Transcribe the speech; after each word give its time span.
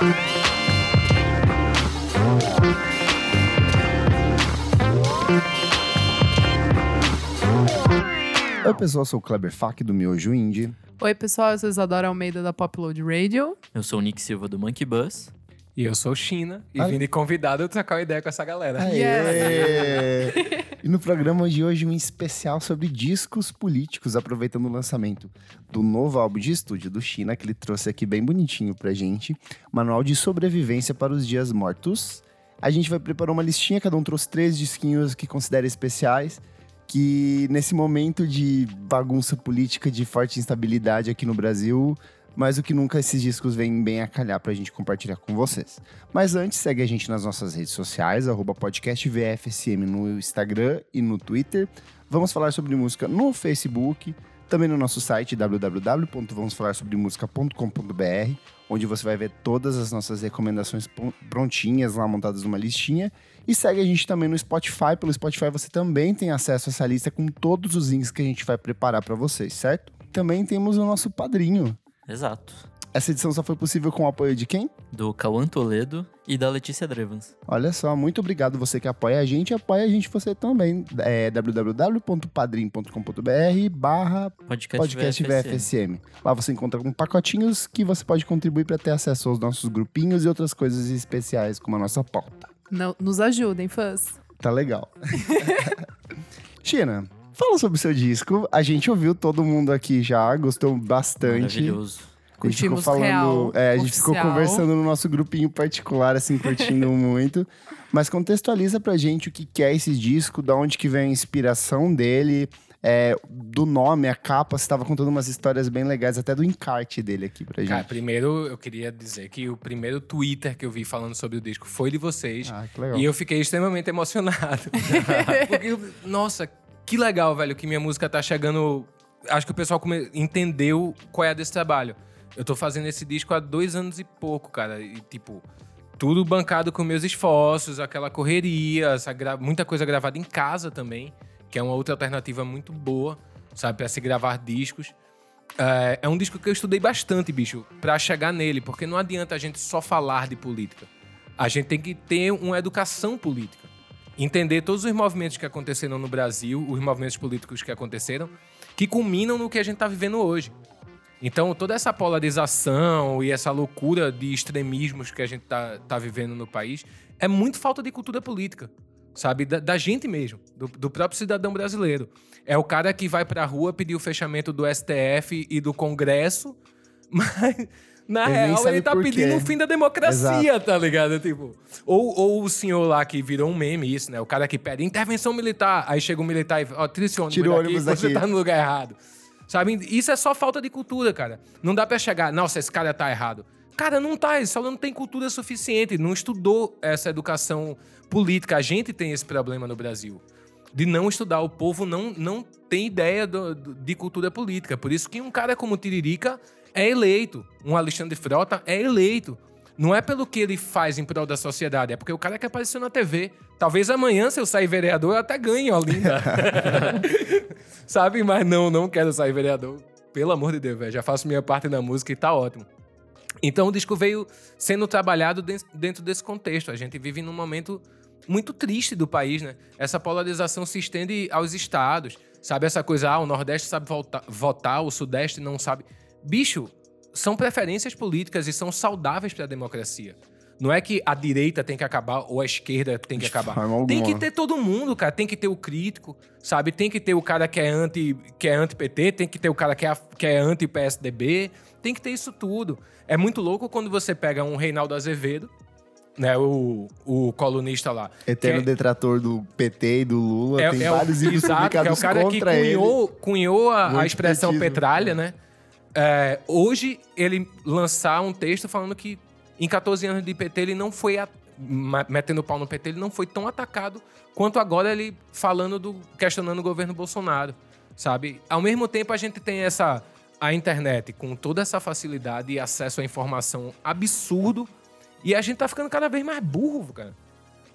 Oi, 0.00 0.06
pessoal, 8.74 9.02
eu 9.02 9.04
sou 9.04 9.18
o 9.18 9.22
Kleber 9.22 9.52
Fak 9.52 9.84
do 9.84 9.92
Miojo 9.92 10.32
Indie. 10.32 10.74
Oi, 11.02 11.14
pessoal, 11.14 11.52
eu 11.52 11.58
sou 11.58 11.68
Isadora 11.68 12.08
Almeida 12.08 12.42
da 12.42 12.50
Popload 12.50 13.02
Radio. 13.02 13.54
Eu 13.74 13.82
sou 13.82 13.98
o 13.98 14.02
Nick 14.02 14.22
Silva 14.22 14.48
do 14.48 14.58
Monkey 14.58 14.86
Bus. 14.86 15.30
E 15.76 15.84
eu 15.84 15.94
sou 15.94 16.14
China 16.14 16.64
e 16.74 16.84
vim 16.84 16.98
de 16.98 17.06
convidado 17.06 17.62
a 17.62 17.68
trocar 17.68 17.96
uma 17.96 18.02
ideia 18.02 18.20
com 18.20 18.28
essa 18.28 18.44
galera. 18.44 18.82
Aê! 18.82 19.00
e 20.82 20.88
no 20.88 20.98
programa 20.98 21.48
de 21.48 21.62
hoje, 21.62 21.86
um 21.86 21.92
especial 21.92 22.60
sobre 22.60 22.88
discos 22.88 23.52
políticos, 23.52 24.16
aproveitando 24.16 24.66
o 24.66 24.68
lançamento 24.68 25.30
do 25.70 25.82
novo 25.82 26.18
álbum 26.18 26.38
de 26.38 26.50
estúdio 26.50 26.90
do 26.90 27.00
China, 27.00 27.36
que 27.36 27.46
ele 27.46 27.54
trouxe 27.54 27.88
aqui 27.88 28.04
bem 28.04 28.24
bonitinho 28.24 28.74
pra 28.74 28.92
gente. 28.92 29.34
Manual 29.72 30.02
de 30.02 30.16
sobrevivência 30.16 30.92
para 30.92 31.12
os 31.12 31.26
dias 31.26 31.52
mortos. 31.52 32.22
A 32.60 32.68
gente 32.68 32.90
vai 32.90 32.98
preparar 32.98 33.32
uma 33.32 33.42
listinha, 33.42 33.80
cada 33.80 33.96
um 33.96 34.02
trouxe 34.02 34.28
três 34.28 34.58
disquinhos 34.58 35.14
que 35.14 35.26
considera 35.26 35.66
especiais. 35.66 36.40
Que 36.86 37.46
nesse 37.48 37.72
momento 37.72 38.26
de 38.26 38.66
bagunça 38.80 39.36
política, 39.36 39.90
de 39.90 40.04
forte 40.04 40.40
instabilidade 40.40 41.08
aqui 41.08 41.24
no 41.24 41.32
Brasil, 41.32 41.96
mais 42.36 42.56
do 42.56 42.62
que 42.62 42.72
nunca 42.72 42.98
esses 42.98 43.20
discos 43.20 43.54
vêm 43.54 43.82
bem 43.82 44.00
a 44.00 44.06
calhar 44.06 44.38
pra 44.40 44.54
gente 44.54 44.72
compartilhar 44.72 45.16
com 45.16 45.34
vocês. 45.34 45.78
Mas 46.12 46.34
antes, 46.34 46.58
segue 46.58 46.82
a 46.82 46.86
gente 46.86 47.08
nas 47.10 47.24
nossas 47.24 47.54
redes 47.54 47.72
sociais, 47.72 48.26
podcastvfsm 48.58 49.84
no 49.86 50.18
Instagram 50.18 50.80
e 50.94 51.02
no 51.02 51.18
Twitter. 51.18 51.68
Vamos 52.08 52.32
falar 52.32 52.52
sobre 52.52 52.74
música 52.74 53.06
no 53.06 53.32
Facebook, 53.32 54.14
também 54.48 54.68
no 54.68 54.76
nosso 54.76 55.00
site 55.00 55.36
www.vamosfalarsobremusica.com.br, 55.36 58.32
onde 58.68 58.86
você 58.86 59.04
vai 59.04 59.16
ver 59.16 59.30
todas 59.42 59.76
as 59.76 59.92
nossas 59.92 60.22
recomendações 60.22 60.86
pron- 60.86 61.12
prontinhas 61.28 61.94
lá 61.94 62.06
montadas 62.08 62.42
numa 62.42 62.58
listinha. 62.58 63.12
E 63.46 63.54
segue 63.54 63.80
a 63.80 63.84
gente 63.84 64.06
também 64.06 64.28
no 64.28 64.38
Spotify. 64.38 64.96
Pelo 64.98 65.12
Spotify 65.12 65.50
você 65.50 65.68
também 65.68 66.14
tem 66.14 66.30
acesso 66.30 66.68
a 66.68 66.70
essa 66.70 66.86
lista 66.86 67.10
com 67.10 67.26
todos 67.26 67.76
os 67.76 67.90
links 67.90 68.10
que 68.10 68.22
a 68.22 68.24
gente 68.24 68.44
vai 68.44 68.58
preparar 68.58 69.04
para 69.04 69.14
vocês, 69.14 69.52
certo? 69.52 69.92
Também 70.12 70.44
temos 70.44 70.76
o 70.76 70.84
nosso 70.84 71.10
padrinho. 71.10 71.76
Exato. 72.10 72.52
Essa 72.92 73.12
edição 73.12 73.30
só 73.30 73.40
foi 73.44 73.54
possível 73.54 73.92
com 73.92 74.02
o 74.02 74.08
apoio 74.08 74.34
de 74.34 74.44
quem? 74.44 74.68
Do 74.90 75.14
Cauã 75.14 75.46
Toledo 75.46 76.04
e 76.26 76.36
da 76.36 76.50
Letícia 76.50 76.88
Drevans. 76.88 77.36
Olha 77.46 77.72
só, 77.72 77.94
muito 77.94 78.20
obrigado 78.20 78.58
você 78.58 78.80
que 78.80 78.88
apoia 78.88 79.20
a 79.20 79.24
gente, 79.24 79.54
apoia 79.54 79.84
a 79.84 79.88
gente 79.88 80.08
você 80.08 80.34
também. 80.34 80.84
É 80.98 81.30
www.padrim.com.br 81.30 83.70
barra 83.70 84.30
Podcast, 84.30 84.76
podcast 84.76 85.22
VFSM. 85.22 86.00
Lá 86.24 86.34
você 86.34 86.50
encontra 86.52 86.80
com 86.80 86.92
pacotinhos 86.92 87.68
que 87.68 87.84
você 87.84 88.04
pode 88.04 88.26
contribuir 88.26 88.64
para 88.64 88.76
ter 88.76 88.90
acesso 88.90 89.28
aos 89.28 89.38
nossos 89.38 89.70
grupinhos 89.70 90.24
e 90.24 90.28
outras 90.28 90.52
coisas 90.52 90.90
especiais, 90.90 91.60
como 91.60 91.76
a 91.76 91.78
nossa 91.78 92.02
pauta. 92.02 92.48
Não- 92.68 92.96
nos 92.98 93.20
ajudem, 93.20 93.68
fãs. 93.68 94.18
Tá 94.38 94.50
legal. 94.50 94.92
China, 96.62 97.04
fala 97.40 97.58
sobre 97.58 97.76
o 97.76 97.80
seu 97.80 97.94
disco. 97.94 98.46
A 98.52 98.62
gente 98.62 98.90
ouviu 98.90 99.14
todo 99.14 99.42
mundo 99.42 99.72
aqui 99.72 100.02
já, 100.02 100.36
gostou 100.36 100.76
bastante. 100.76 101.60
Maravilhoso. 101.62 102.00
A 102.42 102.46
gente 102.46 102.56
ficou 102.56 102.76
Curtimos 102.76 102.84
falando, 102.84 103.02
real, 103.02 103.52
é, 103.54 103.72
a 103.72 103.78
gente 103.78 103.92
ficou 103.92 104.14
conversando 104.14 104.74
no 104.74 104.82
nosso 104.82 105.08
grupinho 105.08 105.50
particular, 105.50 106.16
assim, 106.16 106.38
curtindo 106.38 106.88
muito. 106.92 107.46
Mas 107.92 108.08
contextualiza 108.08 108.78
pra 108.78 108.96
gente 108.96 109.28
o 109.28 109.32
que 109.32 109.44
que 109.44 109.62
é 109.62 109.74
esse 109.74 109.94
disco, 109.94 110.40
da 110.40 110.54
onde 110.54 110.78
que 110.78 110.88
vem 110.88 111.08
a 111.08 111.12
inspiração 111.12 111.94
dele, 111.94 112.48
é, 112.82 113.14
do 113.28 113.66
nome, 113.66 114.08
a 114.08 114.14
capa. 114.14 114.56
Você 114.56 114.64
estava 114.64 114.84
contando 114.86 115.08
umas 115.08 115.28
histórias 115.28 115.68
bem 115.68 115.84
legais, 115.84 116.16
até 116.16 116.34
do 116.34 116.42
encarte 116.42 117.02
dele 117.02 117.26
aqui 117.26 117.44
pra 117.44 117.62
gente. 117.62 117.70
Cara, 117.70 117.84
primeiro 117.84 118.46
eu 118.46 118.56
queria 118.56 118.90
dizer 118.90 119.28
que 119.28 119.48
o 119.48 119.56
primeiro 119.56 120.00
Twitter 120.00 120.56
que 120.56 120.64
eu 120.64 120.70
vi 120.70 120.84
falando 120.84 121.14
sobre 121.14 121.36
o 121.36 121.40
disco 121.40 121.66
foi 121.66 121.90
de 121.90 121.98
vocês. 121.98 122.50
Ah, 122.50 122.66
que 122.72 122.80
legal. 122.80 122.98
E 122.98 123.04
eu 123.04 123.12
fiquei 123.12 123.40
extremamente 123.40 123.88
emocionado. 123.88 124.62
Porque, 125.48 125.78
nossa, 126.06 126.48
que 126.86 126.96
legal, 126.96 127.34
velho, 127.36 127.54
que 127.54 127.66
minha 127.66 127.80
música 127.80 128.08
tá 128.08 128.20
chegando. 128.22 128.86
Acho 129.28 129.46
que 129.46 129.52
o 129.52 129.54
pessoal 129.54 129.78
come- 129.78 130.10
entendeu 130.14 130.94
qual 131.12 131.24
é 131.24 131.30
a 131.30 131.34
desse 131.34 131.52
trabalho. 131.52 131.94
Eu 132.36 132.44
tô 132.44 132.54
fazendo 132.56 132.86
esse 132.86 133.04
disco 133.04 133.34
há 133.34 133.40
dois 133.40 133.74
anos 133.76 133.98
e 133.98 134.04
pouco, 134.04 134.50
cara. 134.50 134.80
E, 134.80 135.00
tipo, 135.00 135.42
tudo 135.98 136.24
bancado 136.24 136.72
com 136.72 136.82
meus 136.82 137.04
esforços, 137.04 137.78
aquela 137.78 138.08
correria, 138.10 138.96
gra- 139.16 139.36
muita 139.36 139.64
coisa 139.64 139.84
gravada 139.84 140.16
em 140.18 140.22
casa 140.22 140.70
também, 140.70 141.12
que 141.50 141.58
é 141.58 141.62
uma 141.62 141.74
outra 141.74 141.94
alternativa 141.94 142.44
muito 142.44 142.72
boa, 142.72 143.18
sabe, 143.54 143.78
pra 143.78 143.88
se 143.88 144.00
gravar 144.00 144.38
discos. 144.38 144.94
É, 145.58 145.98
é 146.02 146.08
um 146.08 146.16
disco 146.16 146.38
que 146.38 146.48
eu 146.48 146.52
estudei 146.52 146.80
bastante, 146.80 147.30
bicho, 147.32 147.66
pra 147.80 147.98
chegar 147.98 148.32
nele, 148.32 148.60
porque 148.60 148.86
não 148.86 148.96
adianta 148.96 149.34
a 149.34 149.38
gente 149.38 149.58
só 149.60 149.80
falar 149.80 150.26
de 150.28 150.36
política. 150.36 150.86
A 151.36 151.48
gente 151.48 151.66
tem 151.66 151.80
que 151.80 151.94
ter 151.94 152.30
uma 152.30 152.58
educação 152.58 153.18
política. 153.18 153.68
Entender 154.18 154.62
todos 154.62 154.84
os 154.84 154.92
movimentos 154.92 155.36
que 155.36 155.46
aconteceram 155.46 155.98
no 155.98 156.08
Brasil, 156.08 156.64
os 156.68 156.78
movimentos 156.80 157.16
políticos 157.16 157.62
que 157.62 157.70
aconteceram, 157.70 158.28
que 158.76 158.86
culminam 158.86 159.38
no 159.38 159.48
que 159.48 159.58
a 159.58 159.62
gente 159.62 159.78
tá 159.78 159.88
vivendo 159.88 160.18
hoje. 160.18 160.52
Então, 161.22 161.54
toda 161.54 161.74
essa 161.74 161.92
polarização 161.92 163.22
e 163.22 163.30
essa 163.30 163.50
loucura 163.50 164.10
de 164.10 164.32
extremismos 164.32 165.10
que 165.10 165.20
a 165.20 165.26
gente 165.26 165.42
tá, 165.42 165.78
tá 165.86 165.98
vivendo 165.98 166.34
no 166.34 166.46
país 166.46 166.84
é 167.18 167.28
muito 167.28 167.58
falta 167.58 167.82
de 167.82 167.92
cultura 167.92 168.22
política, 168.22 168.70
sabe? 169.14 169.44
Da, 169.44 169.60
da 169.60 169.76
gente 169.76 170.08
mesmo, 170.08 170.40
do, 170.56 170.66
do 170.66 170.90
próprio 170.90 171.18
cidadão 171.18 171.52
brasileiro. 171.52 172.08
É 172.46 172.56
o 172.56 172.64
cara 172.64 172.92
que 172.94 173.06
vai 173.06 173.24
pra 173.24 173.44
rua 173.44 173.72
pedir 173.72 173.94
o 173.94 174.00
fechamento 174.00 174.52
do 174.52 174.64
STF 174.66 175.46
e 175.50 175.60
do 175.60 175.74
Congresso, 175.74 176.56
mas 177.10 177.68
na 178.10 178.24
Ele 178.28 178.32
real 178.52 178.68
ele 178.68 178.82
tá 178.82 178.96
pedindo 178.96 179.30
quê. 179.30 179.36
o 179.36 179.40
fim 179.40 179.56
da 179.56 179.66
democracia, 179.66 180.58
tá 180.58 180.76
ligado? 180.76 181.18
Tipo, 181.20 181.54
ou, 181.86 182.14
ou 182.18 182.42
o 182.42 182.48
senhor 182.48 182.84
lá 182.86 183.04
que 183.04 183.22
virou 183.22 183.48
um 183.48 183.54
meme, 183.54 183.94
isso, 183.94 184.10
né? 184.10 184.20
O 184.20 184.26
cara 184.26 184.48
que 184.48 184.58
pede 184.58 184.84
intervenção 184.84 185.32
militar, 185.32 185.84
aí 185.86 186.00
chega 186.00 186.20
um 186.20 186.24
militar 186.24 186.60
e 186.60 186.66
ó, 186.74 186.88
tira 186.88 187.06
esse 187.06 187.20
ônibus 187.20 187.34
Tira 187.34 187.48
o 187.50 187.52
daqui, 187.54 187.66
ônibus 187.68 187.84
você 187.84 188.08
daqui. 188.08 188.20
tá 188.20 188.26
no 188.26 188.36
lugar 188.36 188.58
errado. 188.58 188.96
Sabe? 189.46 189.74
Isso 189.88 190.10
é 190.10 190.16
só 190.16 190.34
falta 190.34 190.60
de 190.60 190.68
cultura, 190.68 191.12
cara. 191.12 191.40
Não 191.62 191.74
dá 191.74 191.86
pra 191.86 191.98
chegar, 191.98 192.32
nossa, 192.32 192.58
esse 192.58 192.70
cara 192.70 192.92
tá 192.92 193.10
errado. 193.10 193.44
Cara, 193.76 193.98
não 193.98 194.16
tá, 194.16 194.36
ele 194.36 194.46
só 194.46 194.60
não 194.60 194.76
tem 194.76 194.92
cultura 194.92 195.30
suficiente, 195.30 195.96
não 195.96 196.12
estudou 196.12 196.78
essa 196.82 197.08
educação 197.10 197.76
política. 198.08 198.56
A 198.56 198.60
gente 198.62 198.92
tem 198.92 199.12
esse 199.12 199.24
problema 199.24 199.66
no 199.66 199.74
Brasil. 199.74 200.20
De 200.72 200.86
não 200.86 201.08
estudar, 201.08 201.40
o 201.40 201.48
povo 201.48 201.84
não, 201.86 202.12
não 202.16 202.42
tem 202.68 202.86
ideia 202.86 203.26
do- 203.26 203.54
de 203.54 203.94
cultura 203.94 204.30
política. 204.30 204.76
Por 204.76 204.92
isso 204.92 205.08
que 205.10 205.20
um 205.20 205.30
cara 205.30 205.56
como 205.56 205.76
Tiririca 205.76 206.38
é 206.74 206.88
eleito, 206.88 207.44
um 207.64 207.76
Alexandre 207.76 208.16
Frota 208.16 208.62
é 208.66 208.80
eleito. 208.80 209.36
Não 209.76 209.94
é 209.94 210.02
pelo 210.02 210.26
que 210.26 210.40
ele 210.40 210.56
faz 210.58 210.98
em 210.98 211.04
prol 211.04 211.24
da 211.24 211.36
sociedade, 211.38 211.92
é 211.92 211.96
porque 211.96 212.12
o 212.12 212.18
cara 212.18 212.38
que 212.38 212.44
apareceu 212.46 212.78
na 212.80 212.90
TV. 212.90 213.32
Talvez 213.58 213.88
amanhã, 213.90 214.30
se 214.30 214.38
eu 214.40 214.44
sair 214.46 214.66
vereador, 214.66 215.14
eu 215.14 215.18
até 215.20 215.36
ganhe, 215.38 215.70
Olinda. 215.72 216.22
Sabe? 217.86 218.22
Mas 218.22 218.46
não, 218.46 218.70
não 218.70 218.88
quero 218.88 219.12
sair 219.12 219.32
vereador. 219.32 219.82
Pelo 220.12 220.32
amor 220.32 220.52
de 220.52 220.60
Deus, 220.60 220.78
velho. 220.78 220.90
Já 220.92 221.02
faço 221.02 221.26
minha 221.28 221.42
parte 221.42 221.68
na 221.68 221.80
música 221.80 222.12
e 222.12 222.16
tá 222.16 222.32
ótimo. 222.34 222.66
Então 223.42 223.68
o 223.68 223.72
disco 223.72 223.94
veio 223.96 224.26
sendo 224.58 224.86
trabalhado 224.86 225.40
den- 225.40 225.58
dentro 225.72 226.02
desse 226.02 226.22
contexto. 226.22 226.70
A 226.70 226.76
gente 226.76 226.98
vive 226.98 227.22
num 227.22 227.32
momento 227.32 227.80
muito 228.28 228.52
triste 228.52 228.94
do 228.94 229.06
país, 229.06 229.40
né? 229.42 229.56
Essa 229.78 229.98
polarização 230.00 230.66
se 230.66 230.78
estende 230.78 231.28
aos 231.32 231.54
estados. 231.54 232.18
Sabe 232.42 232.66
essa 232.66 232.82
coisa, 232.82 233.10
ah, 233.10 233.18
o 233.18 233.26
Nordeste 233.26 233.68
sabe 233.68 233.88
volta- 233.88 234.22
votar, 234.26 234.82
o 234.82 234.90
Sudeste 234.90 235.40
não 235.40 235.58
sabe. 235.58 235.84
Bicho, 236.22 236.68
são 237.12 237.36
preferências 237.36 237.94
políticas 237.94 238.46
e 238.46 238.52
são 238.52 238.70
saudáveis 238.70 239.32
para 239.32 239.44
a 239.44 239.48
democracia. 239.48 240.16
Não 240.60 240.70
é 240.70 240.78
que 240.80 241.00
a 241.06 241.14
direita 241.14 241.64
tem 241.64 241.74
que 241.74 241.82
acabar 241.82 242.26
ou 242.28 242.40
a 242.40 242.44
esquerda 242.44 242.98
tem 242.98 243.18
que 243.18 243.24
acabar. 243.24 243.56
Tem 243.86 244.02
que 244.02 244.14
ter 244.14 244.30
todo 244.30 244.58
mundo, 244.58 244.94
cara. 244.94 245.10
Tem 245.10 245.26
que 245.26 245.34
ter 245.36 245.48
o 245.48 245.56
crítico, 245.56 246.14
sabe? 246.38 246.70
Tem 246.70 246.90
que 246.90 247.00
ter 247.00 247.14
o 247.14 247.22
cara 247.22 247.48
que 247.48 247.58
é 247.58 247.70
anti 247.70 248.14
que 248.38 248.46
é 248.46 248.54
anti-PT, 248.54 249.12
tem 249.12 249.26
que 249.26 249.38
ter 249.38 249.48
o 249.48 249.54
cara 249.54 249.74
que 249.74 249.86
é, 249.86 249.92
que 250.18 250.26
é 250.26 250.38
anti-PSDB. 250.38 251.50
Tem 251.80 251.94
que 251.94 252.02
ter 252.02 252.10
isso 252.10 252.30
tudo. 252.30 252.78
É 253.08 253.16
muito 253.16 253.40
louco 253.40 253.70
quando 253.70 253.88
você 253.88 254.14
pega 254.14 254.44
um 254.44 254.56
Reinaldo 254.56 254.94
Azevedo, 254.94 255.48
né? 256.18 256.36
O, 256.36 256.88
o 257.06 257.32
colunista 257.32 257.90
lá. 257.90 258.10
Eterno 258.26 258.60
é- 258.60 258.62
detrator 258.62 259.18
do 259.18 259.42
PT 259.56 260.00
e 260.00 260.04
do 260.04 260.20
Lula. 260.20 260.60
é, 260.60 260.70
tem 260.70 260.82
é 260.82 260.92
o, 260.92 260.94
vários 260.94 261.22
livros 261.22 261.44
exato, 261.44 261.70
que 261.70 261.78
é 261.78 261.90
o 261.90 261.96
cara 261.96 262.18
que 262.26 262.32
contra 262.32 262.54
ele. 262.54 262.76
cunhou, 262.76 263.08
cunhou 263.08 263.70
a, 263.70 263.94
O 263.94 263.98
a 263.98 264.04
expressão 264.04 264.58
petralha, 264.58 265.14
né? 265.14 265.32
É, 265.94 266.40
hoje, 266.46 267.00
ele 267.16 267.48
lançar 267.64 268.20
um 268.20 268.32
texto 268.32 268.68
falando 268.68 268.94
que 268.94 269.18
em 269.58 269.68
14 269.68 270.06
anos 270.06 270.24
de 270.24 270.34
PT 270.34 270.60
ele 270.60 270.74
não 270.74 270.90
foi 270.92 271.18
a- 271.18 271.28
metendo 272.08 272.42
pau 272.42 272.58
no 272.58 272.66
PT, 272.66 272.90
ele 272.90 273.00
não 273.00 273.10
foi 273.10 273.26
tão 273.26 273.46
atacado 273.46 274.00
quanto 274.34 274.58
agora 274.58 274.90
ele 274.92 275.14
falando 275.32 275.78
do 275.78 275.94
questionando 276.18 276.60
o 276.60 276.62
governo 276.62 276.94
Bolsonaro, 276.94 277.54
sabe? 277.96 278.40
Ao 278.48 278.62
mesmo 278.62 278.88
tempo 278.88 279.12
a 279.12 279.16
gente 279.16 279.40
tem 279.40 279.60
essa 279.60 280.02
a 280.40 280.54
internet 280.54 281.12
com 281.12 281.36
toda 281.36 281.60
essa 281.60 281.78
facilidade 281.80 282.52
e 282.52 282.58
acesso 282.58 283.02
à 283.02 283.04
informação 283.04 283.74
absurdo 283.84 284.66
e 285.22 285.34
a 285.34 285.42
gente 285.42 285.58
tá 285.58 285.68
ficando 285.68 285.90
cada 285.90 286.08
vez 286.08 286.24
mais 286.24 286.40
burro, 286.42 286.92
cara. 286.94 287.14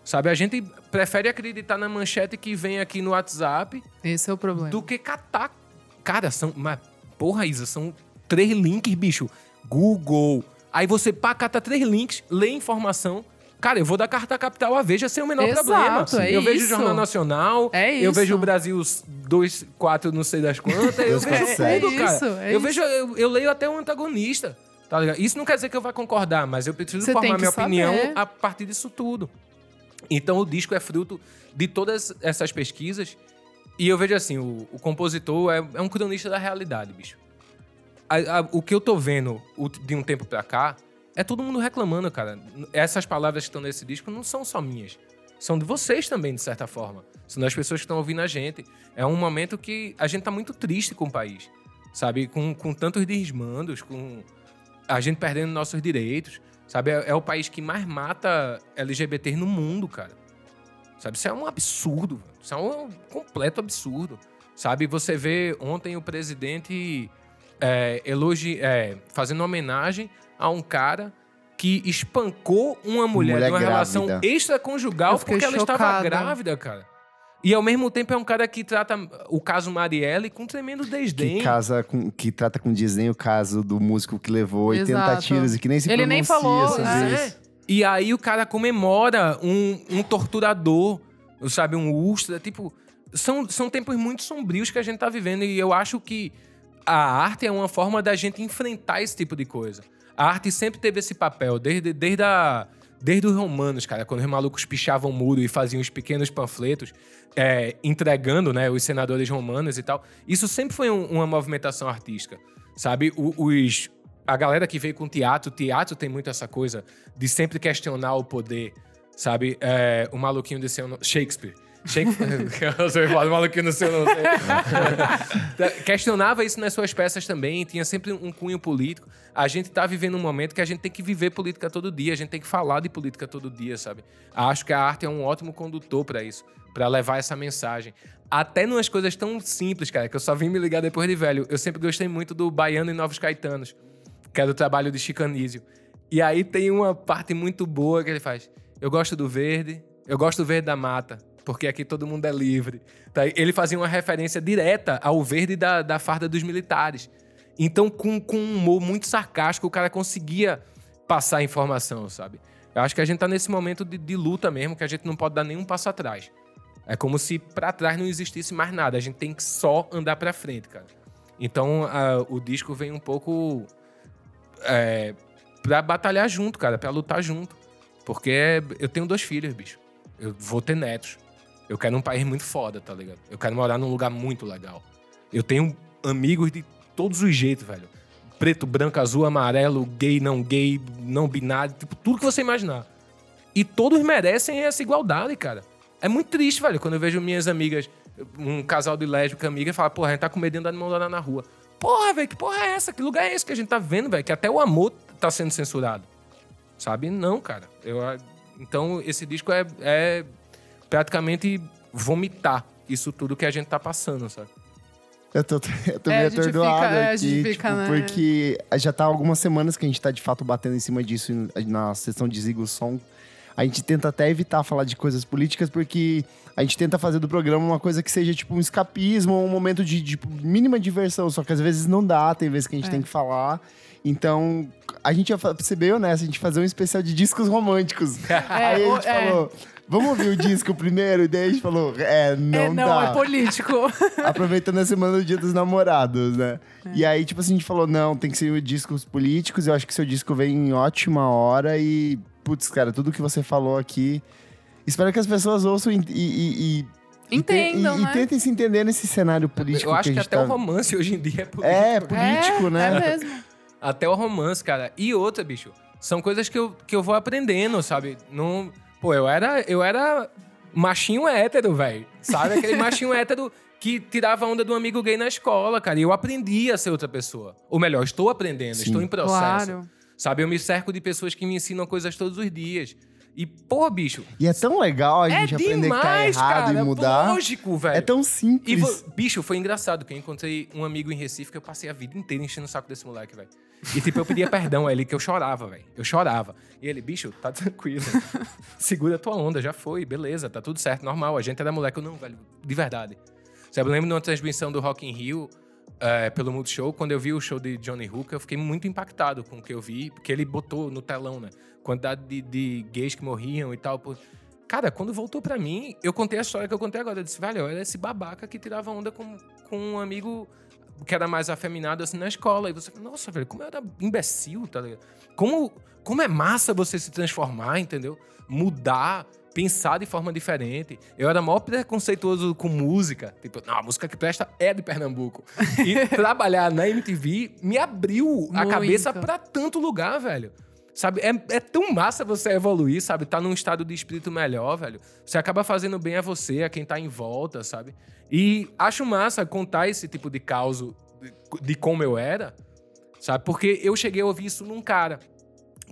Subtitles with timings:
[0.04, 4.38] Sabe, a gente prefere acreditar na manchete que vem aqui no WhatsApp Esse é o
[4.38, 4.70] problema.
[4.70, 5.52] do que catar.
[6.04, 6.54] Cara, são.
[6.56, 6.80] Mas,
[7.18, 7.92] porra, Isa, são
[8.28, 9.30] três links, bicho.
[9.68, 13.24] Google, Aí você pá, cata três links, lê informação.
[13.62, 16.06] Cara, eu vou da Carta Capital à Veja sem o menor Exato, problema.
[16.30, 16.68] é eu vejo o isso.
[16.68, 18.20] Jornal Nacional, É eu isso.
[18.20, 21.82] vejo o Brasil 2, 4, não sei das quantas, eu vejo sete.
[21.82, 22.16] tudo, É cara.
[22.16, 22.60] isso, é eu, isso.
[22.60, 24.58] vejo, eu, eu leio até o antagonista.
[24.90, 25.20] Tá ligado?
[25.20, 27.62] Isso não quer dizer que eu vá concordar, mas eu preciso Você formar minha saber.
[27.64, 29.30] opinião a partir disso tudo.
[30.10, 31.20] Então o disco é fruto
[31.56, 33.18] de todas essas pesquisas.
[33.80, 37.18] E eu vejo assim, o, o compositor é, é um cronista da realidade, bicho.
[38.10, 39.42] A- a- o que eu tô vendo
[39.84, 40.76] de um tempo pra cá
[41.16, 42.40] é todo mundo reclamando, cara.
[42.74, 45.00] Essas palavras que estão nesse disco não são só minhas.
[45.40, 47.04] São de vocês também, de certa forma.
[47.28, 48.64] São das pessoas que estão ouvindo a gente.
[48.96, 51.50] É um momento que a gente tá muito triste com o país.
[51.94, 52.28] Sabe?
[52.28, 54.22] Com, com tantos desmandos, com
[54.88, 56.40] a gente perdendo nossos direitos.
[56.68, 56.92] Sabe?
[56.92, 60.12] É, é o país que mais mata LGBT no mundo, cara.
[61.00, 61.18] Sabe?
[61.18, 62.22] Isso é um absurdo.
[62.42, 64.20] Isso é um completo absurdo.
[64.56, 64.88] Sabe?
[64.88, 67.10] Você vê ontem o presidente
[67.60, 71.14] é, elogi, é, fazendo homenagem a um cara
[71.58, 74.28] que espancou uma mulher, Mulher numa relação grávida.
[74.28, 76.86] extraconjugal Eu fiquei porque ela estava grávida, cara.
[77.44, 78.98] E ao mesmo tempo é um cara que trata
[79.30, 81.38] o caso Marielle com tremendo desdém.
[81.38, 85.22] Que, casa com, que trata com desdém o caso do músico que levou 80 Exato.
[85.22, 87.14] tiros e que nem se Ele nem pronuncia falou, sobre é.
[87.14, 87.38] isso.
[87.68, 91.00] E aí o cara comemora um, um torturador,
[91.48, 92.74] sabe, um ustra, tipo,
[93.14, 96.32] são, são tempos muito sombrios que a gente tá vivendo e eu acho que
[96.86, 99.82] a arte é uma forma da gente enfrentar esse tipo de coisa.
[100.16, 102.68] A arte sempre teve esse papel, desde, desde, a,
[103.02, 106.94] desde os romanos, cara, quando os malucos pichavam muro e faziam os pequenos panfletos,
[107.36, 110.04] é, entregando, né, os senadores romanos e tal.
[110.28, 112.38] Isso sempre foi um- uma movimentação artística,
[112.78, 113.12] sabe?
[113.18, 113.90] O- os,
[114.26, 116.84] a galera que veio com teatro, teatro tem muito essa coisa
[117.18, 118.74] de sempre questionar o poder,
[119.18, 119.58] sabe?
[119.60, 120.98] É, o maluquinho de nome,
[121.86, 122.48] Shakespeare.
[122.80, 124.12] Eu falo maluquinho do seu nome.
[125.86, 129.08] Questionava isso nas suas peças também, tinha sempre um cunho político.
[129.34, 132.14] A gente tá vivendo um momento que a gente tem que viver política todo dia,
[132.14, 134.04] a gente tem que falar de política todo dia, sabe?
[134.34, 136.44] Acho que a arte é um ótimo condutor para isso,
[136.74, 137.94] para levar essa mensagem.
[138.30, 141.46] Até numas coisas tão simples, cara, que eu só vim me ligar depois de velho.
[141.50, 143.76] Eu sempre gostei muito do Baiano e Novos Caetanos,
[144.34, 145.62] que é do trabalho de Chicanísio.
[146.12, 148.50] E aí tem uma parte muito boa que ele faz.
[148.82, 152.32] Eu gosto do verde, eu gosto do verde da mata, porque aqui todo mundo é
[152.32, 152.82] livre.
[153.14, 153.26] Tá?
[153.28, 157.10] Ele fazia uma referência direta ao verde da, da farda dos militares.
[157.58, 160.62] Então, com, com um humor muito sarcástico, o cara conseguia
[161.08, 162.40] passar informação, sabe?
[162.74, 165.06] Eu acho que a gente tá nesse momento de, de luta mesmo, que a gente
[165.06, 166.30] não pode dar nenhum passo atrás.
[166.86, 168.98] É como se pra trás não existisse mais nada.
[168.98, 170.86] A gente tem que só andar pra frente, cara.
[171.40, 173.66] Então, a- o disco vem um pouco
[174.64, 175.14] é,
[175.62, 177.56] pra batalhar junto, cara, pra lutar junto.
[178.06, 179.80] Porque eu tenho dois filhos, bicho.
[180.20, 181.18] Eu vou ter netos.
[181.68, 183.18] Eu quero um país muito foda, tá ligado?
[183.30, 184.84] Eu quero morar num lugar muito legal.
[185.34, 186.64] Eu tenho amigos de
[186.96, 187.90] todos os jeitos, velho.
[188.38, 192.86] Preto, branco, azul, amarelo, gay, não gay, não binário, tipo, tudo que você imaginar.
[193.54, 195.64] E todos merecem essa igualdade, cara.
[196.02, 197.90] É muito triste, velho, quando eu vejo minhas amigas,
[198.38, 200.72] um casal de lésbica amiga, e fala, porra, a gente tá com medo de andar
[200.72, 201.44] de mão dada na rua.
[201.80, 202.92] Porra, velho, que porra é essa?
[202.92, 204.24] Que lugar é esse que a gente tá vendo, velho?
[204.24, 206.04] Que até o amor tá sendo censurado.
[206.78, 207.10] Sabe?
[207.10, 207.70] Não, cara.
[207.84, 207.98] Eu,
[208.60, 210.26] então, esse disco é, é
[210.96, 211.62] praticamente
[211.92, 214.48] vomitar isso tudo que a gente tá passando, sabe?
[215.34, 215.56] Eu tô,
[215.92, 217.88] eu tô É, meio atordoado fica- é, a aqui, gente fica, tipo, né?
[217.88, 221.34] porque já tá algumas semanas que a gente tá de fato batendo em cima disso
[221.68, 222.98] na sessão de Zigo Som.
[223.58, 226.24] A gente tenta até evitar falar de coisas políticas, porque
[226.56, 229.84] a gente tenta fazer do programa uma coisa que seja tipo um escapismo, um momento
[229.84, 232.88] de tipo, mínima diversão, só que às vezes não dá, tem vezes que a gente
[232.88, 232.92] É.
[232.92, 233.60] tem que falar.
[234.04, 234.70] Então,
[235.04, 235.34] a gente
[235.76, 238.18] bem honesto, a gente fazer um especial de discos românticos.
[238.50, 239.28] Aí a o- gente é.
[239.30, 239.52] falou,
[239.88, 241.24] vamos ouvir o disco primeiro?
[241.24, 243.74] E daí a gente falou, é, não, é, não, dá é político.
[244.24, 246.60] aproveitando a semana do Dia dos Namorados, né?
[246.86, 246.90] É.
[246.94, 249.68] E aí, tipo assim, a gente falou, não, tem que ser discos políticos.
[249.68, 253.44] Eu acho que seu disco vem em ótima hora e, putz, cara, tudo que você
[253.44, 254.22] falou aqui.
[254.86, 255.98] Espero que as pessoas ouçam e.
[255.98, 256.86] e- e- e-
[257.32, 258.12] Entendam, e, e né?
[258.14, 259.90] tentem se entender nesse cenário político.
[259.90, 260.44] Eu acho que, a gente até tá...
[260.44, 261.64] o romance hoje em dia é político.
[261.66, 262.88] É, político, é, né?
[262.98, 263.44] É mesmo.
[263.82, 264.92] Até o romance, cara.
[264.96, 268.16] E outra, bicho, são coisas que eu, que eu vou aprendendo, sabe?
[268.32, 268.72] Não,
[269.06, 270.30] pô, eu era, eu era
[270.74, 272.06] machinho hétero, velho.
[272.22, 272.56] Sabe?
[272.56, 276.00] Aquele machinho hétero que tirava onda do amigo gay na escola, cara.
[276.00, 277.56] E eu aprendi a ser outra pessoa.
[277.70, 278.84] Ou melhor, estou aprendendo, Sim.
[278.84, 279.66] estou em processo.
[279.72, 279.90] Claro.
[280.18, 280.44] Sabe?
[280.44, 282.96] Eu me cerco de pessoas que me ensinam coisas todos os dias.
[283.38, 286.66] E, pô, bicho, E é tão legal a é gente aprender demais, que tá errado
[286.68, 286.80] cara.
[286.80, 287.28] e mudar.
[287.34, 287.98] Lógico, velho.
[287.98, 288.80] É tão E, simples.
[288.80, 291.94] vo- bicho, foi engraçado que eu encontrei um amigo em Recife que eu passei a
[291.94, 293.50] vida inteira enchendo o saco desse moleque, velho.
[293.96, 295.86] E, tipo, eu pedia perdão a ele, que eu chorava, velho.
[295.96, 296.56] Eu chorava.
[296.82, 298.04] E ele, bicho, tá tranquilo.
[298.80, 301.38] Segura a tua onda, já foi, beleza, tá tudo certo, normal.
[301.38, 302.00] A gente era moleque.
[302.00, 303.18] Eu, não, velho, de verdade.
[303.72, 305.50] Sabe, eu lembro de uma transmissão do Rock in Rio,
[306.00, 309.44] é, pelo Multishow, quando eu vi o show de Johnny Hooker, eu fiquei muito impactado
[309.44, 311.50] com o que eu vi, porque ele botou no telão, né?
[311.84, 314.00] Quantidade de, de gays que morriam e tal.
[314.00, 314.16] pô.
[314.68, 317.20] Cara, quando voltou pra mim, eu contei a história que eu contei agora.
[317.20, 319.38] Eu disse, velho, era esse babaca que tirava onda com,
[319.70, 320.48] com um amigo
[321.04, 322.70] que era mais afeminado assim na escola.
[322.70, 325.00] E você fala, nossa, velho, como eu era imbecil, tá ligado?
[325.36, 325.72] Como,
[326.04, 328.18] como é massa você se transformar, entendeu?
[328.48, 331.00] Mudar, pensar de forma diferente.
[331.18, 333.34] Eu era maior preconceituoso com música.
[333.42, 335.44] Tipo, não, a música que presta é de Pernambuco.
[335.84, 338.70] E trabalhar na MTV me abriu a Muito.
[338.70, 340.52] cabeça pra tanto lugar, velho.
[340.94, 343.26] Sabe, é, é tão massa você evoluir, sabe?
[343.26, 345.02] Tá num estado de espírito melhor, velho.
[345.26, 347.94] Você acaba fazendo bem a você, a quem tá em volta, sabe?
[348.32, 350.82] E acho massa contar esse tipo de caos
[351.22, 352.56] de, de como eu era,
[353.20, 353.44] sabe?
[353.44, 355.20] Porque eu cheguei a ouvir isso num cara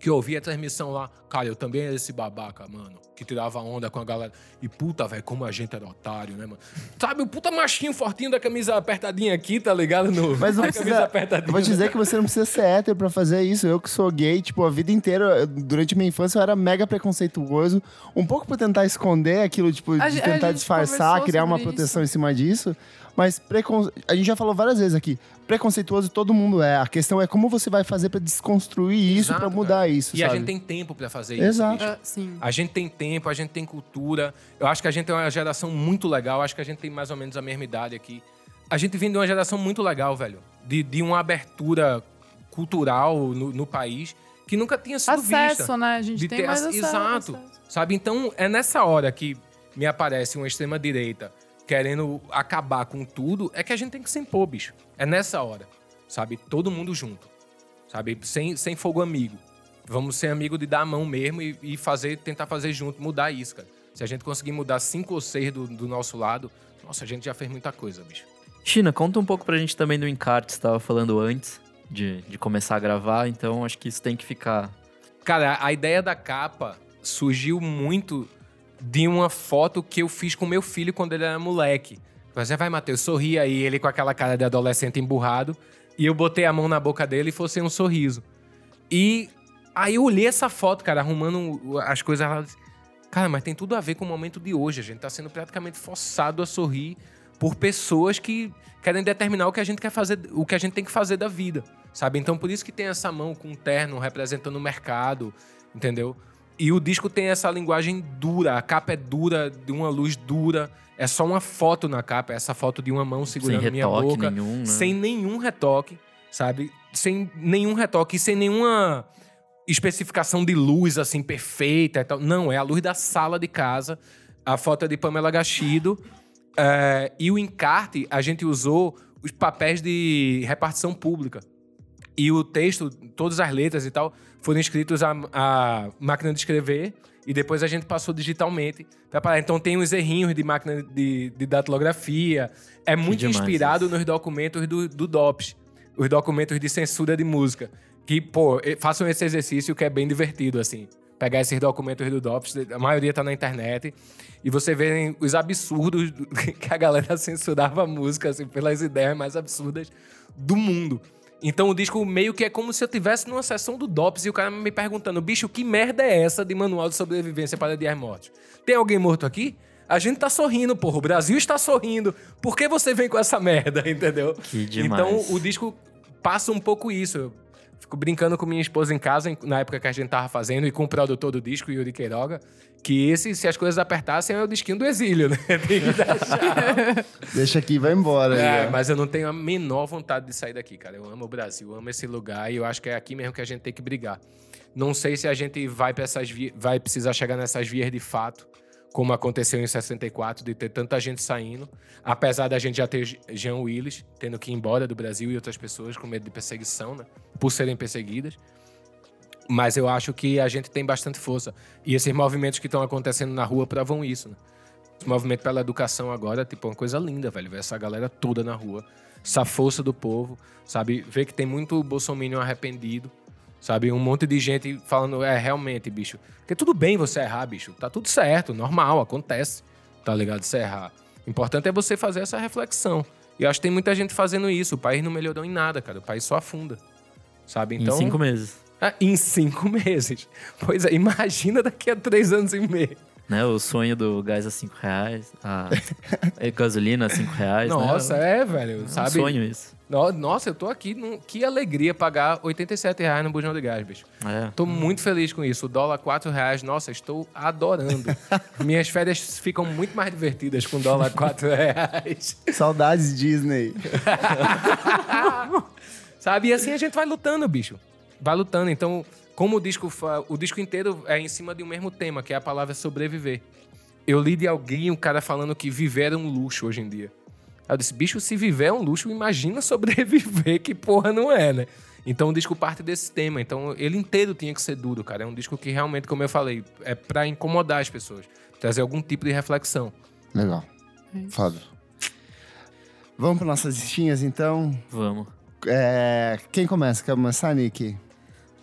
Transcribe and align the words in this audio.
que 0.03 0.09
eu 0.09 0.15
ouvi 0.15 0.35
a 0.35 0.41
transmissão 0.41 0.91
lá. 0.91 1.09
Cara, 1.29 1.45
eu 1.47 1.55
também 1.55 1.81
era 1.81 1.95
esse 1.95 2.11
babaca, 2.11 2.67
mano. 2.67 2.99
Que 3.15 3.23
tirava 3.23 3.59
onda 3.59 3.89
com 3.89 3.99
a 3.99 4.03
galera. 4.03 4.33
E 4.61 4.67
puta, 4.67 5.07
velho, 5.07 5.23
como 5.23 5.45
a 5.45 5.51
gente 5.51 5.73
era 5.73 5.85
otário, 5.87 6.35
né, 6.35 6.45
mano? 6.45 6.57
Sabe, 6.99 7.21
o 7.21 7.27
puta 7.27 7.49
machinho 7.51 7.93
fortinho 7.93 8.29
da 8.29 8.37
camisa 8.39 8.75
apertadinha 8.75 9.33
aqui, 9.33 9.61
tá 9.61 9.73
ligado? 9.73 10.11
No, 10.11 10.35
Mas 10.37 10.57
não 10.57 10.63
precisa. 10.63 11.05
apertadinha. 11.05 11.47
Eu 11.47 11.53
vou 11.53 11.61
te 11.61 11.69
dizer 11.69 11.89
que 11.89 11.95
você 11.95 12.17
não 12.17 12.23
precisa 12.23 12.43
ser 12.45 12.63
hétero 12.65 12.97
pra 12.97 13.09
fazer 13.09 13.43
isso. 13.43 13.65
Eu 13.65 13.79
que 13.79 13.89
sou 13.89 14.11
gay, 14.11 14.41
tipo, 14.41 14.65
a 14.65 14.69
vida 14.69 14.91
inteira, 14.91 15.23
eu- 15.39 15.47
durante 15.47 15.95
minha 15.95 16.09
infância, 16.09 16.37
eu 16.37 16.41
era 16.43 16.53
mega 16.55 16.85
preconceituoso. 16.85 17.81
Um 18.13 18.25
pouco 18.25 18.45
por 18.45 18.57
tentar 18.57 18.85
esconder 18.85 19.39
aquilo, 19.41 19.71
tipo, 19.71 19.93
A 19.93 20.09
de 20.09 20.19
tentar 20.21 20.51
disfarçar, 20.51 21.21
criar 21.23 21.45
uma 21.45 21.57
proteção 21.59 22.03
em 22.03 22.07
cima 22.07 22.33
disso. 22.33 22.75
Mas 23.15 23.37
precon... 23.37 23.89
a 24.07 24.15
gente 24.15 24.25
já 24.25 24.35
falou 24.35 24.55
várias 24.55 24.79
vezes 24.79 24.95
aqui. 24.95 25.19
Preconceituoso 25.45 26.09
todo 26.09 26.33
mundo 26.33 26.63
é. 26.63 26.77
A 26.77 26.87
questão 26.87 27.21
é 27.21 27.27
como 27.27 27.47
você 27.47 27.69
vai 27.69 27.83
fazer 27.83 28.09
pra 28.09 28.19
desconstruir 28.19 28.97
isso, 29.17 29.29
Exato, 29.31 29.39
pra 29.41 29.49
mudar 29.49 29.75
cara. 29.75 29.87
isso. 29.89 30.15
E 30.17 30.23
a 30.23 30.27
sabe? 30.27 30.39
gente 30.39 30.47
tem 30.47 30.59
tempo 30.59 30.95
pra 30.95 31.09
fazer 31.09 31.35
isso. 31.35 31.43
Exato. 31.43 31.83
Ah, 31.83 31.97
sim. 32.01 32.35
A 32.41 32.49
gente 32.49 32.71
tem 32.71 32.89
tempo, 32.89 33.29
a 33.29 33.33
gente 33.33 33.49
tem 33.51 33.65
cultura. 33.65 34.33
Eu 34.59 34.65
acho 34.65 34.81
que 34.81 34.87
a 34.87 34.91
gente 34.91 35.11
é 35.11 35.13
uma 35.13 35.29
geração 35.29 35.69
muito 35.69 36.07
legal. 36.07 36.41
Acho 36.41 36.55
que 36.55 36.61
a 36.61 36.65
gente 36.65 36.79
tem 36.79 36.89
mais 36.89 37.11
ou 37.11 37.17
menos 37.17 37.37
a 37.37 37.41
mesma 37.41 37.63
idade 37.63 37.95
aqui. 37.95 38.23
A 38.69 38.77
gente 38.77 38.97
vem 38.97 39.11
de 39.11 39.17
uma 39.17 39.27
geração 39.27 39.57
muito 39.59 39.83
legal, 39.83 40.15
velho. 40.15 40.39
De, 40.65 40.81
de 40.81 41.01
uma 41.03 41.19
abertura 41.19 42.01
cultural 42.49 43.17
no, 43.29 43.51
no 43.51 43.65
país 43.67 44.15
que 44.47 44.57
nunca 44.57 44.77
tinha 44.77 44.97
sido 44.99 45.13
Acesso, 45.19 45.57
vista. 45.57 45.77
né? 45.77 45.95
A 45.97 46.01
gente 46.01 46.17
De 46.19 46.27
tem 46.27 46.39
ter 46.39 46.47
mais 46.47 46.61
ac- 46.61 46.69
acesso. 46.69 46.85
Exato. 46.87 47.35
acesso. 47.35 47.61
Sabe? 47.69 47.95
Então, 47.95 48.31
é 48.37 48.47
nessa 48.49 48.83
hora 48.83 49.11
que 49.11 49.35
me 49.75 49.85
aparece 49.85 50.37
uma 50.37 50.47
extrema-direita 50.47 51.31
querendo 51.67 52.21
acabar 52.29 52.85
com 52.85 53.05
tudo, 53.05 53.51
é 53.53 53.63
que 53.63 53.73
a 53.73 53.75
gente 53.75 53.91
tem 53.91 54.03
que 54.03 54.09
se 54.09 54.19
impor, 54.19 54.47
bicho. 54.47 54.73
É 54.97 55.05
nessa 55.05 55.41
hora. 55.41 55.67
Sabe? 56.07 56.37
Todo 56.37 56.69
mundo 56.69 56.93
junto. 56.93 57.27
Sabe? 57.87 58.17
Sem, 58.21 58.55
sem 58.55 58.75
fogo 58.75 59.01
amigo. 59.01 59.37
Vamos 59.85 60.15
ser 60.15 60.27
amigo 60.27 60.57
de 60.57 60.65
dar 60.65 60.81
a 60.81 60.85
mão 60.85 61.05
mesmo 61.05 61.41
e, 61.41 61.57
e 61.61 61.77
fazer, 61.77 62.17
tentar 62.17 62.45
fazer 62.45 62.71
junto, 62.71 63.01
mudar 63.01 63.31
isso, 63.31 63.55
cara. 63.55 63.67
Se 63.93 64.03
a 64.03 64.07
gente 64.07 64.23
conseguir 64.23 64.51
mudar 64.51 64.79
cinco 64.79 65.13
ou 65.13 65.21
seis 65.21 65.51
do, 65.51 65.67
do 65.67 65.87
nosso 65.87 66.17
lado, 66.17 66.49
nossa, 66.83 67.03
a 67.03 67.07
gente 67.07 67.25
já 67.25 67.33
fez 67.33 67.49
muita 67.49 67.71
coisa, 67.71 68.03
bicho. 68.03 68.25
China, 68.63 68.93
conta 68.93 69.19
um 69.19 69.25
pouco 69.25 69.45
pra 69.45 69.57
gente 69.57 69.75
também 69.75 69.99
do 69.99 70.07
encarte, 70.07 70.53
você 70.53 70.59
tava 70.59 70.79
falando 70.79 71.19
antes 71.19 71.59
de, 71.91 72.21
de 72.21 72.37
começar 72.37 72.77
a 72.77 72.79
gravar, 72.79 73.27
então 73.27 73.63
acho 73.65 73.77
que 73.77 73.87
isso 73.87 74.01
tem 74.01 74.15
que 74.15 74.25
ficar. 74.25 74.71
Cara, 75.23 75.57
a 75.61 75.71
ideia 75.71 76.01
da 76.01 76.15
capa 76.15 76.77
surgiu 77.01 77.59
muito 77.59 78.27
de 78.85 79.07
uma 79.07 79.29
foto 79.29 79.81
que 79.81 80.01
eu 80.01 80.09
fiz 80.09 80.35
com 80.35 80.45
meu 80.45 80.61
filho 80.61 80.93
quando 80.93 81.13
ele 81.13 81.23
era 81.23 81.39
moleque. 81.39 81.99
Você 82.35 82.57
vai, 82.57 82.69
Matheus, 82.69 82.99
sorri 82.99 83.39
aí, 83.39 83.63
ele 83.63 83.79
com 83.79 83.87
aquela 83.87 84.13
cara 84.13 84.35
de 84.35 84.43
adolescente 84.43 84.99
emburrado. 84.99 85.55
E 85.97 86.05
eu 86.05 86.13
botei 86.13 86.43
a 86.43 86.51
mão 86.51 86.67
na 86.67 86.79
boca 86.79 87.07
dele 87.07 87.29
e 87.29 87.31
fosse 87.31 87.61
um 87.61 87.69
sorriso. 87.69 88.21
E 88.91 89.29
aí 89.73 89.95
eu 89.95 90.03
olhei 90.03 90.27
essa 90.27 90.49
foto, 90.49 90.83
cara, 90.83 90.99
arrumando 90.99 91.79
as 91.79 92.01
coisas 92.01 92.27
lá. 92.27 92.43
Cara, 93.09 93.29
mas 93.29 93.43
tem 93.43 93.55
tudo 93.55 93.73
a 93.75 93.79
ver 93.79 93.95
com 93.95 94.03
o 94.03 94.07
momento 94.07 94.37
de 94.39 94.53
hoje. 94.53 94.81
A 94.81 94.83
gente 94.83 94.99
tá 94.99 95.09
sendo 95.09 95.29
praticamente 95.29 95.77
forçado 95.77 96.41
a 96.41 96.45
sorrir 96.45 96.97
por 97.39 97.55
pessoas 97.55 98.19
que 98.19 98.51
querem 98.81 99.01
determinar 99.01 99.47
o 99.47 99.53
que 99.53 99.61
a 99.61 99.63
gente 99.63 99.79
quer 99.79 99.91
fazer, 99.91 100.19
o 100.31 100.45
que 100.45 100.55
a 100.55 100.57
gente 100.57 100.73
tem 100.73 100.83
que 100.83 100.91
fazer 100.91 101.15
da 101.15 101.29
vida, 101.29 101.63
sabe? 101.93 102.19
Então 102.19 102.37
por 102.37 102.51
isso 102.51 102.65
que 102.65 102.71
tem 102.71 102.87
essa 102.87 103.11
mão 103.13 103.33
com 103.33 103.49
um 103.49 103.55
terno 103.55 103.97
representando 103.97 104.57
o 104.57 104.59
mercado, 104.59 105.33
entendeu? 105.73 106.17
E 106.57 106.71
o 106.71 106.79
disco 106.79 107.09
tem 107.09 107.25
essa 107.25 107.49
linguagem 107.49 108.03
dura, 108.19 108.57
a 108.57 108.61
capa 108.61 108.93
é 108.93 108.95
dura, 108.95 109.49
de 109.49 109.71
uma 109.71 109.89
luz 109.89 110.15
dura. 110.15 110.71
É 110.97 111.07
só 111.07 111.25
uma 111.25 111.39
foto 111.39 111.89
na 111.89 112.03
capa, 112.03 112.33
é 112.33 112.35
essa 112.35 112.53
foto 112.53 112.81
de 112.81 112.91
uma 112.91 113.03
mão 113.03 113.25
Sem 113.25 113.41
segurando 113.41 113.71
minha 113.71 113.85
retoque 113.85 114.07
boca 114.07 114.29
nenhum, 114.29 114.57
né? 114.57 114.65
sem 114.65 114.93
nenhum 114.93 115.37
retoque, 115.37 115.97
sabe? 116.31 116.71
Sem 116.93 117.31
nenhum 117.35 117.73
retoque, 117.73 118.19
sem 118.19 118.35
nenhuma 118.35 119.03
especificação 119.67 120.45
de 120.45 120.53
luz 120.53 120.97
assim 120.99 121.23
perfeita 121.23 122.01
e 122.01 122.03
tal. 122.03 122.19
Não, 122.19 122.51
é 122.51 122.57
a 122.57 122.61
luz 122.61 122.81
da 122.81 122.93
sala 122.93 123.39
de 123.39 123.47
casa. 123.47 123.97
A 124.45 124.55
foto 124.57 124.85
é 124.85 124.87
de 124.87 124.97
Pamela 124.97 125.31
Gachido. 125.31 125.97
é, 126.55 127.11
e 127.19 127.31
o 127.31 127.39
encarte, 127.39 128.05
a 128.11 128.21
gente 128.21 128.45
usou 128.45 128.95
os 129.23 129.31
papéis 129.31 129.81
de 129.81 130.43
repartição 130.45 130.93
pública. 130.93 131.39
E 132.15 132.31
o 132.31 132.43
texto, 132.43 132.89
todas 133.15 133.39
as 133.39 133.51
letras 133.51 133.85
e 133.85 133.91
tal, 133.91 134.13
foram 134.43 134.59
escritos 134.59 135.01
à, 135.01 135.11
à 135.33 135.89
máquina 135.99 136.31
de 136.31 136.39
escrever 136.39 136.93
e 137.25 137.33
depois 137.33 137.63
a 137.63 137.67
gente 137.67 137.85
passou 137.85 138.13
digitalmente. 138.13 138.85
pra 139.09 139.19
parar. 139.21 139.39
Então 139.39 139.59
tem 139.59 139.77
uns 139.77 139.91
errinhos 139.93 140.35
de 140.35 140.43
máquina 140.43 140.83
de, 140.83 141.31
de 141.35 141.45
datilografia. 141.45 142.51
É 142.85 142.95
muito 142.95 143.25
inspirado 143.25 143.85
isso. 143.85 143.95
nos 143.95 144.05
documentos 144.05 144.67
do, 144.67 144.87
do 144.89 145.07
DOPS, 145.07 145.55
os 145.97 146.09
documentos 146.09 146.59
de 146.59 146.69
censura 146.69 147.15
de 147.17 147.23
música. 147.23 147.71
Que, 148.05 148.19
pô, 148.19 148.61
façam 148.79 149.07
esse 149.07 149.23
exercício 149.23 149.73
que 149.73 149.85
é 149.85 149.89
bem 149.89 150.05
divertido, 150.07 150.59
assim. 150.59 150.87
Pegar 151.17 151.39
esses 151.39 151.57
documentos 151.57 152.09
do 152.09 152.19
DOPS, 152.19 152.57
a 152.73 152.77
maioria 152.77 153.13
tá 153.13 153.23
na 153.23 153.31
internet, 153.31 153.93
e 154.43 154.49
você 154.49 154.75
vê 154.75 155.15
os 155.21 155.33
absurdos 155.33 156.11
do- 156.11 156.25
que 156.59 156.73
a 156.73 156.75
galera 156.75 157.15
censurava 157.17 157.83
a 157.83 157.87
música, 157.87 158.27
assim, 158.29 158.45
pelas 158.45 158.81
ideias 158.81 159.15
mais 159.15 159.37
absurdas 159.37 159.89
do 160.35 160.57
mundo. 160.57 160.99
Então 161.43 161.69
o 161.69 161.75
disco 161.75 162.03
meio 162.05 162.33
que 162.33 162.45
é 162.45 162.49
como 162.49 162.71
se 162.71 162.81
eu 162.81 162.87
tivesse 162.87 163.27
numa 163.27 163.43
sessão 163.43 163.77
do 163.77 163.85
DOPS 163.85 164.25
e 164.25 164.29
o 164.29 164.33
cara 164.33 164.49
me 164.49 164.71
perguntando, 164.71 165.21
bicho, 165.21 165.49
que 165.49 165.63
merda 165.63 166.01
é 166.01 166.23
essa 166.23 166.45
de 166.45 166.55
manual 166.55 166.87
de 166.87 166.95
sobrevivência 166.95 167.57
para 167.57 167.75
dias 167.75 167.97
mortos? 167.97 168.31
Tem 168.65 168.75
alguém 168.75 168.97
morto 168.97 169.25
aqui? 169.25 169.57
A 169.87 169.99
gente 169.99 170.17
tá 170.17 170.29
sorrindo, 170.29 170.73
porra. 170.73 170.97
O 170.97 171.01
Brasil 171.01 171.37
está 171.37 171.57
sorrindo. 171.57 172.15
Por 172.41 172.55
que 172.55 172.69
você 172.69 172.93
vem 172.93 173.09
com 173.09 173.19
essa 173.19 173.39
merda, 173.41 173.83
entendeu? 173.89 174.33
Que 174.33 174.65
demais. 174.65 175.01
Então 175.01 175.35
o 175.35 175.39
disco 175.39 175.75
passa 176.21 176.51
um 176.53 176.59
pouco 176.59 176.89
isso. 176.89 177.33
Fico 177.83 177.97
brincando 177.97 178.37
com 178.37 178.45
minha 178.45 178.61
esposa 178.61 178.93
em 178.95 178.97
casa, 178.97 179.37
na 179.43 179.59
época 179.59 179.77
que 179.77 179.85
a 179.87 179.91
gente 179.91 180.07
tava 180.07 180.29
fazendo, 180.29 180.65
e 180.65 180.71
com 180.71 180.85
o 180.85 180.87
produtor 180.87 181.31
do 181.31 181.41
disco, 181.41 181.69
Yuri 181.69 181.91
Queiroga, 181.91 182.39
que 182.81 183.09
esse, 183.09 183.35
se 183.35 183.45
as 183.45 183.57
coisas 183.57 183.77
apertassem, 183.77 184.33
é 184.33 184.41
o 184.41 184.47
disquinho 184.47 184.77
do 184.77 184.85
exílio, 184.85 185.27
né? 185.29 185.37
Deixa 187.33 187.59
aqui 187.59 187.73
e 187.75 187.79
vai 187.79 187.91
embora. 187.93 188.35
É, 188.39 188.69
mas 188.69 188.89
eu 188.89 188.95
não 188.95 189.05
tenho 189.07 189.27
a 189.27 189.33
menor 189.33 189.85
vontade 189.85 190.25
de 190.25 190.33
sair 190.33 190.53
daqui, 190.53 190.77
cara. 190.77 190.95
Eu 190.95 191.05
amo 191.05 191.25
o 191.25 191.27
Brasil, 191.27 191.73
amo 191.75 191.89
esse 191.89 192.07
lugar 192.07 192.51
e 192.51 192.55
eu 192.55 192.65
acho 192.65 192.81
que 192.81 192.89
é 192.89 192.95
aqui 192.95 193.15
mesmo 193.15 193.33
que 193.33 193.41
a 193.41 193.45
gente 193.45 193.61
tem 193.61 193.73
que 193.73 193.81
brigar. 193.81 194.19
Não 194.73 194.93
sei 194.93 195.17
se 195.17 195.27
a 195.27 195.33
gente 195.33 195.67
vai, 195.67 195.93
pra 195.93 196.05
essas 196.05 196.29
vi- 196.29 196.53
vai 196.55 196.79
precisar 196.79 197.11
chegar 197.13 197.35
nessas 197.37 197.67
vias 197.67 197.91
de 197.91 197.99
fato, 197.99 198.47
como 198.93 199.11
aconteceu 199.11 199.59
em 199.59 199.65
64, 199.65 200.45
de 200.45 200.53
ter 200.53 200.69
tanta 200.69 200.99
gente 200.99 201.21
saindo. 201.21 201.67
Apesar 202.03 202.47
da 202.47 202.59
gente 202.59 202.77
já 202.77 202.87
ter 202.87 203.19
Jean 203.31 203.55
Willis 203.55 204.05
tendo 204.19 204.37
que 204.37 204.51
ir 204.51 204.53
embora 204.53 204.87
do 204.87 204.93
Brasil 204.93 205.31
e 205.31 205.35
outras 205.35 205.57
pessoas 205.57 205.97
com 205.97 206.05
medo 206.05 206.23
de 206.23 206.29
perseguição, 206.29 206.95
né? 206.95 207.03
Por 207.39 207.51
serem 207.51 207.75
perseguidas. 207.75 208.37
Mas 209.49 209.75
eu 209.75 209.89
acho 209.89 210.13
que 210.13 210.39
a 210.39 210.47
gente 210.47 210.69
tem 210.69 210.85
bastante 210.85 211.17
força. 211.17 211.55
E 211.83 211.95
esses 211.95 212.13
movimentos 212.13 212.59
que 212.59 212.67
estão 212.67 212.83
acontecendo 212.83 213.33
na 213.33 213.43
rua 213.43 213.65
provam 213.65 214.05
isso, 214.05 214.29
né? 214.29 214.35
Esse 214.99 215.09
movimento 215.09 215.41
pela 215.41 215.61
educação 215.61 216.11
agora, 216.11 216.45
tipo, 216.45 216.67
é 216.67 216.69
uma 216.69 216.75
coisa 216.75 216.99
linda, 216.99 217.31
velho. 217.31 217.49
Ver 217.49 217.59
essa 217.59 217.77
galera 217.79 218.07
toda 218.07 218.43
na 218.43 218.53
rua. 218.53 218.85
Essa 219.25 219.43
força 219.43 219.81
do 219.81 219.93
povo, 219.93 220.37
sabe? 220.65 221.01
Ver 221.01 221.25
que 221.25 221.33
tem 221.33 221.47
muito 221.47 221.83
bolsominion 221.83 222.39
arrependido, 222.39 223.11
sabe? 223.63 223.93
Um 223.93 223.97
monte 223.99 224.27
de 224.27 224.37
gente 224.41 224.77
falando, 224.85 225.23
é, 225.23 225.37
realmente, 225.37 225.89
bicho. 225.89 226.19
Porque 226.39 226.53
tudo 226.53 226.73
bem 226.73 226.97
você 226.97 227.21
errar, 227.21 227.45
bicho. 227.45 227.71
Tá 227.79 227.89
tudo 227.89 228.09
certo, 228.09 228.53
normal, 228.53 228.99
acontece. 228.99 229.63
Tá 230.03 230.13
ligado? 230.13 230.43
Você 230.43 230.57
errar. 230.57 230.91
O 231.25 231.29
importante 231.29 231.69
é 231.69 231.71
você 231.71 231.95
fazer 231.95 232.19
essa 232.19 232.37
reflexão. 232.37 233.05
E 233.39 233.43
eu 233.43 233.49
acho 233.49 233.59
que 233.59 233.63
tem 233.63 233.71
muita 233.71 233.95
gente 233.95 234.13
fazendo 234.13 234.49
isso. 234.49 234.75
O 234.75 234.77
país 234.77 235.01
não 235.01 235.09
melhorou 235.09 235.45
em 235.45 235.49
nada, 235.49 235.81
cara. 235.81 235.99
O 235.99 236.01
país 236.01 236.25
só 236.25 236.35
afunda. 236.35 236.77
Sabe? 237.47 237.75
Então, 237.77 237.95
Em 237.95 237.99
cinco 237.99 238.19
meses. 238.19 238.57
ah, 238.81 238.93
em 238.99 239.15
cinco 239.15 239.69
meses. 239.69 240.27
Pois 240.59 240.83
é, 240.83 240.91
imagina 240.93 241.63
daqui 241.63 241.89
a 241.89 241.95
três 241.95 242.33
anos 242.33 242.53
e 242.53 242.59
meio. 242.59 242.97
Né? 243.29 243.43
O 243.45 243.57
sonho 243.59 243.95
do 243.95 244.21
gás 244.21 244.45
a 244.45 244.51
5 244.51 244.75
reais, 244.81 245.31
a 245.43 245.69
gasolina 246.55 247.05
a 247.07 247.09
5 247.09 247.31
reais. 247.33 247.69
né? 247.69 247.75
Nossa, 247.75 248.15
é, 248.15 248.45
velho. 248.45 248.81
É 248.81 248.83
um 248.83 248.87
sabe? 248.87 249.11
sonho 249.11 249.43
isso. 249.43 249.73
No- 249.89 250.11
Nossa, 250.11 250.49
eu 250.49 250.55
tô 250.55 250.69
aqui. 250.69 250.93
num- 250.95 251.19
Que 251.19 251.43
alegria 251.45 251.93
pagar 251.93 252.39
87 252.41 253.03
reais 253.03 253.23
no 253.23 253.31
bujão 253.31 253.53
de 253.53 253.61
gás, 253.61 253.85
bicho. 253.85 254.05
É. 254.25 254.49
Tô 254.55 254.65
muito 254.65 255.01
feliz 255.01 255.31
com 255.31 255.43
isso. 255.43 255.67
O 255.67 255.69
dólar 255.69 255.97
4 255.99 256.31
reais, 256.31 256.63
nossa, 256.63 256.91
estou 256.91 257.27
adorando. 257.33 258.03
Minhas 258.63 258.89
férias 258.89 259.39
ficam 259.39 259.65
muito 259.65 259.95
mais 259.95 260.09
divertidas 260.11 260.65
com 260.65 260.79
dólar 260.79 261.11
4 261.11 261.47
reais. 261.49 262.41
Saudades 262.51 263.17
Disney. 263.17 263.73
Sabe? 266.19 266.49
E 266.49 266.53
assim 266.53 266.71
a 266.71 266.77
gente 266.77 266.93
vai 266.93 267.05
lutando, 267.05 267.47
bicho. 267.47 267.79
Vai 268.21 268.35
lutando. 268.35 268.69
Então, 268.69 269.05
como 269.35 269.57
o 269.57 269.59
disco, 269.59 269.91
o 270.29 270.37
disco 270.37 270.59
inteiro 270.59 271.03
é 271.07 271.19
em 271.19 271.27
cima 271.27 271.55
de 271.55 271.63
um 271.63 271.67
mesmo 271.67 271.89
tema, 271.89 272.21
que 272.21 272.33
é 272.33 272.35
a 272.35 272.41
palavra 272.41 272.73
sobreviver. 272.73 273.41
Eu 274.05 274.21
li 274.21 274.35
de 274.35 274.47
alguém, 274.47 274.91
um 274.91 274.95
cara 274.95 275.21
falando 275.21 275.55
que 275.55 275.69
viver 275.69 276.13
é 276.13 276.17
um 276.17 276.27
luxo 276.27 276.67
hoje 276.67 276.81
em 276.81 276.89
dia. 276.89 277.11
Aí 277.67 277.73
Eu 277.73 277.77
disse, 277.77 277.93
bicho, 277.93 278.19
se 278.19 278.35
viver 278.35 278.65
é 278.65 278.73
um 278.73 278.81
luxo, 278.81 279.09
imagina 279.09 279.61
sobreviver, 279.63 280.61
que 280.61 280.75
porra 280.75 281.11
não 281.13 281.31
é, 281.31 281.53
né? 281.53 281.67
Então 282.05 282.29
o 282.29 282.33
disco 282.33 282.55
parte 282.55 282.83
desse 282.83 283.11
tema. 283.11 283.41
Então 283.41 283.73
ele 283.77 283.97
inteiro 283.97 284.33
tinha 284.33 284.53
que 284.53 284.61
ser 284.61 284.75
duro, 284.75 285.03
cara. 285.03 285.23
É 285.23 285.25
um 285.25 285.33
disco 285.33 285.57
que 285.57 285.71
realmente, 285.71 286.07
como 286.07 286.21
eu 286.21 286.29
falei, 286.29 286.63
é 286.83 286.93
pra 286.93 287.25
incomodar 287.25 287.81
as 287.81 287.89
pessoas. 287.89 288.25
Trazer 288.59 288.81
algum 288.81 289.01
tipo 289.01 289.25
de 289.25 289.31
reflexão. 289.31 289.91
Legal. 290.33 290.63
É. 291.15 291.29
Foda. 291.29 291.61
Vamos 293.17 293.37
para 293.37 293.47
nossas 293.47 293.75
listinhas, 293.75 294.21
então. 294.21 294.77
Vamos. 294.89 295.27
É, 295.65 296.37
Quem 296.51 296.67
começa? 296.67 297.03
Quer 297.03 297.11
começar, 297.11 297.55
Nick? 297.55 297.95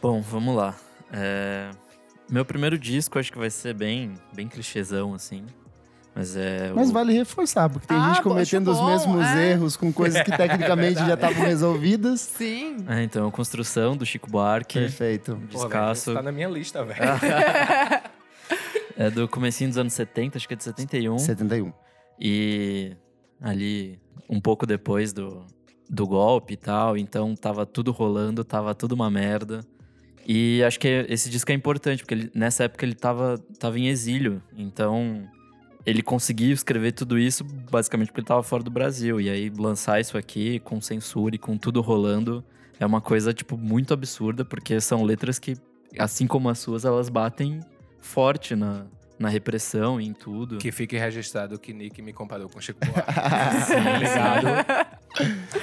Bom, 0.00 0.20
vamos 0.20 0.56
lá. 0.56 0.74
É, 1.12 1.70
Meu 2.30 2.44
primeiro 2.44 2.78
disco 2.78 3.18
acho 3.18 3.32
que 3.32 3.38
vai 3.38 3.50
ser 3.50 3.74
bem, 3.74 4.14
bem 4.32 4.46
clichêzão, 4.48 5.14
assim. 5.14 5.44
Mas 6.14 6.36
é. 6.36 6.72
Mas 6.74 6.90
o- 6.90 6.92
vale 6.92 7.12
reforçar, 7.12 7.68
porque 7.68 7.86
tem 7.86 7.96
Ah, 7.96 8.08
gente 8.08 8.22
pô, 8.22 8.30
cometendo 8.30 8.68
os 8.70 8.80
mesmos 8.84 9.26
é. 9.26 9.50
erros 9.52 9.76
com 9.76 9.92
coisas 9.92 10.22
que 10.22 10.36
tecnicamente 10.36 10.98
já 10.98 11.14
estavam 11.14 11.42
resolvidas. 11.44 12.20
Sim. 12.20 12.76
É, 12.88 13.02
então, 13.02 13.30
construção 13.30 13.96
do 13.96 14.04
Chico 14.06 14.28
Buarque. 14.30 14.78
Perfeito. 14.78 15.36
Descasso. 15.48 16.10
isso 16.10 16.14
tá 16.14 16.22
na 16.22 16.32
minha 16.32 16.48
lista, 16.48 16.84
velho. 16.84 17.00
É 18.96 19.08
do 19.08 19.26
comecinho 19.28 19.70
dos 19.70 19.78
anos 19.78 19.94
70, 19.94 20.36
acho 20.36 20.46
que 20.46 20.52
é 20.52 20.56
de 20.56 20.64
71. 20.64 21.18
71. 21.18 21.72
E 22.20 22.94
ali, 23.40 23.98
um 24.28 24.38
pouco 24.38 24.66
depois 24.66 25.10
do, 25.12 25.46
do 25.88 26.06
golpe 26.06 26.52
e 26.52 26.56
tal, 26.56 26.98
então 26.98 27.34
tava 27.34 27.64
tudo 27.64 27.92
rolando, 27.92 28.44
tava 28.44 28.74
tudo 28.74 28.92
uma 28.92 29.10
merda. 29.10 29.60
E 30.26 30.62
acho 30.64 30.78
que 30.78 30.88
esse 31.08 31.28
disco 31.30 31.50
é 31.50 31.54
importante, 31.54 32.02
porque 32.02 32.14
ele- 32.14 32.30
nessa 32.34 32.64
época 32.64 32.84
ele 32.84 32.94
tava, 32.94 33.38
tava 33.58 33.78
em 33.78 33.88
exílio, 33.88 34.42
então 34.56 35.26
ele 35.86 36.02
conseguiu 36.02 36.52
escrever 36.52 36.92
tudo 36.92 37.18
isso 37.18 37.42
basicamente 37.70 38.08
porque 38.08 38.20
ele 38.20 38.26
tava 38.26 38.42
fora 38.42 38.62
do 38.62 38.70
Brasil. 38.70 39.20
E 39.20 39.28
aí 39.30 39.50
lançar 39.50 40.00
isso 40.00 40.16
aqui 40.18 40.60
com 40.60 40.80
censura 40.80 41.34
e 41.34 41.38
com 41.38 41.56
tudo 41.56 41.80
rolando 41.80 42.44
é 42.78 42.86
uma 42.86 43.00
coisa, 43.00 43.32
tipo, 43.32 43.56
muito 43.56 43.92
absurda, 43.92 44.44
porque 44.44 44.80
são 44.80 45.02
letras 45.02 45.38
que, 45.38 45.54
assim 45.98 46.26
como 46.26 46.48
as 46.48 46.58
suas, 46.58 46.84
elas 46.84 47.08
batem 47.08 47.60
forte 48.00 48.54
na, 48.54 48.86
na 49.20 49.28
repressão 49.28 50.00
e 50.00 50.06
em 50.06 50.14
tudo. 50.14 50.56
Que 50.56 50.72
fique 50.72 50.96
registrado 50.96 51.58
que 51.58 51.74
Nick 51.74 52.00
me 52.00 52.10
comparou 52.10 52.48
com 52.48 52.58
Chico 52.58 52.80
Buarque. 52.86 53.12
Sim, 53.66 53.98
ligado? 53.98 54.46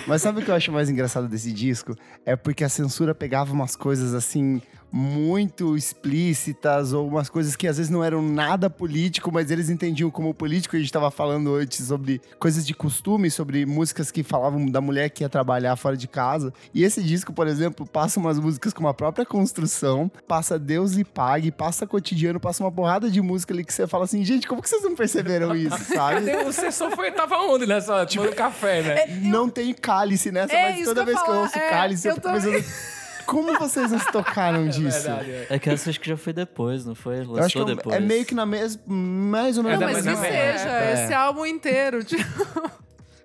Mas 0.06 0.22
sabe 0.22 0.42
o 0.42 0.46
que 0.46 0.52
eu 0.52 0.56
acho 0.56 0.72
mais 0.72 0.92
engraçado 0.92 1.28
desse 1.28 1.52
disco? 1.52 1.96
É 2.24 2.36
porque 2.36 2.64
a 2.64 2.70
censura 2.70 3.16
pegava 3.16 3.52
umas 3.52 3.76
coisas 3.76 4.14
assim 4.14 4.62
muito 4.98 5.77
explícitas 5.77 6.92
ou 6.92 7.08
umas 7.08 7.30
coisas 7.30 7.56
que 7.56 7.68
às 7.68 7.77
vezes 7.77 7.92
não 7.92 8.04
eram 8.04 8.20
nada 8.20 8.68
político, 8.68 9.32
mas 9.32 9.51
eles 9.51 9.70
entendiam 9.70 10.10
como 10.10 10.34
político. 10.34 10.75
A 10.75 10.80
gente 10.80 10.88
estava 10.88 11.12
falando 11.12 11.54
antes 11.54 11.86
sobre 11.86 12.20
coisas 12.39 12.66
de 12.66 12.74
costume, 12.74 13.30
sobre 13.30 13.63
músicas 13.63 14.10
que 14.10 14.24
falavam 14.24 14.66
da 14.66 14.82
mulher 14.82 15.12
que 15.12 15.24
ia 15.24 15.30
trabalhar 15.30 15.75
fora 15.75 15.96
de 15.96 16.08
casa. 16.08 16.51
E 16.74 16.84
esse 16.84 17.04
disco, 17.04 17.32
por 17.32 17.46
exemplo, 17.46 17.86
passa 17.86 18.20
umas 18.20 18.39
músicas 18.39 18.74
com 18.74 18.80
uma 18.80 18.94
própria 18.94 19.24
construção, 19.24 20.12
passa 20.27 20.58
Deus 20.58 20.98
e 20.98 21.04
Pague, 21.04 21.51
passa 21.51 21.86
cotidiano, 21.86 22.39
passa 22.39 22.63
uma 22.63 22.72
porrada 22.72 23.10
de 23.10 23.22
música 23.22 23.54
ali 23.54 23.63
que 23.63 23.74
você 23.74 23.86
fala 23.86 24.06
assim, 24.06 24.25
gente, 24.25 24.48
como 24.48 24.64
que 24.64 24.70
vocês 24.70 24.81
não 24.81 24.96
perceberam 24.96 25.53
isso, 25.55 25.77
sabe? 25.94 26.25
Cadê 26.25 26.44
você 26.44 26.72
só 26.72 26.90
foi, 26.90 27.12
tava 27.12 27.38
onde 27.38 27.68
nessa? 27.68 28.03
Tomando 28.07 28.36
café, 28.36 28.81
né? 28.81 29.05
Não 29.27 29.48
tem 29.48 29.74
cálice 29.74 30.31
nessa, 30.31 30.53
É 30.53 30.72
mas 30.72 30.86
toda 30.86 31.03
que 31.03 31.12
eu 31.12 31.14
vez 31.14 31.22
que 31.22 31.29
eu 31.29 31.36
ouço 31.36 31.57
é, 31.57 31.70
cálice, 31.70 32.07
eu, 32.07 32.12
eu 32.12 32.16
fico 32.16 32.31
pensando. 32.31 32.88
Como 33.27 33.59
vocês 33.59 33.92
não 33.92 34.00
se 34.00 34.11
tocaram 34.11 34.66
disso? 34.70 35.03
Verdade, 35.03 35.31
é. 35.31 35.48
É 35.51 35.59
que 35.59 35.70
essa 35.70 35.90
acho 35.90 36.00
que 36.00 36.09
já 36.09 36.18
foi 36.18 36.33
depois, 36.33 36.85
não 36.85 36.96
foi? 36.96 37.18
Lançou 37.20 37.37
eu 37.37 37.44
acho 37.44 37.53
que 37.53 37.61
é- 37.72 37.75
depois. 37.75 37.96
é 37.96 38.00
meio 38.00 38.25
que 38.25 38.33
na 38.33 38.46
mesma. 38.46 38.81
Mais 38.87 39.57
ou 39.57 39.63
menos 39.63 39.81
É 39.81 39.85
Não, 39.85 39.94
mas 39.94 40.05
que 40.05 40.16
seja, 40.16 40.70
é. 40.70 41.03
esse 41.03 41.13
álbum 41.13 41.46
inteiro. 41.46 42.03
Tipo, 42.03 42.72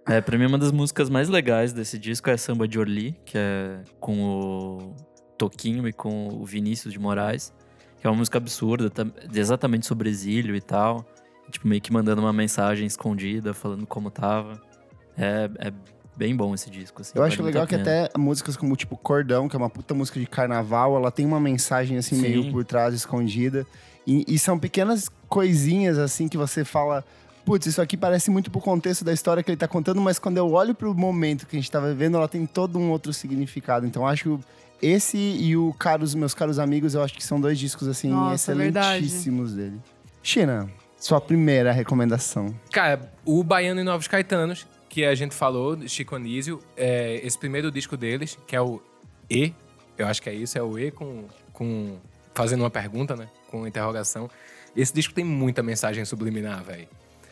É, 0.06 0.20
pra 0.20 0.36
mim, 0.36 0.46
uma 0.46 0.58
das 0.58 0.72
músicas 0.72 1.08
mais 1.08 1.28
legais 1.28 1.72
desse 1.72 1.96
disco 1.98 2.28
é 2.28 2.36
Samba 2.36 2.66
de 2.66 2.78
Orly, 2.78 3.16
que 3.24 3.38
é 3.38 3.80
com 4.00 4.20
o 4.20 4.96
Toquinho 5.38 5.86
e 5.86 5.92
com 5.92 6.28
o 6.28 6.44
Vinícius 6.44 6.92
de 6.92 6.98
Moraes, 6.98 7.52
que 8.00 8.06
é 8.06 8.10
uma 8.10 8.16
música 8.16 8.36
absurda, 8.38 8.90
tam- 8.90 9.12
exatamente 9.32 9.86
sobre 9.86 10.10
exílio 10.10 10.56
e 10.56 10.60
tal. 10.60 11.06
Tipo, 11.50 11.68
meio 11.68 11.80
que 11.80 11.92
mandando 11.92 12.20
uma 12.20 12.32
mensagem 12.32 12.84
escondida, 12.86 13.54
falando 13.54 13.86
como 13.86 14.10
tava. 14.10 14.60
É, 15.16 15.48
é 15.58 15.72
bem 16.16 16.34
bom 16.34 16.54
esse 16.54 16.70
disco, 16.70 17.00
assim. 17.00 17.12
Eu 17.14 17.22
acho 17.22 17.42
legal 17.42 17.66
que 17.66 17.74
até 17.74 18.08
músicas 18.16 18.56
como 18.56 18.76
tipo 18.76 18.96
Cordão, 18.96 19.48
que 19.48 19.56
é 19.56 19.58
uma 19.58 19.70
puta 19.70 19.94
música 19.94 20.18
de 20.18 20.26
carnaval, 20.26 20.96
ela 20.96 21.10
tem 21.10 21.26
uma 21.26 21.40
mensagem 21.40 21.96
assim 21.98 22.16
Sim. 22.16 22.22
meio 22.22 22.50
por 22.52 22.64
trás, 22.64 22.94
escondida. 22.94 23.66
E, 24.06 24.24
e 24.26 24.38
são 24.38 24.58
pequenas 24.58 25.08
coisinhas 25.28 25.98
assim 25.98 26.28
que 26.28 26.36
você 26.36 26.64
fala. 26.64 27.04
Putz, 27.44 27.66
isso 27.66 27.82
aqui 27.82 27.96
parece 27.96 28.30
muito 28.30 28.52
pro 28.52 28.60
contexto 28.60 29.04
da 29.04 29.12
história 29.12 29.42
que 29.42 29.50
ele 29.50 29.56
tá 29.56 29.66
contando, 29.66 30.00
mas 30.00 30.16
quando 30.16 30.38
eu 30.38 30.52
olho 30.52 30.76
pro 30.76 30.94
momento 30.94 31.44
que 31.44 31.56
a 31.56 31.58
gente 31.58 31.68
tá 31.68 31.80
vivendo, 31.80 32.16
ela 32.16 32.28
tem 32.28 32.46
todo 32.46 32.78
um 32.78 32.90
outro 32.90 33.12
significado. 33.12 33.84
Então 33.84 34.02
eu 34.02 34.08
acho 34.08 34.38
que 34.38 34.86
esse 34.86 35.16
e 35.16 35.56
o 35.56 35.72
Caros, 35.72 36.14
Meus 36.14 36.34
Caros 36.34 36.58
Amigos, 36.58 36.94
eu 36.94 37.02
acho 37.02 37.14
que 37.14 37.24
são 37.24 37.40
dois 37.40 37.58
discos 37.58 37.88
assim 37.88 38.10
Nossa, 38.10 38.52
excelentíssimos 38.52 39.54
dele. 39.54 39.80
China, 40.22 40.68
sua 40.98 41.20
primeira 41.20 41.72
recomendação. 41.72 42.54
Cara, 42.70 43.12
o 43.24 43.42
Baiano 43.42 43.80
e 43.80 43.84
Novos 43.84 44.06
Caetanos, 44.06 44.66
que 44.92 45.06
a 45.06 45.14
gente 45.14 45.34
falou, 45.34 45.88
Chico 45.88 46.14
Anísio, 46.14 46.60
é 46.76 47.18
esse 47.24 47.38
primeiro 47.38 47.70
disco 47.70 47.96
deles, 47.96 48.38
que 48.46 48.54
é 48.54 48.60
o 48.60 48.78
E, 49.30 49.54
eu 49.96 50.06
acho 50.06 50.20
que 50.20 50.28
é 50.28 50.34
isso, 50.34 50.58
é 50.58 50.62
o 50.62 50.78
E 50.78 50.90
com, 50.90 51.24
com 51.50 51.96
fazendo 52.34 52.60
uma 52.60 52.68
pergunta, 52.70 53.16
né? 53.16 53.26
Com 53.50 53.66
interrogação. 53.66 54.28
Esse 54.76 54.92
disco 54.92 55.14
tem 55.14 55.24
muita 55.24 55.62
mensagem 55.62 56.04
subliminar, 56.04 56.62
velho. 56.62 56.86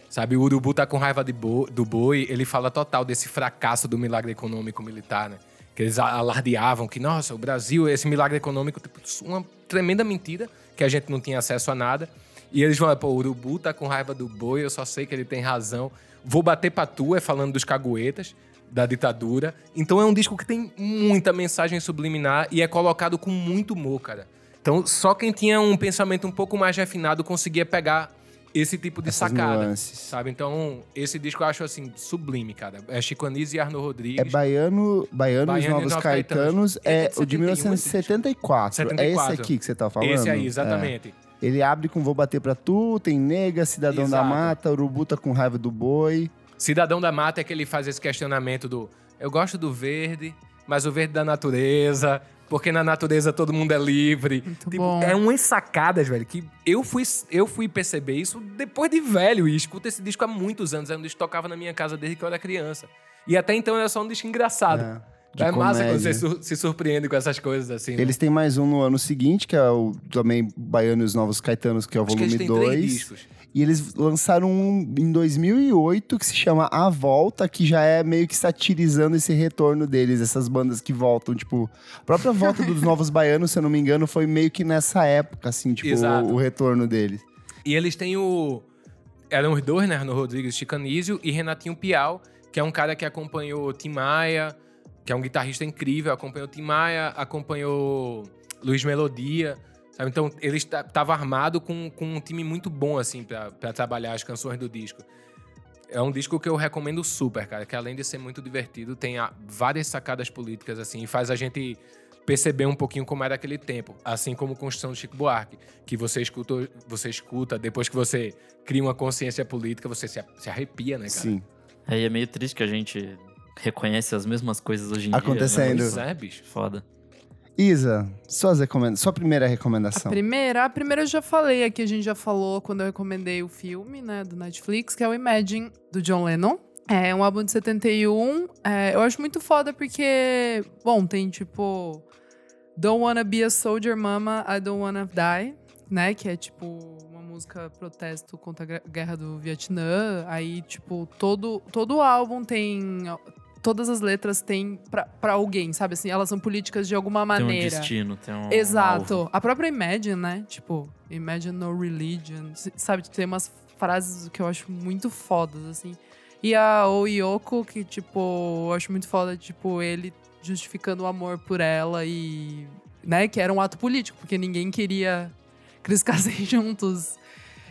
Sabe, 0.09 0.39
o 0.39 0.41
Urubu 0.41 0.73
tá 0.73 0.87
com 0.87 0.97
raiva 0.97 1.23
bo- 1.23 1.69
do 1.71 1.85
boi, 1.85 2.27
ele 2.31 2.47
fala 2.47 2.71
total 2.71 3.05
desse 3.05 3.29
fracasso 3.29 3.87
do 3.87 3.99
milagre 3.99 4.33
econômico 4.33 4.83
militar, 4.83 5.29
né? 5.29 5.37
Que 5.75 5.83
eles 5.83 5.99
alardeavam 5.99 6.89
que, 6.89 6.99
nossa, 6.99 7.35
o 7.35 7.39
Brasil, 7.39 7.87
esse 7.91 8.09
milagre 8.09 8.39
econômico, 8.39 8.81
tipo, 8.81 9.01
uma 9.23 9.45
tremenda 9.69 10.03
mentira, 10.03 10.49
que 10.75 10.83
a 10.83 10.89
gente 10.89 11.11
não 11.11 11.21
tinha 11.21 11.39
acesso 11.39 11.71
a 11.71 11.75
nada. 11.75 12.09
E 12.51 12.65
eles 12.65 12.79
vão, 12.79 12.97
pô, 12.97 13.09
o 13.09 13.17
Urubu 13.17 13.59
tá 13.59 13.75
com 13.75 13.87
raiva 13.87 14.15
do 14.15 14.27
boi, 14.27 14.65
eu 14.65 14.71
só 14.71 14.87
sei 14.87 15.05
que 15.05 15.15
ele 15.15 15.27
tem 15.27 15.43
razão. 15.43 15.93
Vou 16.25 16.43
bater 16.43 16.71
pra 16.71 16.87
tu, 16.87 17.15
é 17.17 17.21
falando 17.21 17.53
dos 17.53 17.65
caguetas, 17.65 18.35
da 18.71 18.87
ditadura. 18.87 19.55
Então 19.75 20.01
é 20.01 20.05
um 20.05 20.15
disco 20.15 20.37
que 20.37 20.45
tem 20.47 20.73
muita 20.77 21.33
mensagem 21.33 21.81
subliminar 21.81 22.47
e 22.51 22.63
é 22.63 22.69
colocado 22.69 23.19
com 23.19 23.31
muito 23.31 23.75
humor, 23.75 24.01
cara. 24.01 24.29
Então 24.61 24.87
só 24.87 25.15
quem 25.15 25.33
tinha 25.33 25.61
um 25.61 25.77
pensamento 25.77 26.27
um 26.27 26.31
pouco 26.31 26.57
mais 26.57 26.77
refinado 26.77 27.25
conseguia 27.25 27.65
pegar 27.65 28.13
esse 28.53 28.77
tipo 28.77 29.01
de 29.01 29.11
Essas 29.11 29.31
sacada. 29.31 29.65
nuances. 29.65 29.99
Sabe? 29.99 30.31
Então, 30.31 30.83
esse 30.95 31.19
disco 31.19 31.43
eu 31.43 31.47
acho 31.47 31.63
assim, 31.63 31.93
sublime, 31.97 32.53
cara. 32.53 32.79
É 32.89 33.01
Chico 33.01 33.25
Anísio 33.27 33.57
e 33.57 33.61
Arno 33.61 33.81
Rodrigues. 33.81 34.19
É 34.19 34.25
Baiano, 34.25 35.07
Baiano, 35.13 35.47
Baiano 35.47 35.53
os 35.53 35.69
Novos 35.69 35.93
Novos 35.93 36.03
Caetanos, 36.03 36.75
Caetanos. 36.75 36.79
É 36.85 37.05
é 37.05 37.11
o 37.17 37.25
de 37.25 37.37
71 37.37 37.53
esse 37.53 37.63
1974. 37.63 38.83
É 38.83 38.89
74. 38.89 39.33
esse 39.33 39.43
aqui 39.43 39.59
que 39.59 39.65
você 39.65 39.75
tá 39.75 39.89
falando? 39.89 40.11
Esse 40.11 40.29
aí, 40.29 40.47
É. 40.49 41.30
Ele 41.43 41.63
abre 41.63 41.89
com 41.89 42.03
Vou 42.03 42.15
Bater 42.15 42.41
Pra 42.41 42.55
Tu, 42.55 43.01
tem 43.01 43.19
Nega, 43.19 43.65
Cidadão 43.65 44.05
da 44.09 44.19
Exato. 44.19 44.29
Mata, 44.29 44.71
Urubu 44.71 45.07
tá 45.07 45.17
com 45.17 45.33
raiva 45.33 45.57
do 45.57 45.71
boi. 45.71 46.31
Cidadão 46.59 47.01
da 47.01 47.11
Mata 47.11 47.41
é 47.41 47.45
que 47.45 47.53
ele 47.53 47.65
faz 47.65 47.87
esse 47.89 48.01
questionamento 48.01 48.69
do 48.69 48.91
eu 49.19 49.31
gosto 49.31 49.57
do 49.59 49.73
verde, 49.73 50.35
mas 50.67 50.87
o 50.87 50.93
verde 50.93 51.13
da 51.15 51.25
natureza, 51.25 52.23
porque 52.49 52.73
na 52.73 52.83
natureza 52.83 53.33
todo 53.33 53.53
mundo 53.53 53.73
é 53.73 53.79
livre. 53.79 54.43
Muito 54.45 54.71
Tipo, 54.71 54.83
bom. 54.83 55.03
É 55.03 55.15
umas 55.15 55.41
sacadas, 55.43 56.09
velho, 56.09 56.25
que 56.27 56.43
eu 56.67 56.83
fui, 56.83 57.03
eu 57.31 57.47
fui 57.47 57.69
perceber 57.69 58.15
isso 58.17 58.41
depois 58.57 58.91
de 58.91 59.01
velho 59.01 59.47
e 59.49 59.55
escuto 59.57 59.89
esse 59.89 60.03
disco 60.03 60.25
há 60.25 60.27
muitos 60.27 60.73
anos. 60.75 60.91
É 60.91 60.97
um 60.97 61.03
disco 61.03 61.17
que 61.17 61.25
tocava 61.25 61.49
na 61.49 61.57
minha 61.57 61.73
casa 61.75 61.97
desde 61.97 62.17
que 62.17 62.23
eu 62.23 62.29
era 62.29 62.39
criança. 62.39 62.87
E 63.27 63.37
até 63.37 63.55
então 63.55 63.77
era 63.77 63.89
só 63.89 64.03
um 64.03 64.09
disco 64.09 64.27
engraçado. 64.27 64.81
É, 64.83 65.03
de 65.35 65.43
É, 65.43 65.51
massa 65.53 65.81
quando 65.85 65.87
comédia. 65.89 65.99
você 65.99 66.15
sur- 66.15 66.39
se 66.43 66.57
surpreende 66.57 67.09
com 67.09 67.17
essas 67.17 67.39
coisas 67.39 67.71
assim. 67.71 67.95
né? 67.97 68.03
Eles 68.03 68.17
têm 68.17 68.29
mais 68.31 68.59
um 68.59 68.67
no 68.67 68.81
ano 68.81 68.99
seguinte, 68.99 69.47
que 69.47 69.55
é 69.57 69.71
o 69.71 69.93
também 70.11 70.49
Baiano 70.57 71.03
e 71.03 71.05
os 71.05 71.15
Novos 71.15 71.41
Caetanos, 71.41 71.87
que 71.87 71.97
é 71.97 72.01
o 72.01 72.05
Acho 72.05 72.17
volume 72.17 72.37
têm 72.39 72.47
três 72.47 72.59
2. 72.61 72.83
discos. 72.93 73.21
E 73.53 73.63
eles 73.63 73.95
lançaram 73.95 74.49
um 74.49 74.81
em 74.97 75.11
2008 75.11 76.19
que 76.19 76.25
se 76.27 76.35
chama 76.37 76.69
A 76.71 76.89
Volta, 76.89 77.49
que 77.49 77.67
já 77.67 77.83
é 77.83 78.03
meio 78.05 78.29
que 78.29 78.37
satirizando 78.37 79.17
esse 79.17 79.33
retorno 79.33 79.89
deles, 79.89 80.21
essas 80.21 80.47
bandas 80.49 80.81
que 80.81 80.93
voltam, 80.93 81.35
tipo, 81.35 81.69
a 81.97 82.05
própria 82.05 82.31
volta 82.33 82.63
dos 82.65 82.81
Novos 82.83 83.11
Baianos, 83.11 83.51
se 83.51 83.59
eu 83.59 83.63
não 83.65 83.71
me 83.71 83.79
engano, 83.79 84.07
foi 84.07 84.25
meio 84.25 84.51
que 84.53 84.63
nessa 84.63 85.05
época, 85.05 85.49
assim, 85.49 85.75
tipo, 85.75 85.89
Exato. 85.89 86.29
o, 86.29 86.35
o 86.35 86.37
retorno 86.37 86.87
deles. 86.87 87.21
E 87.67 87.75
eles 87.75 87.97
têm 87.97 88.17
o. 88.17 88.63
Eram 89.29 89.53
os 89.53 89.63
dois, 89.63 89.89
né? 89.89 89.97
Arno 89.97 90.13
Rodrigues 90.15 90.57
Chicanísio 90.57 91.19
e 91.23 91.31
Renatinho 91.33 91.75
Pial, 91.77 92.23
que 92.53 92.59
é 92.61 92.63
um 92.65 92.71
cara 92.71 92.95
que 92.97 93.05
acompanhou 93.05 93.73
Tim 93.73 93.91
Maia, 93.91 94.57
que 95.05 95.13
é 95.13 95.17
um 95.17 95.21
guitarrista 95.21 95.65
incrível, 95.65 96.13
acompanhou 96.13 96.49
Tim 96.49 96.63
Maia, 96.63 97.09
acompanhou 97.09 98.25
Luiz 98.63 98.85
Melodia. 98.85 99.57
Sabe? 99.93 100.11
Então, 100.11 100.31
ele 100.41 100.57
estava 100.57 101.13
armado 101.13 101.61
com, 101.61 101.91
com 101.91 102.15
um 102.15 102.21
time 102.21 102.45
muito 102.45 102.71
bom, 102.71 102.99
assim, 102.99 103.25
para 103.25 103.73
trabalhar 103.73 104.13
as 104.13 104.23
canções 104.23 104.59
do 104.59 104.69
disco. 104.69 105.03
É 105.89 106.01
um 106.01 106.13
disco 106.13 106.39
que 106.39 106.49
eu 106.49 106.55
recomendo 106.55 107.03
super, 107.03 107.47
cara, 107.47 107.67
que 107.67 107.75
além 107.75 107.97
de 107.97 108.05
ser 108.05 108.19
muito 108.19 108.41
divertido, 108.41 108.95
tem 108.95 109.17
várias 109.47 109.89
sacadas 109.89 110.31
políticas, 110.31 110.79
assim, 110.79 111.03
e 111.03 111.07
faz 111.07 111.31
a 111.31 111.37
gente 111.37 111.77
perceber 112.25 112.67
um 112.67 112.75
pouquinho 112.77 113.05
como 113.05 113.25
era 113.25 113.35
aquele 113.35 113.59
tempo. 113.59 113.97
Assim 114.05 114.35
como 114.35 114.55
Construção 114.55 114.91
do 114.91 114.97
Chico 114.97 115.17
Buarque, 115.17 115.59
que 115.85 115.97
você 115.97 116.23
escuta, 116.23 116.69
você 116.87 117.11
escuta, 117.11 117.59
depois 117.59 117.89
que 117.89 117.97
você 117.97 118.33
cria 118.65 118.83
uma 118.83 118.95
consciência 118.95 119.45
política, 119.45 119.89
você 119.89 120.07
se, 120.07 120.25
se 120.39 120.49
arrepia, 120.49 120.97
né, 120.97 121.09
cara? 121.09 121.21
Sim. 121.21 121.43
É, 121.89 121.99
e 121.99 122.05
é 122.05 122.09
meio 122.09 122.29
triste 122.29 122.55
que 122.55 122.63
a 122.63 122.69
gente 122.69 123.19
reconhece 123.63 124.15
as 124.15 124.27
mesmas 124.27 124.61
coisas 124.61 124.91
hoje 124.91 125.09
em 125.09 125.15
Acontecendo. 125.15 125.77
dia. 125.77 125.91
Pois 125.93 125.97
é, 125.97 126.15
bicho. 126.15 126.45
Foda. 126.45 126.85
Isa, 127.57 128.11
suas 128.27 128.59
recomenda 128.59 128.97
sua 128.97 129.13
primeira 129.13 129.47
recomendação. 129.47 130.11
A 130.11 130.13
primeira, 130.13 130.65
a 130.65 130.71
primeira 130.71 131.03
eu 131.03 131.07
já 131.07 131.21
falei 131.21 131.65
aqui, 131.65 131.83
a 131.83 131.87
gente 131.87 132.03
já 132.03 132.15
falou 132.15 132.61
quando 132.61 132.81
eu 132.81 132.87
recomendei 132.87 133.43
o 133.43 133.49
filme, 133.49 134.01
né, 134.01 134.25
do 134.25 134.35
Netflix, 134.35 134.95
que 134.95 135.05
é 135.05 135.09
o 135.09 135.13
Imagine, 135.13 135.71
do 135.93 136.01
John 136.01 136.25
Lennon. 136.25 136.59
É 136.89 137.15
um 137.15 137.23
álbum 137.23 137.45
de 137.45 137.53
71. 137.53 138.49
É, 138.65 138.95
eu 138.95 139.01
acho 139.03 139.21
muito 139.21 139.41
foda 139.41 139.73
porque, 139.73 140.65
bom, 140.83 141.07
tem 141.07 141.29
tipo 141.29 142.03
Don't 142.77 143.03
Wanna 143.03 143.23
Be 143.23 143.45
a 143.45 143.51
Soldier 143.51 143.97
Mama, 143.97 144.45
I 144.49 144.59
Don't 144.59 144.81
Wanna 144.83 145.05
Die, 145.07 145.55
né, 145.91 146.15
que 146.15 146.29
é 146.29 146.37
tipo 146.37 146.79
uma 147.11 147.21
música 147.21 147.69
protesto 147.79 148.39
contra 148.39 148.65
a 148.65 148.89
guerra 148.89 149.17
do 149.17 149.39
Vietnã. 149.39 150.25
Aí, 150.29 150.63
tipo, 150.63 151.07
todo, 151.19 151.61
todo 151.71 151.97
o 151.97 152.01
álbum 152.01 152.43
tem 152.43 153.05
todas 153.63 153.89
as 153.89 154.01
letras 154.01 154.41
têm 154.41 154.79
para 154.91 155.33
alguém, 155.33 155.73
sabe? 155.73 155.95
Assim, 155.95 156.11
elas 156.11 156.29
são 156.29 156.39
políticas 156.39 156.89
de 156.89 156.95
alguma 156.95 157.25
maneira. 157.25 157.53
Tem 157.53 157.67
um 157.67 157.81
destino, 157.81 158.17
tem 158.17 158.35
um. 158.35 158.53
Exato. 158.53 159.15
alvo. 159.15 159.31
A 159.33 159.41
própria 159.41 159.69
Imagine, 159.69 160.17
né? 160.17 160.45
Tipo, 160.49 160.89
Imagine 161.11 161.57
no 161.57 161.79
religion. 161.79 162.51
Sabe? 162.55 163.09
Tem 163.09 163.25
umas 163.25 163.53
frases 163.79 164.29
que 164.29 164.41
eu 164.41 164.47
acho 164.47 164.71
muito 164.71 165.11
fodas, 165.11 165.65
assim. 165.65 165.93
E 166.43 166.55
a 166.55 166.87
Oyoko, 166.89 167.65
que, 167.65 167.85
tipo, 167.85 168.69
eu 168.69 168.73
acho 168.75 168.91
muito 168.91 169.07
foda, 169.07 169.37
tipo, 169.37 169.83
ele 169.83 170.13
justificando 170.43 171.03
o 171.03 171.07
amor 171.07 171.39
por 171.39 171.61
ela 171.61 172.05
e. 172.05 172.67
né? 173.05 173.29
Que 173.29 173.41
era 173.41 173.53
um 173.53 173.61
ato 173.61 173.79
político, 173.79 174.19
porque 174.19 174.39
ninguém 174.39 174.71
queria 174.71 175.31
que 175.83 175.91
eles 175.91 176.01
ficassem 176.05 176.45
juntos. 176.45 177.19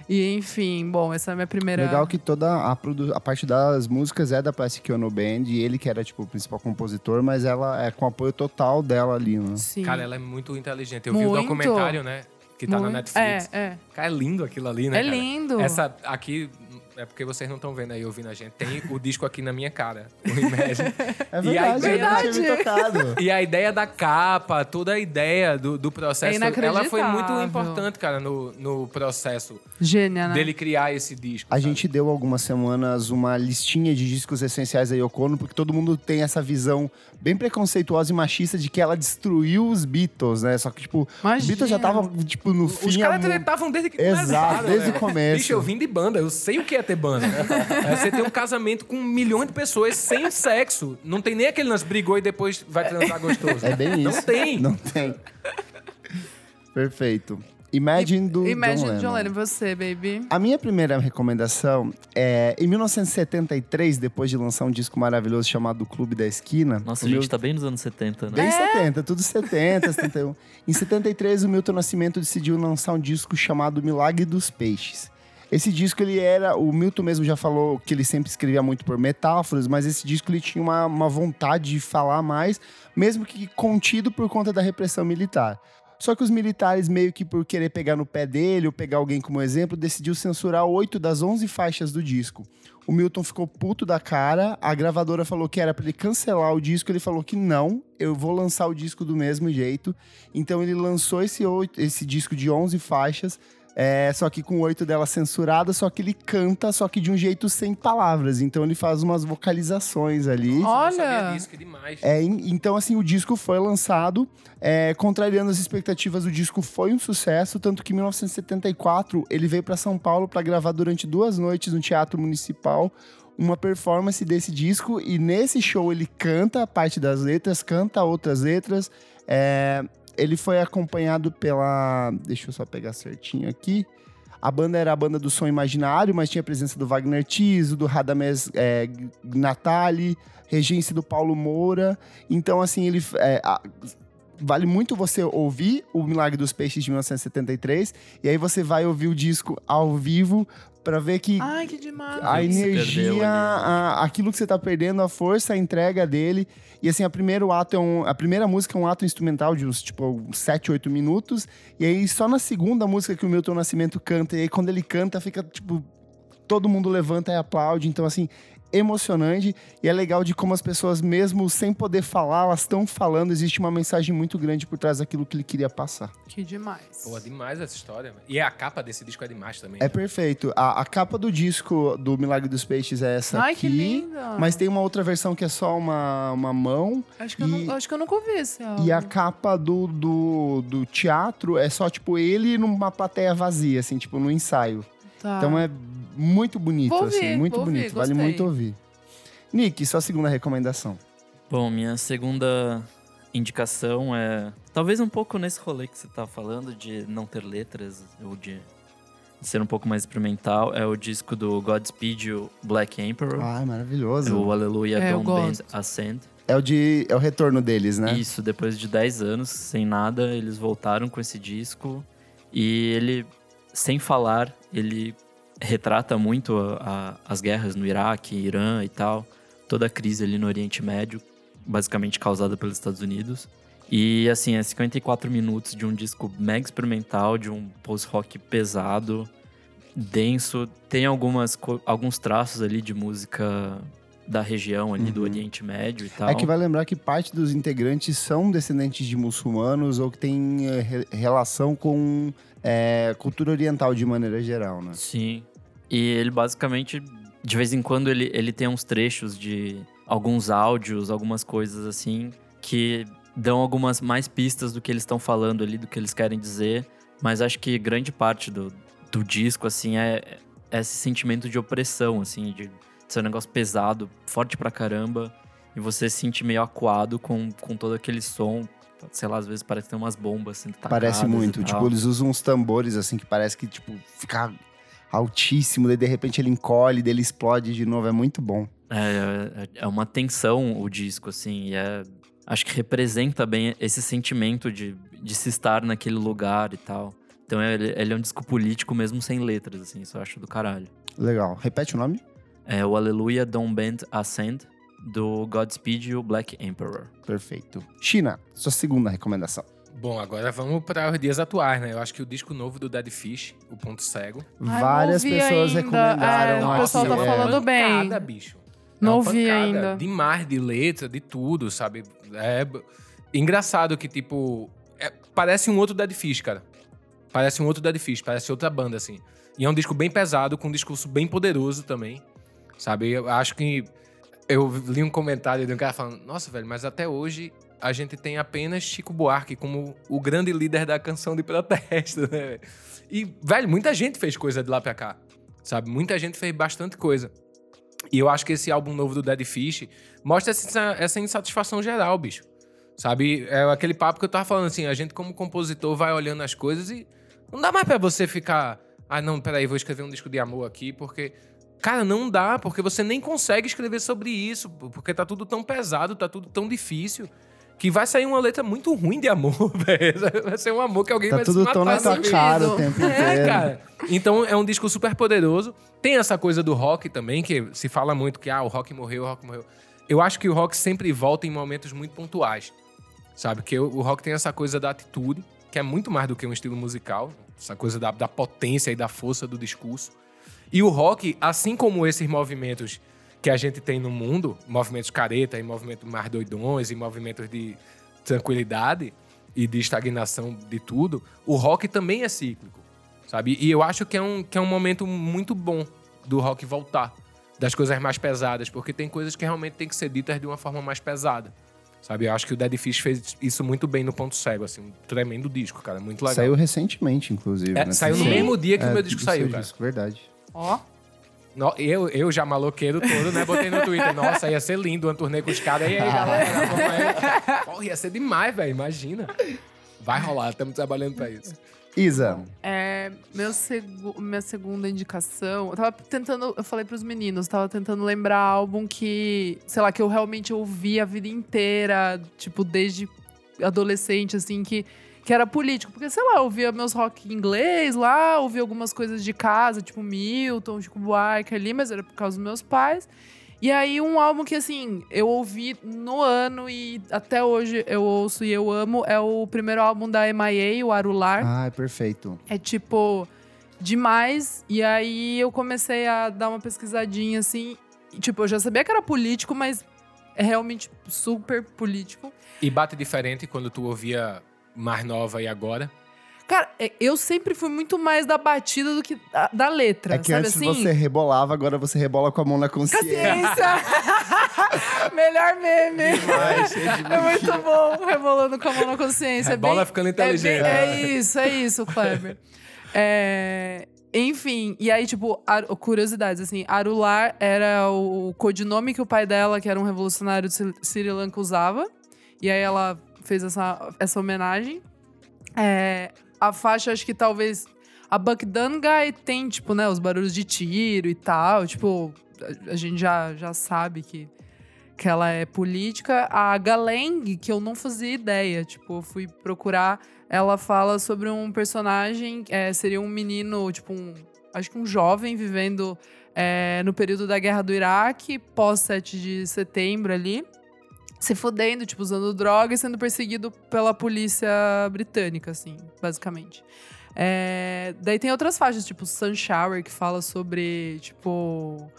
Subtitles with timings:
[0.09, 1.83] E enfim, bom, essa é a minha primeira.
[1.85, 5.77] Legal que toda a, a parte das músicas é da Plastic Ono Band, e ele
[5.77, 9.55] que era, tipo, o principal compositor, mas ela é com apoio total dela ali, né?
[9.55, 9.83] Sim.
[9.83, 11.05] Cara, ela é muito inteligente.
[11.07, 11.43] Eu vi o Muito.
[11.43, 12.23] documentário, né?
[12.57, 13.49] Que tá na Muito- Netflix.
[13.53, 13.77] É, é.
[13.93, 14.99] Cara, é lindo aquilo ali, né?
[14.99, 15.15] É cara?
[15.15, 15.61] lindo.
[15.61, 16.49] Essa aqui.
[16.99, 18.51] É porque vocês não estão vendo aí ouvindo a gente.
[18.57, 20.93] Tem o disco aqui na minha cara, o Imagine.
[21.31, 23.15] É E a verdade, ideia- me tocado.
[23.21, 27.31] E a ideia da capa, toda a ideia do, do processo, É ela foi muito
[27.41, 30.33] importante, cara, no, no processo Gênia, né?
[30.33, 31.47] dele criar esse disco.
[31.49, 31.69] A sabe?
[31.69, 35.95] gente deu algumas semanas uma listinha de discos essenciais da Yoko Ono, porque todo mundo
[35.95, 40.57] tem essa visão bem preconceituosa e machista de que ela destruiu os Beatles, né?
[40.57, 41.47] Só que, tipo, os Imagina.
[41.47, 42.87] Beatles já estavam, tipo, no fim...
[42.87, 44.97] Os caras tretavam desde que Exato, desde né?
[44.97, 45.37] o começo.
[45.37, 47.25] Bicho, eu vim de banda, eu sei o que é ter banda.
[47.25, 50.97] É, Você tem um casamento com um milhão de pessoas sem sexo.
[51.03, 53.65] Não tem nem aquele lance brigou e depois vai transar gostoso.
[53.65, 54.03] É bem isso.
[54.03, 54.59] Não tem.
[54.59, 55.15] Não tem.
[56.73, 57.43] Perfeito.
[57.71, 59.13] Imagine do Imagine John John Lennon.
[59.13, 60.25] Lennon, você, baby.
[60.29, 62.55] A minha primeira recomendação é...
[62.59, 66.79] Em 1973, depois de lançar um disco maravilhoso chamado Clube da Esquina...
[66.79, 68.31] Nossa, o a gente Milton- tá bem nos anos 70, né?
[68.35, 70.35] Bem 70, tudo 70, 71.
[70.67, 75.11] Em 73, o Milton Nascimento decidiu lançar um disco chamado Milagre dos Peixes.
[75.51, 76.55] Esse disco, ele era...
[76.55, 80.31] O Milton mesmo já falou que ele sempre escrevia muito por metáforas, mas esse disco,
[80.31, 82.61] ele tinha uma, uma vontade de falar mais,
[82.95, 85.59] mesmo que contido por conta da repressão militar.
[85.99, 89.19] Só que os militares, meio que por querer pegar no pé dele ou pegar alguém
[89.19, 92.43] como exemplo, decidiu censurar oito das 11 faixas do disco.
[92.87, 96.61] O Milton ficou puto da cara, a gravadora falou que era pra ele cancelar o
[96.61, 99.93] disco, ele falou que não, eu vou lançar o disco do mesmo jeito.
[100.33, 101.43] Então ele lançou esse,
[101.77, 103.37] esse disco de 11 faixas,
[103.81, 107.15] é, só que com oito delas censuradas, só que ele canta, só que de um
[107.15, 108.41] jeito sem palavras.
[108.41, 110.61] Então ele faz umas vocalizações ali.
[110.61, 111.31] Olha!
[111.31, 111.97] disso, que demais.
[112.03, 114.27] É, então, assim, o disco foi lançado,
[114.59, 119.63] é, contrariando as expectativas, o disco foi um sucesso, tanto que em 1974 ele veio
[119.63, 122.91] para São Paulo para gravar durante duas noites no Teatro Municipal
[123.37, 128.91] uma performance desse disco, e nesse show ele canta parte das letras, canta outras letras.
[129.25, 129.85] É,
[130.19, 132.11] ele foi acompanhado pela.
[132.25, 133.85] Deixa eu só pegar certinho aqui.
[134.41, 137.75] A banda era a banda do Som Imaginário, mas tinha a presença do Wagner Tiso,
[137.75, 138.87] do Radamés é,
[139.23, 141.97] Natali, regência do Paulo Moura.
[142.29, 143.03] Então, assim, ele.
[143.15, 143.61] é, a-
[144.41, 149.07] vale muito você ouvir o Milagre dos Peixes de 1973, e aí você vai ouvir
[149.09, 150.47] o disco ao vivo
[150.83, 152.19] para ver que Ai, que demais.
[152.23, 156.47] a energia, a- aquilo que você tá perdendo, a força, a entrega dele.
[156.81, 159.65] E assim, a, primeiro ato é um- a primeira música é um ato instrumental de
[159.65, 161.47] uns, tipo, 7, 8 minutos.
[161.79, 164.81] E aí, só na segunda música que o Milton Nascimento canta, e aí quando ele
[164.81, 165.83] canta, fica, tipo,
[166.47, 167.87] todo mundo levanta e aplaude.
[167.87, 168.29] Então, assim,
[168.71, 169.55] emocionante.
[169.81, 173.31] E é legal de como as pessoas, mesmo sem poder falar, elas estão falando.
[173.31, 176.11] Existe uma mensagem muito grande por trás daquilo que ele queria passar.
[176.27, 176.81] Que demais.
[177.03, 178.13] Pô, demais essa história.
[178.27, 179.79] E a capa desse disco é demais também.
[179.81, 180.51] É perfeito.
[180.55, 183.61] A, a capa do disco do Milagre dos Peixes é essa Ai, aqui.
[183.61, 184.35] que linda.
[184.39, 187.03] Mas tem uma outra versão que é só uma, uma mão.
[187.19, 188.85] Acho que, eu e- não, acho que eu nunca ouvi esse álbum.
[188.85, 193.97] E a capa do, do, do teatro é só, tipo, ele numa plateia vazia, assim,
[193.97, 194.85] tipo, no ensaio.
[195.21, 195.37] Tá.
[195.37, 195.69] Então é
[196.19, 197.83] muito bonito, Vou assim, ouvir, muito vou bonito.
[197.83, 198.23] ouvir, vale gostei.
[198.25, 198.75] muito ouvir.
[199.53, 200.97] Nick, sua segunda recomendação.
[201.49, 202.81] Bom, minha segunda
[203.33, 204.51] indicação é.
[204.73, 208.59] Talvez um pouco nesse rolê que você tá falando, de não ter letras, ou de
[209.41, 213.39] ser um pouco mais experimental, é o disco do Godspeed You Black Emperor.
[213.41, 214.35] Ah, maravilhoso.
[214.37, 215.59] o Aleluia É, Don't Bend.
[215.71, 216.19] Ascend.
[216.47, 218.13] É o de é o retorno deles, né?
[218.13, 222.03] Isso, depois de 10 anos, sem nada, eles voltaram com esse disco.
[222.51, 223.25] E ele,
[223.71, 225.15] sem falar, ele
[225.61, 229.25] retrata muito a- a- as guerras no Iraque, Irã e tal.
[229.67, 231.21] Toda a crise ali no Oriente Médio,
[231.65, 233.47] basicamente causada pelos Estados Unidos.
[233.91, 239.27] E assim, é 54 minutos de um disco mega experimental, de um post-rock pesado,
[239.95, 240.67] denso.
[240.87, 243.79] Tem algumas, alguns traços ali de música
[244.27, 245.25] da região ali do Uhum.
[245.27, 246.29] Oriente Médio e tal.
[246.29, 250.67] É que vai lembrar que parte dos integrantes são descendentes de muçulmanos ou que tem
[250.67, 252.31] eh, re- relação com
[252.63, 254.91] eh, cultura oriental de maneira geral, né?
[254.93, 255.41] Sim.
[255.89, 257.01] E ele basicamente,
[257.43, 262.31] de vez em quando, ele, ele tem uns trechos de alguns áudios, algumas coisas assim,
[262.61, 266.39] que dão algumas mais pistas do que eles estão falando ali, do que eles querem
[266.39, 266.85] dizer.
[267.21, 268.71] Mas acho que grande parte do,
[269.11, 270.39] do disco, assim, é,
[270.71, 272.69] é esse sentimento de opressão, assim, de
[273.07, 275.33] ser um negócio pesado, forte pra caramba.
[275.75, 278.67] E você se sente meio acuado com, com todo aquele som.
[279.11, 281.63] Sei lá, às vezes parece que tem umas bombas sendo tacadas Parece muito.
[281.63, 284.51] Tipo, eles usam uns tambores assim que parece que, tipo, fica
[285.11, 288.07] altíssimo, daí de repente ele encolhe, daí ele explode de novo.
[288.07, 288.67] É muito bom.
[288.89, 292.03] É, é- é uma tensão o disco, assim, e é,
[292.47, 297.13] acho que representa bem esse sentimento de, de se estar naquele lugar e tal.
[297.45, 300.47] Então ele, ele é um disco político mesmo sem letras, assim, isso eu acho do
[300.47, 300.87] caralho.
[301.17, 301.55] Legal.
[301.55, 302.21] Repete o nome?
[302.65, 304.67] É o Aleluia Don't Bend Ascend,
[305.13, 307.07] do Godspeed You Black Emperor.
[307.25, 307.83] Perfeito.
[308.01, 309.63] China, sua segunda recomendação.
[309.95, 311.91] Bom, agora vamos para os dias atuais, né?
[311.91, 314.43] Eu acho que o disco novo do Dead Fish, O Ponto Cego.
[314.65, 315.81] Ai, Várias pessoas ainda.
[315.81, 316.73] recomendaram.
[316.73, 317.25] É, o pessoal tá é.
[317.25, 317.83] falando bem.
[317.83, 318.57] pancada, bicho.
[319.01, 319.95] Não É uma ouvi ainda.
[319.97, 322.03] Demais de letra, de tudo, sabe?
[322.33, 322.65] É
[323.33, 326.63] engraçado que, tipo, é- parece um outro Dead Fish, cara.
[327.31, 329.19] Parece um outro Dead Fish, parece outra banda, assim.
[329.57, 332.21] E é um disco bem pesado, com um discurso bem poderoso também,
[332.77, 333.09] sabe?
[333.09, 333.83] Eu acho que...
[334.47, 338.15] Eu li um comentário de um cara falando, nossa, velho, mas até hoje a gente
[338.17, 342.59] tem apenas Chico Buarque como o grande líder da canção de protesto, né?
[343.09, 345.17] E, velho, muita gente fez coisa de lá pra cá,
[345.63, 345.89] sabe?
[345.89, 347.31] Muita gente fez bastante coisa.
[348.11, 349.87] E eu acho que esse álbum novo do Dead Fish
[350.23, 352.43] mostra essa, essa insatisfação geral, bicho.
[352.95, 353.45] Sabe?
[353.49, 356.53] É aquele papo que eu tava falando assim, a gente como compositor vai olhando as
[356.53, 357.07] coisas e
[357.51, 360.65] não dá mais pra você ficar, ah, não, peraí, vou escrever um disco de amor
[360.65, 361.33] aqui, porque
[361.81, 366.15] cara, não dá, porque você nem consegue escrever sobre isso, porque tá tudo tão pesado,
[366.15, 367.27] tá tudo tão difícil.
[367.79, 370.43] Que vai sair uma letra muito ruim de amor, velho.
[370.43, 371.73] Vai ser um amor que alguém Tá vai tudo se matar.
[371.73, 373.13] tão na tua cara o tempo inteiro.
[373.13, 373.81] É, cara.
[374.09, 375.73] Então é um disco super poderoso.
[376.01, 379.23] Tem essa coisa do rock também, que se fala muito que ah, o rock morreu,
[379.23, 379.65] o rock morreu.
[380.07, 382.73] Eu acho que o rock sempre volta em momentos muito pontuais.
[383.35, 383.63] Sabe?
[383.63, 386.45] Que o o rock tem essa coisa da atitude, que é muito mais do que
[386.45, 387.31] um estilo musical.
[387.57, 390.11] Essa coisa da, da potência e da força do discurso.
[390.71, 392.99] E o rock, assim como esses movimentos
[393.41, 397.75] que a gente tem no mundo, movimentos careta e movimentos mais doidões e movimentos de
[398.25, 399.13] tranquilidade
[399.55, 402.79] e de estagnação de tudo, o rock também é cíclico,
[403.27, 403.57] sabe?
[403.59, 405.85] E eu acho que é um, que é um momento muito bom
[406.25, 407.13] do rock voltar,
[407.57, 410.57] das coisas mais pesadas, porque tem coisas que realmente tem que ser ditas de uma
[410.57, 411.53] forma mais pesada.
[412.01, 414.79] Sabe, eu acho que o Dead Fish fez isso muito bem no Ponto Cego, assim,
[414.81, 416.35] um tremendo disco, cara, muito legal.
[416.35, 417.71] Saiu recentemente, inclusive.
[417.77, 417.91] É, né?
[417.91, 418.29] saiu no Sim.
[418.29, 419.61] mesmo dia que É, o meu disco saiu, cara.
[419.61, 420.21] disco, verdade.
[420.53, 420.77] Ó.
[420.77, 420.81] No-
[421.77, 423.43] eu, eu já maloqueiro todo, né?
[423.45, 424.13] Botei no Twitter.
[424.13, 425.89] Nossa, ia ser lindo uma turnê com os caras.
[425.89, 427.61] E aí, galera?
[427.65, 428.71] Porra, ia ser demais, velho.
[428.71, 429.27] Imagina.
[430.01, 431.53] Vai rolar, estamos trabalhando pra isso.
[431.97, 435.71] Isa, É, meu segu- minha segunda indicação.
[435.71, 436.53] Eu tava tentando.
[436.55, 440.99] Eu falei pros meninos, tava tentando lembrar álbum que, sei lá, que eu realmente ouvi
[440.99, 443.09] a vida inteira, tipo, desde
[443.61, 444.85] adolescente, assim, que,
[445.29, 445.91] que era político.
[445.91, 449.79] Porque, sei lá, eu ouvia meus rock em inglês lá, ouvia algumas coisas de casa,
[449.79, 453.07] tipo Milton, Chico Buarque ali, mas era por causa dos meus pais.
[453.61, 458.43] E aí, um álbum que, assim, eu ouvi no ano e até hoje eu ouço
[458.43, 461.45] e eu amo é o primeiro álbum da MIA, o Arular.
[461.45, 462.39] ah, perfeito.
[462.49, 463.27] É tipo
[463.79, 464.65] demais.
[464.67, 467.77] E aí eu comecei a dar uma pesquisadinha assim.
[468.11, 469.85] E, tipo, eu já sabia que era político, mas
[470.35, 472.33] é realmente super político.
[472.59, 474.41] E bate diferente quando tu ouvia
[474.75, 475.89] mais nova e agora.
[476.47, 480.15] Cara, é- eu sempre fui muito mais da batida do que da, da letra.
[480.15, 480.65] É que sabe antes assim?
[480.73, 483.07] você rebolava, agora você rebola com a mão na consciência.
[483.07, 483.65] Consciência!
[485.13, 486.17] Melhor meme.
[486.19, 486.79] Demais, de
[487.13, 489.51] É muito bom, rebolando com a mão na consciência.
[489.51, 490.65] É Rebola bem- ficando é bem- inteligente.
[490.65, 492.37] É, isso, é isso, Kleber.
[492.93, 499.25] É, enfim, e aí, tipo, ar- curiosidades, assim, Arular era o codinome que o pai
[499.27, 501.85] dela, que era um revolucionário de Sri Lanka, usava.
[502.41, 502.97] E aí ela
[503.29, 504.81] fez essa, essa homenagem.
[505.55, 506.11] É,
[506.41, 507.65] a faixa, acho que talvez
[508.09, 511.67] A Buck Guy tem, tipo, né, os barulhos de tiro e tal.
[511.67, 512.11] Tipo,
[512.41, 514.27] a, a gente já, já sabe que,
[514.97, 516.27] que ela é política.
[516.31, 518.65] A Galeng, que eu não fazia ideia.
[518.65, 519.99] Tipo, eu fui procurar.
[520.27, 524.13] Ela fala sobre um personagem, é, seria um menino, tipo, um,
[524.53, 525.97] acho que um jovem vivendo
[526.35, 530.45] é, no período da guerra do Iraque, pós 7 de setembro ali
[531.19, 534.49] se fudendo, tipo, usando droga e sendo perseguido pela polícia
[534.91, 536.63] britânica, assim, basicamente.
[537.15, 541.91] É, daí tem outras faixas, tipo Sun Shower, que fala sobre, tipo.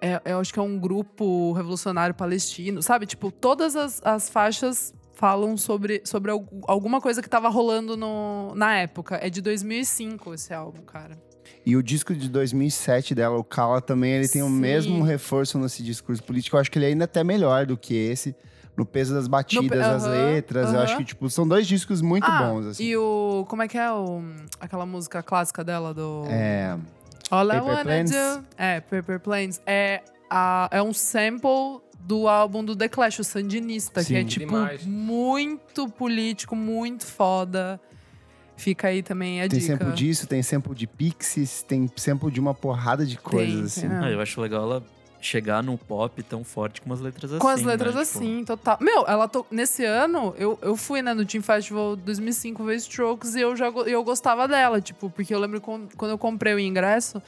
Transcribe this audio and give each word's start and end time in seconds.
É, 0.00 0.20
eu 0.24 0.40
acho 0.40 0.52
que 0.52 0.58
é 0.58 0.62
um 0.62 0.78
grupo 0.78 1.52
revolucionário 1.52 2.14
palestino, 2.14 2.82
sabe? 2.82 3.06
Tipo, 3.06 3.30
todas 3.30 3.76
as, 3.76 4.00
as 4.04 4.28
faixas 4.28 4.92
falam 5.14 5.56
sobre, 5.56 6.02
sobre 6.04 6.32
alguma 6.66 7.00
coisa 7.00 7.22
que 7.22 7.28
tava 7.28 7.48
rolando 7.48 7.96
no, 7.96 8.52
na 8.56 8.76
época. 8.78 9.20
É 9.22 9.30
de 9.30 9.40
2005 9.40 10.34
esse 10.34 10.52
álbum, 10.52 10.82
cara. 10.82 11.16
E 11.64 11.76
o 11.76 11.82
disco 11.82 12.12
de 12.14 12.28
2007 12.28 13.14
dela, 13.14 13.38
o 13.38 13.44
Kala, 13.44 13.80
também 13.80 14.12
ele 14.12 14.26
tem 14.26 14.42
Sim. 14.42 14.48
o 14.48 14.50
mesmo 14.50 15.04
reforço 15.04 15.58
nesse 15.58 15.82
discurso 15.82 16.22
político. 16.24 16.56
Eu 16.56 16.60
acho 16.60 16.70
que 16.70 16.78
ele 16.78 16.86
é 16.86 16.88
ainda 16.88 17.04
até 17.04 17.22
melhor 17.22 17.66
do 17.66 17.76
que 17.76 17.94
esse 17.94 18.34
no 18.76 18.86
peso 18.86 19.14
das 19.14 19.28
batidas, 19.28 19.64
no, 19.64 19.92
das 19.92 20.04
uh 20.04 20.08
-huh, 20.08 20.10
letras. 20.10 20.68
Uh 20.68 20.72
-huh. 20.72 20.76
Eu 20.76 20.80
acho 20.82 20.96
que, 20.96 21.04
tipo, 21.04 21.28
são 21.28 21.46
dois 21.46 21.66
discos 21.66 22.00
muito 22.00 22.26
ah, 22.26 22.42
bons, 22.42 22.66
assim. 22.66 22.84
E 22.84 22.96
o. 22.96 23.44
Como 23.48 23.62
é 23.62 23.68
que 23.68 23.78
é 23.78 23.92
o, 23.92 24.22
aquela 24.60 24.86
música 24.86 25.22
clássica 25.22 25.62
dela 25.62 25.92
do. 25.92 26.24
É. 26.28 26.76
All 27.30 27.46
Paper 27.46 27.62
I 27.62 27.66
Wanna 27.66 27.82
Planes. 27.82 28.10
Do. 28.10 28.44
É, 28.56 28.80
Paper 28.80 29.20
Planes. 29.20 29.60
É, 29.66 30.02
a, 30.30 30.68
é 30.70 30.82
um 30.82 30.92
sample 30.92 31.80
do 32.00 32.26
álbum 32.26 32.64
do 32.64 32.74
The 32.74 32.88
Clash, 32.88 33.20
o 33.20 33.24
Sandinista, 33.24 34.02
Sim. 34.02 34.08
que 34.08 34.16
é, 34.16 34.24
tipo, 34.24 34.46
Demais. 34.46 34.84
muito 34.84 35.88
político, 35.88 36.56
muito 36.56 37.06
foda. 37.06 37.80
Fica 38.56 38.88
aí 38.88 39.02
também 39.02 39.40
a 39.40 39.48
tem 39.48 39.58
dica. 39.58 39.76
Tem 39.76 39.86
sample 39.86 39.94
disso, 39.96 40.26
tem 40.26 40.42
sample 40.42 40.74
de 40.74 40.86
Pixies, 40.86 41.62
tem 41.62 41.90
sample 41.96 42.30
de 42.30 42.40
uma 42.40 42.54
porrada 42.54 43.04
de 43.04 43.16
coisas, 43.16 43.74
tem, 43.74 43.86
assim. 43.86 43.94
É. 43.94 44.06
Ah, 44.06 44.10
eu 44.10 44.20
acho 44.20 44.40
legal 44.40 44.62
ela 44.64 44.82
chegar 45.22 45.62
no 45.62 45.78
pop 45.78 46.22
tão 46.22 46.44
forte 46.44 46.80
com 46.80 46.92
as 46.92 47.00
letras 47.00 47.32
assim. 47.32 47.40
Com 47.40 47.48
as 47.48 47.62
letras 47.62 47.94
né? 47.94 48.04
Tipo, 48.04 48.18
assim, 48.18 48.38
tipo... 48.38 48.46
total. 48.46 48.78
Meu, 48.80 49.04
ela 49.06 49.28
to... 49.28 49.46
nesse 49.50 49.84
ano, 49.84 50.34
eu, 50.36 50.58
eu 50.60 50.76
fui, 50.76 51.00
né, 51.00 51.14
no 51.14 51.24
Team 51.24 51.42
Festival 51.42 51.96
2005 51.96 52.64
ver 52.64 52.76
Strokes 52.76 53.34
e 53.34 53.40
eu 53.40 53.56
já 53.56 53.68
eu 53.68 54.02
gostava 54.02 54.48
dela, 54.48 54.80
tipo, 54.80 55.08
porque 55.10 55.34
eu 55.34 55.38
lembro 55.38 55.60
quando 55.60 56.10
eu 56.10 56.18
comprei 56.18 56.54
o 56.54 56.58
ingresso, 56.58 57.22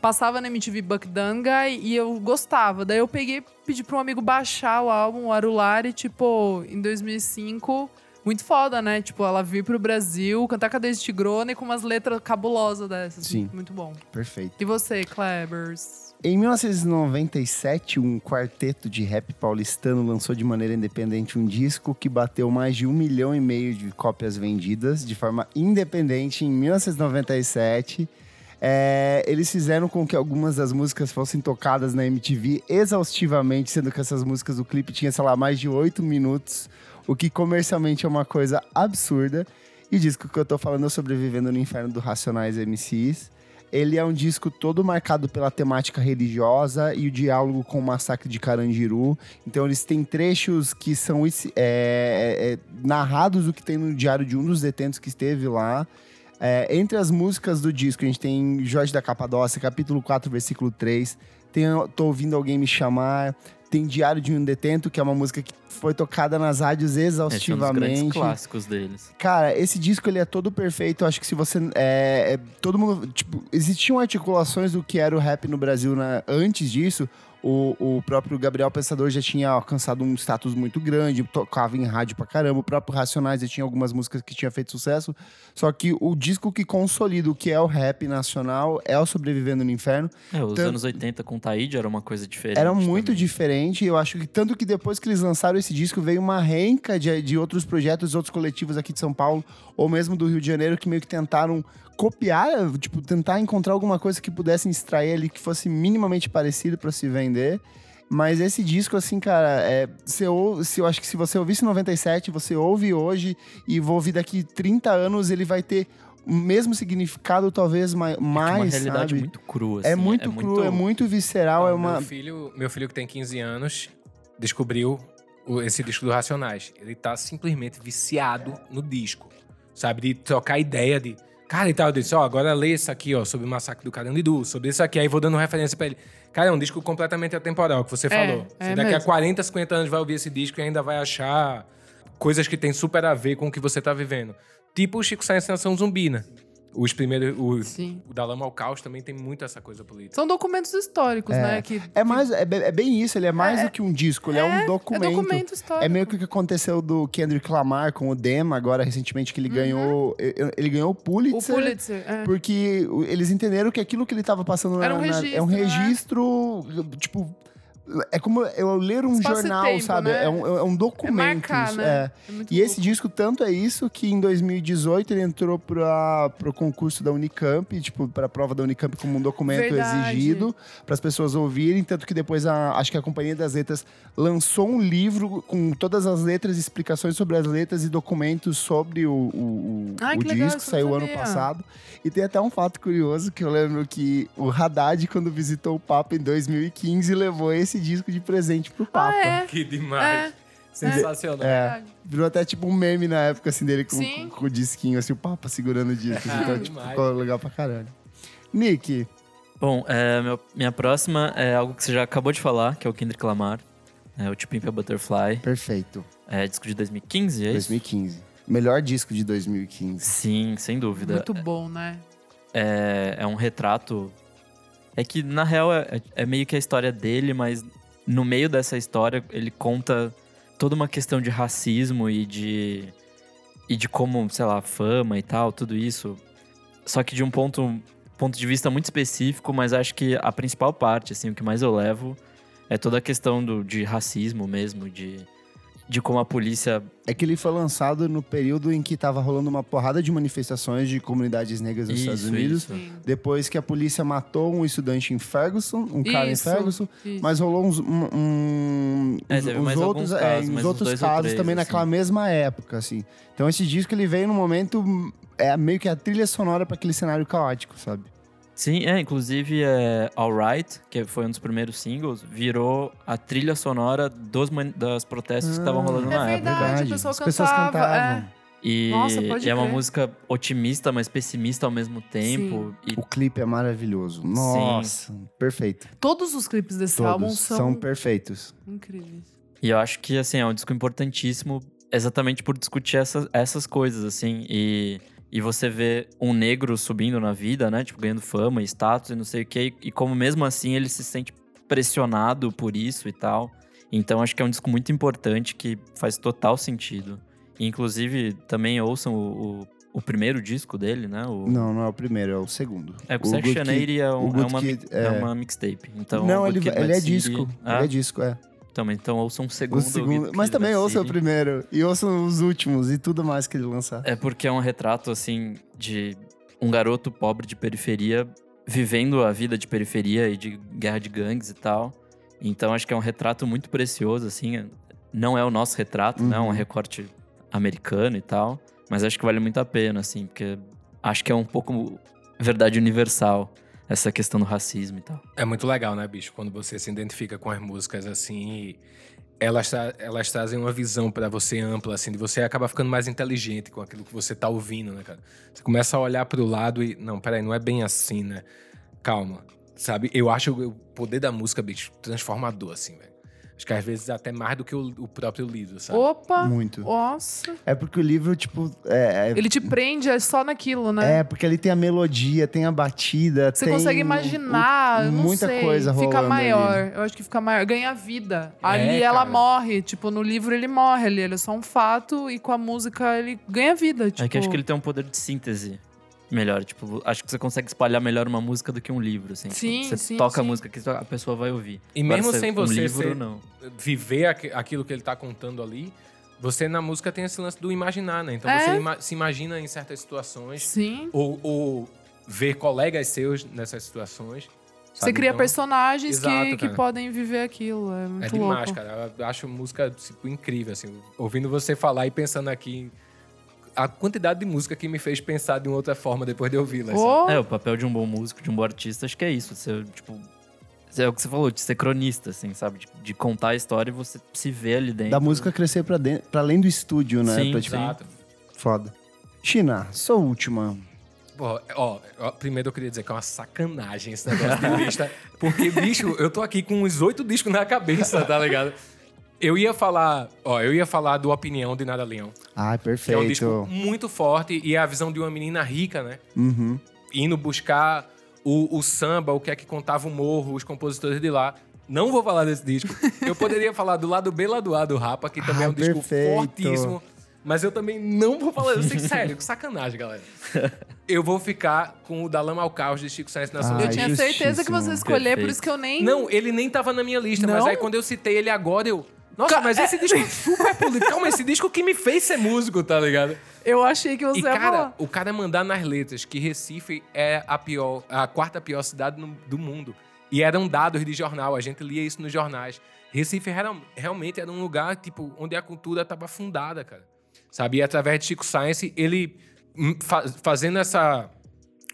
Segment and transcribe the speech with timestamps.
[0.00, 2.84] passava na MTV Buck Danga e eu gostava.
[2.84, 7.90] Daí eu peguei, pedi para um amigo baixar o álbum, o Arulari, tipo, em 2005
[8.24, 9.00] muito foda, né?
[9.00, 13.26] Tipo, ela vir pro Brasil, cantar Cadência Tigrona e com umas letras cabulosas dessas.
[13.26, 13.48] Sim.
[13.52, 13.94] Muito bom.
[14.12, 14.54] Perfeito.
[14.60, 16.09] E você, Klebers?
[16.22, 22.50] Em 1997, um quarteto de rap paulistano lançou de maneira independente um disco que bateu
[22.50, 28.06] mais de um milhão e meio de cópias vendidas de forma independente em 1997.
[28.60, 33.98] É, eles fizeram com que algumas das músicas fossem tocadas na MTV exaustivamente, sendo que
[33.98, 36.68] essas músicas, o clipe tinha, sei lá, mais de oito minutos,
[37.06, 39.46] o que comercialmente é uma coisa absurda.
[39.90, 43.30] E o disco que eu tô falando é Sobrevivendo no Inferno do Racionais MCs.
[43.72, 48.28] Ele é um disco todo marcado pela temática religiosa e o diálogo com o massacre
[48.28, 49.16] de Carandiru.
[49.46, 54.24] Então eles têm trechos que são é, é, é, narrados o que tem no diário
[54.24, 55.86] de um dos detentos que esteve lá.
[56.40, 60.70] É, entre as músicas do disco, a gente tem Jorge da Capadócia, capítulo 4, versículo
[60.70, 61.16] 3.
[61.52, 63.36] Tem Tô Ouvindo Alguém Me Chamar.
[63.70, 68.00] Tem Diário de um Detento, que é uma música que foi tocada nas rádios exaustivamente.
[68.00, 69.10] É, um clássicos deles.
[69.18, 71.04] Cara, esse disco ele é todo perfeito.
[71.04, 71.58] Eu acho que se você.
[71.74, 73.06] É, é, todo mundo.
[73.06, 77.08] Tipo, existiam articulações do que era o rap no Brasil né, antes disso.
[77.42, 82.16] O, o próprio Gabriel Pensador já tinha alcançado um status muito grande, tocava em rádio
[82.16, 82.60] pra caramba.
[82.60, 85.14] O próprio Racionais já tinha algumas músicas que tinha feito sucesso.
[85.54, 89.64] Só que o disco que consolida o que é o rap nacional é o Sobrevivendo
[89.64, 90.10] no Inferno.
[90.32, 92.58] É, os anos 80 com Taíde era uma coisa diferente.
[92.58, 93.18] Era muito também.
[93.18, 93.84] diferente.
[93.84, 97.22] Eu acho que tanto que depois que eles lançaram esse disco, veio uma renca de,
[97.22, 99.44] de outros projetos, outros coletivos aqui de São Paulo,
[99.76, 101.64] ou mesmo do Rio de Janeiro, que meio que tentaram
[102.00, 106.90] copiar, tipo, tentar encontrar alguma coisa que pudessem extrair ali que fosse minimamente parecido para
[106.90, 107.60] se vender.
[108.08, 111.62] Mas esse disco, assim, cara, é, se eu, se eu acho que se você ouvisse
[111.62, 113.36] em 97, você ouve hoje
[113.68, 115.86] e vou ouvir daqui 30 anos, ele vai ter
[116.26, 118.16] o mesmo significado, talvez mais.
[118.16, 119.20] É uma realidade sabe?
[119.20, 119.82] muito crua.
[119.84, 120.62] É assim, é muito é cru, muito...
[120.64, 121.68] é muito visceral.
[121.68, 121.92] é uma...
[121.92, 123.90] meu, filho, meu filho, que tem 15 anos,
[124.38, 124.98] descobriu
[125.62, 126.72] esse disco do Racionais.
[126.80, 129.28] Ele tá simplesmente viciado no disco.
[129.74, 130.00] Sabe?
[130.00, 131.14] De trocar ideia de
[131.50, 133.90] Cara, e tal, eu disse, ó, agora lê isso aqui, ó, sobre o massacre do
[133.90, 135.00] Carandiru, sobre isso aqui.
[135.00, 135.96] Aí vou dando referência pra ele.
[136.32, 138.46] Cara, é um disco completamente atemporal, que você é, falou.
[138.60, 139.02] É você daqui mesmo.
[139.02, 141.66] a 40, 50 anos vai ouvir esse disco e ainda vai achar
[142.20, 144.32] coisas que tem super a ver com o que você tá vivendo.
[144.76, 146.22] Tipo o Chico Science Nação Zumbi, né?
[146.74, 147.36] Os primeiros.
[147.38, 150.14] O, o da Lama ao Caos também tem muito essa coisa política.
[150.14, 151.42] São documentos históricos, é.
[151.42, 151.62] né?
[151.62, 154.30] Que, é, mais, é, é, bem isso, ele é mais é, do que um disco,
[154.30, 155.04] ele é, um é, é documento.
[155.04, 155.84] É documento histórico.
[155.84, 159.40] É meio que o que aconteceu do Kendrick Lamar com o Dema, agora recentemente, que
[159.40, 159.54] ele uhum.
[159.54, 160.16] ganhou.
[160.56, 161.54] Ele ganhou o Pulitzer.
[161.54, 162.24] O Pulitzer, é.
[162.24, 165.46] Porque eles entenderam que aquilo que ele estava passando Era um na, registro, é um
[165.46, 166.66] registro,
[166.98, 167.34] tipo
[168.12, 170.10] é como eu ler um jornal, tempo, sabe?
[170.10, 170.24] Né?
[170.24, 171.20] É, um, é um documento.
[171.20, 171.84] É marcar, né?
[171.84, 172.10] É.
[172.40, 177.02] É e esse disco tanto é isso que em 2018 ele entrou para o concurso
[177.02, 180.10] da Unicamp, tipo, para a prova da Unicamp como um documento Verdade.
[180.10, 183.84] exigido para as pessoas ouvirem, tanto que depois a, acho que a Companhia das Letras
[184.16, 189.12] lançou um livro com todas as letras, explicações sobre as letras e documentos sobre o,
[189.12, 191.64] o, Ai, o disco, legal, saiu ano passado.
[192.04, 195.80] E tem até um fato curioso que eu lembro que o Haddad, quando visitou o
[195.80, 199.16] Papa em 2015, levou esse disco de presente pro Papa.
[199.16, 199.46] Ah, é?
[199.46, 200.32] Que demais.
[200.32, 200.32] É.
[200.72, 201.46] Sensacional.
[201.46, 204.98] É, virou até tipo um meme na época, assim, dele com, com, com o disquinho,
[204.98, 206.28] assim, o Papa segurando o disco.
[206.28, 207.88] assim, então, tipo, ficou legal pra caralho.
[208.52, 209.06] Nick,
[209.60, 212.90] Bom, é, meu- minha próxima é algo que você já acabou de falar, que é
[212.90, 213.60] o Kendrick Lamar.
[214.16, 215.36] É o To Pimp a Butterfly.
[215.42, 216.04] perfeito.
[216.26, 217.68] É disco de 2015, é isso?
[217.68, 218.22] 2015.
[218.48, 220.04] Melhor disco de 2015.
[220.04, 221.14] Sim, sem dúvida.
[221.14, 221.98] Muito bom, né?
[222.54, 224.10] é, é um retrato.
[224.96, 227.64] É que, na real, é, é meio que a história dele, mas
[228.06, 230.14] no meio dessa história ele conta
[230.58, 232.84] toda uma questão de racismo e de.
[233.68, 236.16] e de como, sei lá, fama e tal, tudo isso.
[236.84, 237.80] Só que de um ponto,
[238.18, 241.62] ponto de vista muito específico, mas acho que a principal parte, assim, o que mais
[241.62, 242.16] eu levo
[242.68, 245.18] é toda a questão do, de racismo mesmo, de,
[245.90, 249.50] de como a polícia É que ele foi lançado no período em que tava rolando
[249.50, 252.62] uma porrada de manifestações de comunidades negras nos Estados Isso, Unidos.
[252.62, 252.74] isso.
[253.04, 257.20] Depois que a polícia matou um estudante em Ferguson, um cara em Isso, Ferguson, isso.
[257.20, 261.00] mas rolou uns, um, um- É, uns- teve uns outros, alguns é, casos, uns outros
[261.00, 261.60] casos três, também assim.
[261.66, 263.04] naquela mesma época, assim.
[263.34, 264.84] Então esse disco ele veio num momento
[265.36, 268.04] é meio que a trilha sonora para aquele cenário caótico, sabe?
[268.60, 274.10] Sim, é, inclusive é Alright, que foi um dos primeiros singles, virou a trilha sonora
[274.10, 276.64] dos, das protestos que estavam rolando É na verdade.
[276.64, 276.84] época.
[276.84, 278.28] o pessoal As pessoas cantava, cantavam.
[278.62, 282.76] E, Nossa, pode e é uma música otimista, mas pessimista ao mesmo tempo.
[282.86, 284.22] E O clipe é maravilhoso.
[284.26, 285.88] Nossa, perfeito.
[285.98, 287.56] Todos os clipes desse Todos álbum são...
[287.56, 288.54] são, perfeitos.
[288.68, 289.24] incríveis.
[289.62, 294.04] E eu acho que, assim, é um disco importantíssimo exatamente por discutir essas, essas coisas,
[294.04, 294.44] assim.
[294.50, 295.00] E,
[295.32, 297.84] e você vê um negro subindo na vida, né?
[297.84, 299.72] Tipo, ganhando fama e status e não sei o quê.
[299.82, 301.32] E, como mesmo assim ele se sente
[301.68, 303.50] pressionado por isso e tal.
[303.92, 307.20] Então acho que é um disco muito importante que faz total sentido.
[307.58, 311.24] E, inclusive, também ouçam o, o, o primeiro disco dele, né?
[311.26, 312.94] O, Não, não é o primeiro, é o segundo.
[313.08, 314.60] É, o, Section 80 é, um- o é Good uma,
[314.90, 315.10] é é.
[315.10, 315.90] uma mixtape.
[315.96, 317.48] Então, não, o ele, Good Kid, ele é disco.
[317.64, 318.38] Ele é disco, é.
[318.72, 319.80] Também, então ouçam o O segundo.
[319.82, 321.64] segundo, mas também Mad ouçam o primeiro.
[321.72, 324.02] E ouçam os últimos e tudo mais que ele lançar.
[324.04, 326.16] É porque é um retrato, assim, de
[326.60, 328.28] um garoto pobre de periferia
[328.66, 331.92] vivendo a vida de periferia e de guerra de gangues e tal.
[332.40, 334.64] Então acho que é um retrato muito precioso, assim.
[335.12, 336.36] Não é o nosso retrato, né?
[336.36, 336.50] É um Uhum.
[336.52, 337.06] recorte
[337.52, 338.60] americano e tal.
[338.88, 340.56] Mas acho que vale muito a pena, assim, porque
[341.02, 341.98] acho que é um pouco
[342.38, 343.52] verdade universal
[343.90, 345.20] essa questão do racismo e tal.
[345.36, 346.32] É muito legal, né, bicho?
[346.32, 348.76] Quando você se identifica com as músicas assim
[349.40, 353.70] elas, elas trazem uma visão pra você ampla, assim, de você acaba ficando mais inteligente
[353.70, 355.18] com aquilo que você tá ouvindo, né, cara?
[355.52, 356.94] Você começa a olhar pro lado e.
[356.94, 358.44] Não, peraí, não é bem assim, né?
[359.02, 359.42] Calma.
[359.74, 360.10] Sabe?
[360.12, 363.10] Eu acho o poder da música, bicho, transformador, assim, velho.
[363.60, 365.98] Acho que às vezes até mais do que o, o próprio livro, sabe?
[365.98, 366.44] Opa!
[366.46, 366.80] Muito.
[366.80, 367.54] Nossa!
[367.66, 371.18] É porque o livro, tipo, é, é- Ele te prende é só naquilo, né?
[371.18, 375.12] é porque ele tem a melodia, tem a batida, Você tem consegue imaginar, o- eu
[375.12, 376.72] não muita sei, coisa rolando Fica maior.
[376.78, 376.92] ali.
[376.94, 377.66] Eu acho que fica maior.
[377.66, 378.54] Ganha vida.
[378.62, 379.30] Ali É, ela cara.
[379.30, 379.82] morre.
[379.82, 381.20] Tipo, no livro ele morre ali.
[381.20, 382.30] Ele é só um fato.
[382.30, 384.10] E com a música ele ganha vida.
[384.10, 385.78] Tipo, É que acho que ele tem um poder de síntese
[386.30, 386.64] melhor.
[386.64, 389.48] Tipo, acho que você consegue espalhar melhor uma música do que um livro, assim.
[389.48, 390.48] Tipo, Sim, você sim, toca a sim.
[390.48, 391.80] música que a pessoa vai ouvir.
[391.94, 393.40] E mesmo Agora, sem um você livro, ser- não.
[393.78, 395.92] viver aqu- aquilo que ele tá contando ali,
[396.40, 398.34] você na música tem esse lance do imaginar, né?
[398.34, 398.60] Então É.
[398.64, 401.10] você ima- se imagina em certas situações, Sim.
[401.12, 401.88] ou, ou
[402.26, 404.48] ver colegas seus nessas situações.
[404.92, 405.12] Você sabe?
[405.12, 407.92] cria Então, personagens Exato, que, que podem viver aquilo.
[407.92, 408.74] É muito É demais, louco.
[408.74, 409.12] cara.
[409.16, 411.00] Eu acho música tipo, incrível, assim.
[411.16, 412.90] Ouvindo você falar e pensando aqui
[413.74, 416.92] a quantidade de música que me fez pensar de uma outra forma depois de ouvi-la.
[416.94, 419.30] Oh, É, o papel de um bom músico, de um bom artista, acho que é
[419.30, 419.54] isso.
[419.54, 420.18] Você, tipo.
[420.98, 422.80] É o que você falou, de ser cronista, assim, sabe?
[422.80, 425.12] De, de contar a história e você se vê ali dentro.
[425.12, 427.36] Da música crescer pra, dentro, pra além do estúdio, né?
[427.36, 428.04] Sim, Pra, tipo, Exato.
[428.56, 428.92] Foda.
[429.42, 430.76] China, sua última.
[431.36, 435.10] Pô, ó, ó, primeiro eu queria dizer que é uma sacanagem esse negócio de lista.
[435.38, 438.74] Porque, bicho, eu tô aqui com uns oito discos na cabeça, tá ligado?
[439.40, 442.30] Eu ia falar, ó, eu ia falar do Opinião de Nada Leão.
[442.54, 443.66] Ai, Que é um disco perfeito.
[443.86, 446.18] muito forte e é a visão de uma menina rica, né?
[446.36, 446.78] Uhum.
[447.12, 448.06] Indo buscar
[448.44, 451.54] o, o samba, o que é que contava o morro, os compositores de lá.
[451.88, 452.94] Não vou falar desse disco.
[453.26, 455.74] Eu poderia falar do lado B, lado A do Rapa, que também é Ai, um
[455.74, 456.34] disco perfeito.
[456.36, 457.02] fortíssimo.
[457.42, 458.72] Mas eu também não vou falar.
[458.72, 460.20] Eu sei, sério, que sacanagem, galera.
[461.08, 463.98] Eu vou ficar com o da Lama ao Caos de Chico Sainz na Ai, Soledade.
[463.98, 465.50] eu tinha certeza que você ia escolher, por Perfeito.
[465.52, 466.02] isso que eu nem.
[466.04, 467.66] Não, ele nem tava na minha lista, mas Não?
[467.66, 469.06] aí quando eu citei ele agora, eu.
[469.40, 471.10] Nossa, mas esse disco é super político.
[471.10, 473.36] Calma, esse disco que me fez ser músico, tá ligado?
[473.64, 474.94] Eu achei que você E, cara, falar.
[474.98, 479.36] o cara mandar nas letras que Recife é a pior, a quarta pior cidade no-
[479.46, 479.94] do mundo.
[480.30, 482.80] E eram dados de jornal, a gente lia isso nos jornais.
[483.12, 487.04] Recife era- realmente era um lugar, tipo, onde a cultura estava fundada, cara.
[487.50, 487.78] Sabe?
[487.78, 489.36] E através de Chico Science, ele
[489.76, 491.28] hum, fa- fazendo essa.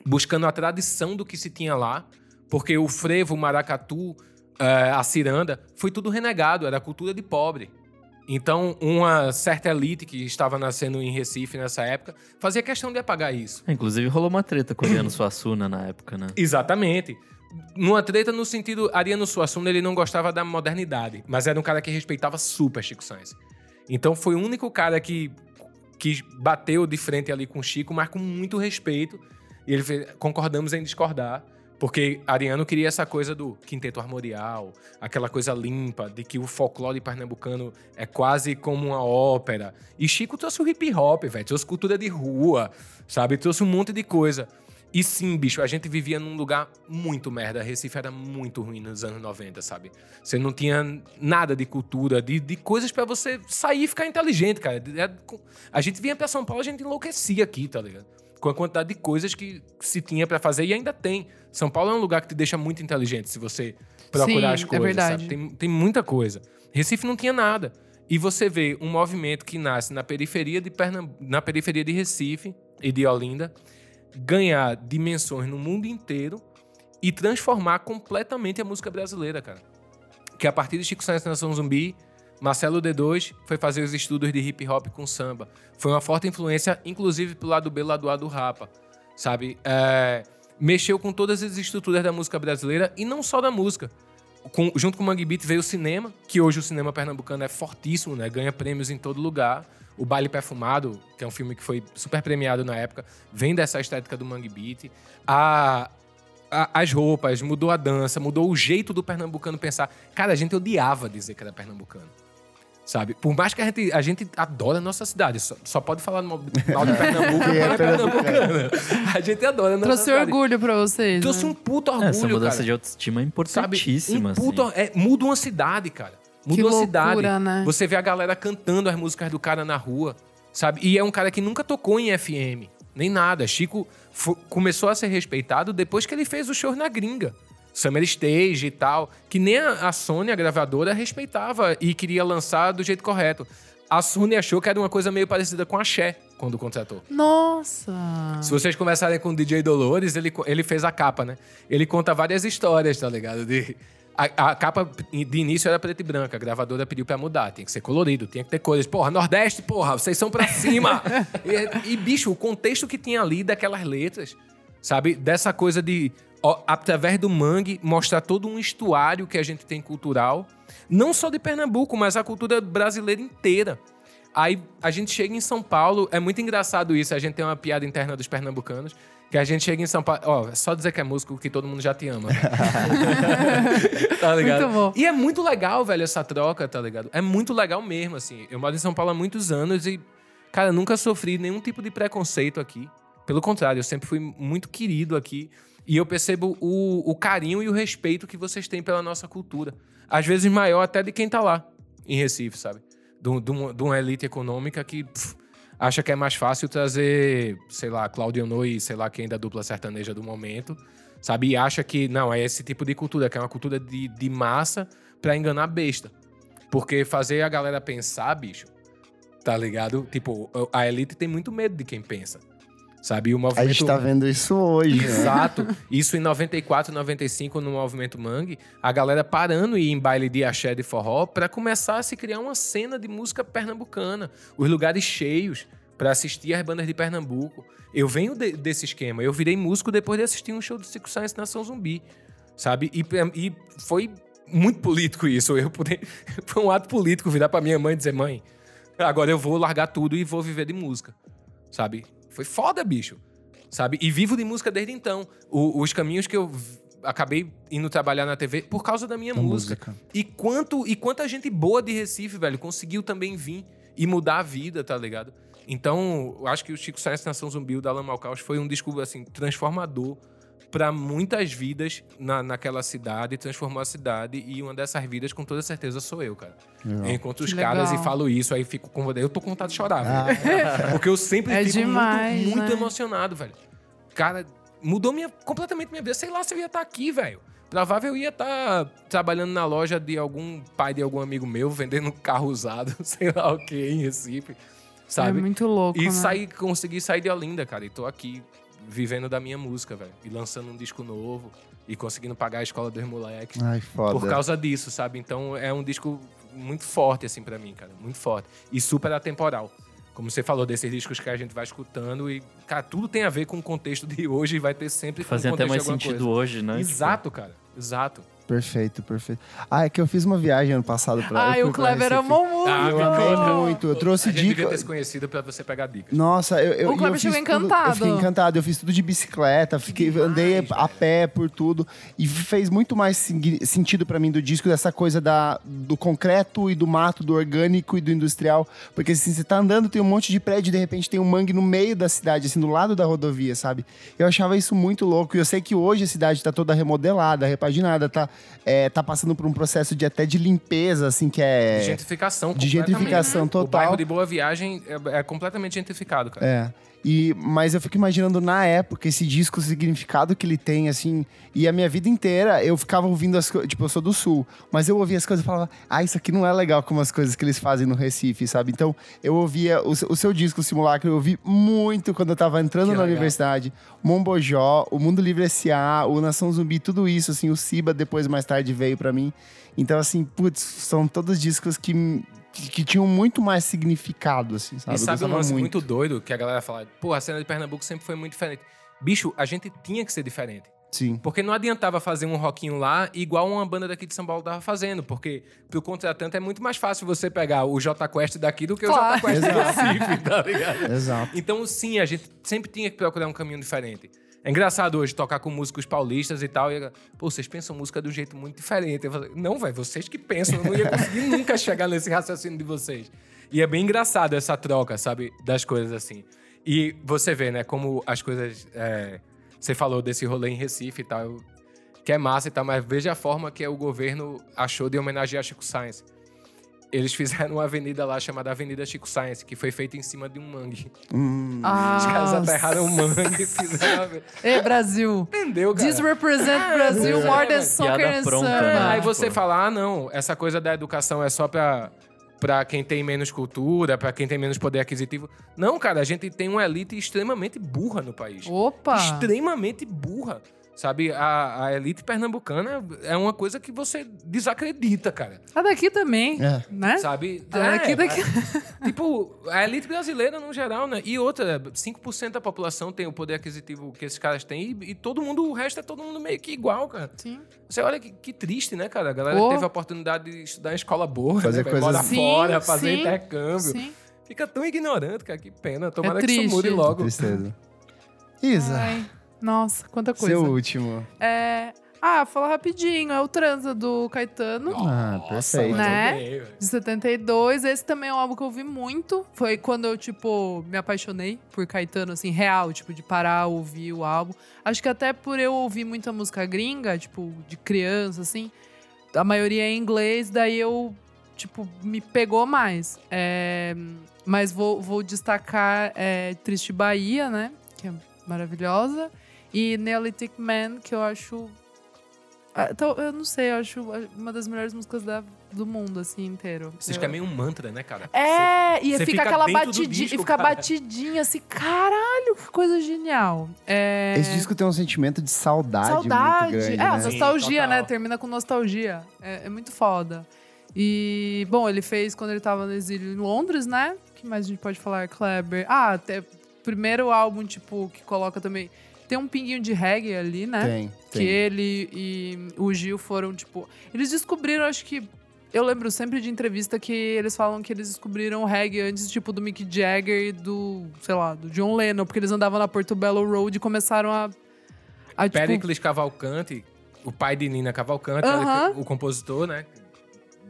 [0.04, 2.06] buscando a tradição do que se tinha lá,
[2.48, 4.14] porque o frevo, o maracatu,
[4.58, 7.70] eh, a ciranda, foi tudo renegado, era cultura de pobre.
[8.28, 13.32] Então, uma certa elite que estava nascendo em Recife nessa época fazia questão de apagar
[13.32, 13.62] isso.
[13.68, 16.26] Inclusive rolou uma treta com o Ariano Suassuna na época, né?
[16.36, 17.16] Exatamente.
[17.76, 21.80] Numa treta no sentido, Ariano Suassuna ele não gostava da modernidade, mas era um cara
[21.80, 23.34] que respeitava super Chico Sainz.
[23.88, 25.30] Então foi o único cara que,
[25.96, 29.18] que bateu de frente ali com Chico, mas com muito respeito.
[29.66, 31.44] E ele fez, concordamos em discordar.
[31.78, 37.00] Porque Ariano queria essa coisa do quinteto armorial, aquela coisa limpa, de que o folclore
[37.00, 39.74] pernambucano é quase como uma ópera.
[39.98, 42.70] E Chico trouxe o hip hop, velho, trouxe cultura de rua,
[43.06, 43.36] sabe?
[43.36, 44.48] Trouxe um monte de coisa.
[44.94, 47.62] E sim, bicho, a gente vivia num lugar muito merda.
[47.62, 49.92] Recife era muito ruim nos anos 90, sabe?
[50.22, 54.58] Você não tinha nada de cultura, de, de coisas para você sair e ficar inteligente,
[54.58, 54.82] cara.
[55.70, 58.06] A gente vinha pra São Paulo, a gente enlouquecia aqui, tá ligado?
[58.46, 61.26] Com a quantidade de coisas que se tinha para fazer e ainda tem.
[61.50, 63.74] São Paulo é um lugar que te deixa muito inteligente se você
[64.12, 65.22] procurar Sim, as é coisas, verdade.
[65.24, 65.28] sabe?
[65.28, 66.40] Tem, tem muita coisa.
[66.70, 67.72] Recife não tinha nada.
[68.08, 71.10] E você vê um movimento que nasce na periferia de Pernamb...
[71.20, 73.52] na periferia de Recife e de Olinda
[74.16, 76.40] ganhar dimensões no mundo inteiro
[77.02, 79.60] e transformar completamente a música brasileira, cara.
[80.38, 81.96] Que a partir de Chico Sainz Nação Zumbi,
[82.40, 85.48] Marcelo D2 foi fazer os estudos de hip hop com samba.
[85.78, 88.68] Foi uma forte influência, inclusive pro lado B, lado A do Rapa,
[89.16, 89.58] sabe?
[89.64, 90.22] É,
[90.60, 93.90] mexeu com todas as estruturas da música brasileira e não só da música.
[94.52, 97.48] Com- junto com o Mangue Beat veio o cinema, que hoje o cinema pernambucano é
[97.48, 98.28] fortíssimo, né?
[98.28, 99.66] Ganha prêmios em todo lugar.
[99.98, 103.80] O Baile Perfumado, que é um filme que foi super premiado na época, vem dessa
[103.80, 104.90] estética do Mangue Beat.
[105.26, 105.90] A,
[106.50, 109.90] a- as roupas, mudou a dança, mudou o jeito do pernambucano pensar.
[110.14, 112.08] Cara, a gente odiava dizer que era pernambucano.
[112.86, 113.14] Sabe?
[113.14, 116.22] Por mais que a gente, a gente adora a nossa cidade, só, só pode falar
[116.22, 116.38] mal
[116.72, 118.70] mal de Pernambuco é é pernambucana.
[119.12, 120.22] A gente adora a nossa Trouxe cidade.
[120.30, 121.20] orgulho pra vocês.
[121.20, 121.50] Trouxe né?
[121.50, 122.64] um puto orgulho, Essa mudança cara.
[122.64, 123.28] de autoestima é Sabe?
[123.28, 124.72] importantíssima, Um puto, assim.
[124.80, 126.14] é, muda uma cidade, cara.
[126.46, 127.44] Muda Que uma loucura, cidade.
[127.44, 127.62] né?
[127.66, 130.14] Você vê a galera cantando as músicas do cara na rua,
[130.52, 130.80] sabe?
[130.80, 133.44] E é um cara que nunca tocou em FM, nem nada.
[133.48, 133.84] Chico
[134.48, 137.34] começou a ser respeitado depois que ele fez o show na gringa.
[137.76, 142.82] Summer Stage e tal, que nem a, Sony, a gravadora, respeitava e queria lançar do
[142.82, 143.46] jeito correto.
[143.88, 147.02] A Sony achou que era uma coisa meio parecida com a Xé, quando contratou.
[147.10, 147.92] Nossa!
[148.40, 151.36] Se vocês conversarem com o DJ Dolores, ele, ele fez a capa, né?
[151.68, 153.44] Ele conta várias histórias, tá ligado?
[153.44, 153.76] De,
[154.16, 157.52] a, a capa de início era preta e branca, a gravadora pediu pra mudar.
[157.52, 158.86] Tinha que ser colorido, tinha que ter cores.
[158.86, 161.02] Porra, Nordeste, porra, vocês são pra cima!
[161.44, 164.34] e, e, bicho, o contexto que tinha ali daquelas letras,
[164.80, 165.14] sabe?
[165.14, 166.10] Dessa coisa de,
[166.66, 170.46] através do mangue, mostrar todo um estuário que a gente tem cultural.
[170.88, 173.78] Não só de Pernambuco, mas a cultura brasileira inteira.
[174.34, 177.56] Aí a gente chega em São Paulo, é muito engraçado isso, a gente tem uma
[177.56, 178.94] piada interna dos pernambucanos,
[179.30, 181.48] que a gente chega em São Paulo, ó, é só dizer que é músico que
[181.48, 182.28] todo mundo já te ama.
[184.20, 184.68] tá ligado?
[184.68, 184.92] Muito bom.
[184.94, 187.08] E é muito legal, velho, essa troca, tá ligado?
[187.14, 188.46] É muito legal mesmo, assim.
[188.50, 189.98] Eu moro em São Paulo há muitos anos e,
[190.52, 192.90] cara, nunca sofri nenhum tipo de preconceito aqui.
[193.24, 195.50] Pelo contrário, eu sempre fui muito querido aqui.
[195.86, 199.72] E eu percebo o, o carinho e o respeito que vocês têm pela nossa cultura.
[200.08, 201.66] Às vezes maior até de quem tá lá,
[202.06, 202.80] em Recife, sabe?
[203.20, 205.36] De, um- uma, elite econômica que pff,
[205.78, 209.62] acha que é mais fácil trazer, sei lá, Claudio Noi, sei lá quem da dupla
[209.62, 210.76] sertaneja do momento,
[211.20, 211.48] sabe?
[211.48, 214.28] E acha que, não, é esse tipo de cultura, que é uma cultura de, de
[214.30, 214.88] massa
[215.20, 216.10] pra enganar besta.
[216.70, 218.66] Porque fazer a galera pensar, bicho,
[219.44, 220.06] tá ligado?
[220.10, 222.40] Tipo, a elite tem muito medo de quem pensa,
[223.06, 223.32] sabe?
[223.32, 223.68] O A movimento...
[223.68, 225.04] gente tá vendo isso hoje, né?
[225.04, 225.64] Exato.
[225.88, 230.42] Isso em 94, 95, no movimento Mangue, a galera parando e ir em baile de
[230.42, 234.28] axé de forró pra começar a se criar uma cena de música pernambucana.
[234.58, 237.64] Os lugares cheios pra assistir as bandas de Pernambuco.
[237.94, 239.22] Eu venho de- desse esquema.
[239.22, 242.02] Eu virei músico depois de assistir um show do Cico Science Nação Zumbi,
[242.56, 242.90] sabe?
[242.92, 243.04] E,
[243.34, 244.10] e foi
[244.48, 245.56] muito político isso.
[245.56, 246.00] Eu poder,
[246.44, 248.42] foi um ato político virar pra minha mãe e dizer: mãe,
[248.98, 251.14] agora eu vou largar tudo e vou viver de música,
[251.70, 252.04] sabe?
[252.36, 253.18] Foi foda, bicho
[253.68, 253.98] sabe?
[254.00, 255.26] E vivo de música desde então.
[255.50, 256.50] O- os caminhos que eu
[257.02, 259.90] acabei indo trabalhar na TV por causa da minha Da música.
[259.90, 260.06] música.
[260.14, 263.66] E quanto e quanta gente boa de Recife, velho, conseguiu também vir
[263.96, 265.32] e mudar a vida, tá ligado?
[265.68, 268.68] Então, eu acho que o Chico Science Nação Zumbi, o da Alan Malcaus, foi um
[268.68, 270.16] disco, assim, transformador
[270.70, 275.62] para muitas vidas na, naquela cidade, transformou a cidade e uma dessas vidas, com toda
[275.62, 276.56] certeza, sou eu, cara.
[276.84, 277.04] Legal.
[277.06, 278.04] Eu encontro os Que caras e legal.
[278.04, 280.24] falo isso, aí fico com Eu tô com vontade de chorar, Ah.
[280.24, 280.90] velho.
[280.92, 282.76] Porque eu sempre É fico demais, muito, muito né?
[282.76, 283.52] emocionado, velho.
[284.14, 284.44] Cara,
[284.82, 286.14] mudou minha, completamente minha vida.
[286.14, 287.40] Sei lá se eu ia estar aqui, velho.
[287.70, 292.12] Provável eu ia estar trabalhando na loja de algum pai de algum amigo meu, vendendo
[292.12, 294.56] carro usado, sei lá o que, em Recife.
[295.08, 295.38] Sabe?
[295.38, 296.10] É muito louco, E né?
[296.10, 297.84] sair, consegui sair de Olinda, cara.
[297.84, 298.42] E tô aqui
[298.88, 300.12] vivendo da minha música, velho.
[300.24, 301.50] E lançando um disco novo.
[301.88, 303.62] E conseguindo pagar a escola dos moleques.
[303.62, 304.18] Ai, foda.
[304.18, 305.18] Por causa disso, sabe?
[305.18, 306.20] Então é um disco
[306.52, 307.92] muito forte, assim, pra mim, cara.
[308.00, 308.48] Muito forte.
[308.72, 309.70] E super atemporal.
[310.12, 313.28] Como você falou, desses discos que a gente vai escutando e, cara, tudo tem a
[313.30, 315.88] ver com o contexto de hoje e vai ter sempre com Fazia o até contexto
[315.88, 316.40] mais sentido coisa.
[316.40, 316.80] hoje, né?
[316.80, 317.54] Exato, cara.
[317.76, 318.22] Exato.
[318.46, 319.40] Perfeito, perfeito.
[319.68, 321.50] Ah, é que eu fiz uma viagem ano passado pra.
[321.50, 322.68] Ai, eu o Kleber amou muito.
[322.68, 323.86] Ah, Eu amei muito.
[323.88, 326.16] Eu trouxe a gente devia ter se conhecido pra você pegar dicas.
[326.16, 327.90] Nossa, eu, eu, O Kleber chegou encantado.
[327.90, 328.58] Eu fiquei encantado.
[328.58, 330.68] Eu fiz tudo de bicicleta, fiquei, demais, andei velho.
[330.70, 331.86] a pé por tudo.
[332.16, 336.74] E fez muito mais sentido pra mim do disco dessa coisa da, do concreto e
[336.74, 338.66] do mato, do orgânico e do industrial.
[338.94, 341.52] Porque assim, você tá andando, tem um monte de prédio, de repente tem um mangue
[341.52, 343.84] no meio da cidade, assim, do lado da rodovia, sabe?
[344.16, 345.36] Eu achava isso muito louco.
[345.36, 348.28] E eu sei que hoje a cidade tá toda remodelada, repaginada, tá,
[348.64, 351.78] é, tá passando por um processo de até de limpeza, assim, que é.
[351.78, 353.80] De gentrificação de gentrificação O total.
[353.80, 356.46] bairro de Boa Viagem é, é completamente gentrificado, cara.
[356.46, 356.85] É.
[357.04, 361.24] E, mas eu fico imaginando na época esse disco, o significado que ele tem, assim.
[361.54, 363.68] E a minha vida inteira eu ficava ouvindo as coisas.
[363.68, 366.32] Tipo, eu sou do sul, mas eu ouvia as coisas e falava, ah, isso aqui
[366.32, 368.72] não é legal como as coisas que eles fazem no Recife, sabe?
[368.72, 372.36] Então eu ouvia o, seu- o seu disco, o Simulacro, eu ouvi muito quando eu
[372.36, 373.12] tava entrando Que na legal.
[373.14, 373.72] universidade.
[374.02, 378.44] Mombojó, o Mundo Livre S.A., o Nação Zumbi, tudo isso, assim, o Siba depois mais
[378.44, 379.32] tarde veio pra mim.
[379.78, 382.22] Então, assim, putz, são todos discos que.
[382.70, 384.96] Que, tinham muito mais significado, assim, sabe?
[384.96, 385.80] E sabe um lance muito.
[385.80, 386.86] doido que a galera fala?
[387.00, 388.62] Pô, a cena de Pernambuco sempre foi muito diferente.
[389.00, 390.70] Bicho, a gente tinha que ser diferente.
[390.90, 391.16] Sim.
[391.16, 394.60] Porque não adiantava fazer um rockinho lá igual uma banda daqui de São Paulo tava
[394.60, 395.02] fazendo.
[395.02, 398.86] Porque pro contratante é muito mais fácil você pegar o J Quest daqui do que
[398.86, 399.16] Claro.
[399.16, 399.58] o J Quest do.
[399.58, 400.92] Recife, tá ligado?
[400.92, 401.30] Exato.
[401.36, 404.10] Então, sim, a gente sempre tinha que procurar um caminho diferente.
[404.46, 406.70] É engraçado hoje tocar com músicos paulistas e tal.
[406.70, 406.88] E,
[407.18, 409.04] pô, vocês pensam música de um jeito muito diferente.
[409.04, 410.58] Eu falei, não, velho, vocês que pensam.
[410.58, 413.10] Eu não ia conseguir nunca chegar nesse raciocínio de vocês.
[413.50, 415.32] E é bem engraçado essa troca, sabe?
[415.44, 416.22] Das coisas assim.
[416.64, 418.68] E você vê, né, como as coisas.
[418.72, 419.18] é,
[419.58, 421.38] você falou desse rolê em Recife e tal.
[422.04, 425.42] Que é massa e tal, mas veja a forma que o governo achou de homenagear
[425.42, 426.04] Chico Science.
[426.92, 430.38] Eles fizeram uma avenida lá chamada Avenida Chico Science, que foi feita em cima de
[430.38, 430.90] um mangue.
[431.12, 431.60] Hum.
[431.64, 434.04] Ah, Os caras aterraram o mangue e fizeram.
[434.04, 435.28] a- Ei, Brasil.
[435.28, 435.86] Entendeu, cara?
[435.88, 438.78] This represent Brasil é, more than soccer and pronta, né?
[438.88, 441.90] Aí você fala, ah, não, essa coisa da educação é só pra,
[442.38, 445.28] pra quem tem menos cultura, pra quem tem menos poder aquisitivo.
[445.56, 448.46] Não, cara, a gente tem uma elite extremamente burra no país.
[448.48, 448.94] Opa!
[448.96, 450.40] Extremamente burra.
[450.76, 455.40] Sabe, a, a elite pernambucana é uma coisa que você desacredita, cara.
[455.54, 456.62] A daqui também, É.
[456.70, 456.98] né?
[456.98, 457.46] Sabe?
[457.50, 458.20] A daqui, É, daqui.
[458.84, 461.00] Tipo, a elite brasileira no geral, né?
[461.02, 464.94] E outra, 5% da população tem o poder aquisitivo que esses caras têm e, e
[464.94, 467.10] todo mundo, o resto é todo mundo meio que igual, cara.
[467.16, 467.40] Sim.
[467.68, 469.08] Você olha que, que triste, né, cara?
[469.10, 469.48] A galera Oh.
[469.48, 473.00] teve a oportunidade de estudar em escola boa, Fazer né, coisas- Sim, fora, fazer sim,
[473.00, 473.58] intercâmbio.
[473.60, 473.92] Sim.
[474.24, 475.90] Fica tão ignorante, cara, que pena.
[475.90, 477.02] Tomara É que isso mude logo.
[477.02, 477.54] Tristeza.
[478.42, 479.06] Isa, Ai,
[479.40, 480.34] nossa, quanta coisa.
[480.34, 481.06] seu último.
[481.20, 481.72] É...
[482.00, 483.10] Ah, falar rapidinho.
[483.10, 484.70] É o Transa do Caetano.
[484.76, 485.74] Ah, perfeito.
[485.74, 486.40] Né?
[486.58, 487.64] De 72.
[487.64, 489.26] Esse também é um álbum que eu ouvi muito.
[489.32, 494.04] Foi quando eu, tipo, me apaixonei por Caetano, assim, real, tipo, de parar, ouvir o
[494.04, 494.34] álbum.
[494.64, 498.52] Acho que até por eu ouvir muita música gringa, tipo, de criança, assim,
[499.14, 500.94] a maioria é em inglês, daí eu,
[501.36, 503.00] tipo, me pegou mais.
[503.10, 503.74] É,
[504.24, 507.52] mas vou, vou destacar é, Triste Bahia, né?
[507.76, 507.92] Que é
[508.26, 509.10] maravilhosa.
[509.58, 511.48] E Neolithic Man, que eu acho.
[512.54, 513.80] Ah, Então, eu não sei, eu acho
[514.14, 516.74] uma das melhores músicas da- do mundo, assim, inteiro.
[516.78, 518.10] Você fica meio um mantra, né, cara?
[518.12, 520.42] É, e Você fica fica aquela batidinha, disco, e fica cara.
[520.42, 523.48] batidinha assim, caralho, que coisa genial.
[523.66, 524.14] É...
[524.18, 526.52] Esse disco tem um sentimento de saudade, Saudade.
[526.52, 526.98] muito grande, é, né?
[527.00, 527.76] Sim, nostalgia, total.
[527.78, 527.82] né?
[527.84, 529.02] Termina com nostalgia.
[529.22, 530.26] É, é muito foda.
[530.74, 533.96] E, bom, ele fez quando ele tava no exílio em Londres, né?
[534.10, 535.08] O que mais a gente pode falar?
[535.08, 535.64] Kleber.
[535.66, 536.22] Ah, até
[536.62, 538.70] primeiro álbum, tipo, que coloca também.
[539.08, 540.64] Tem um pinguinho de reggae ali, né?
[540.64, 541.26] Tem, Que tem.
[541.26, 543.68] ele e o Gil foram, tipo.
[543.94, 545.08] Eles descobriram, acho que.
[545.52, 549.32] Eu lembro sempre de entrevista que eles falam que eles descobriram o reggae antes, tipo,
[549.32, 553.24] do Mick Jagger e do, sei lá, do John Lennon, porque eles andavam na Portobello
[553.24, 554.28] Road e começaram a.
[555.16, 556.64] a tipo, Pericles Cavalcante,
[557.04, 558.72] o pai de Nina Cavalcante, Aham.
[558.76, 559.64] o compositor, né?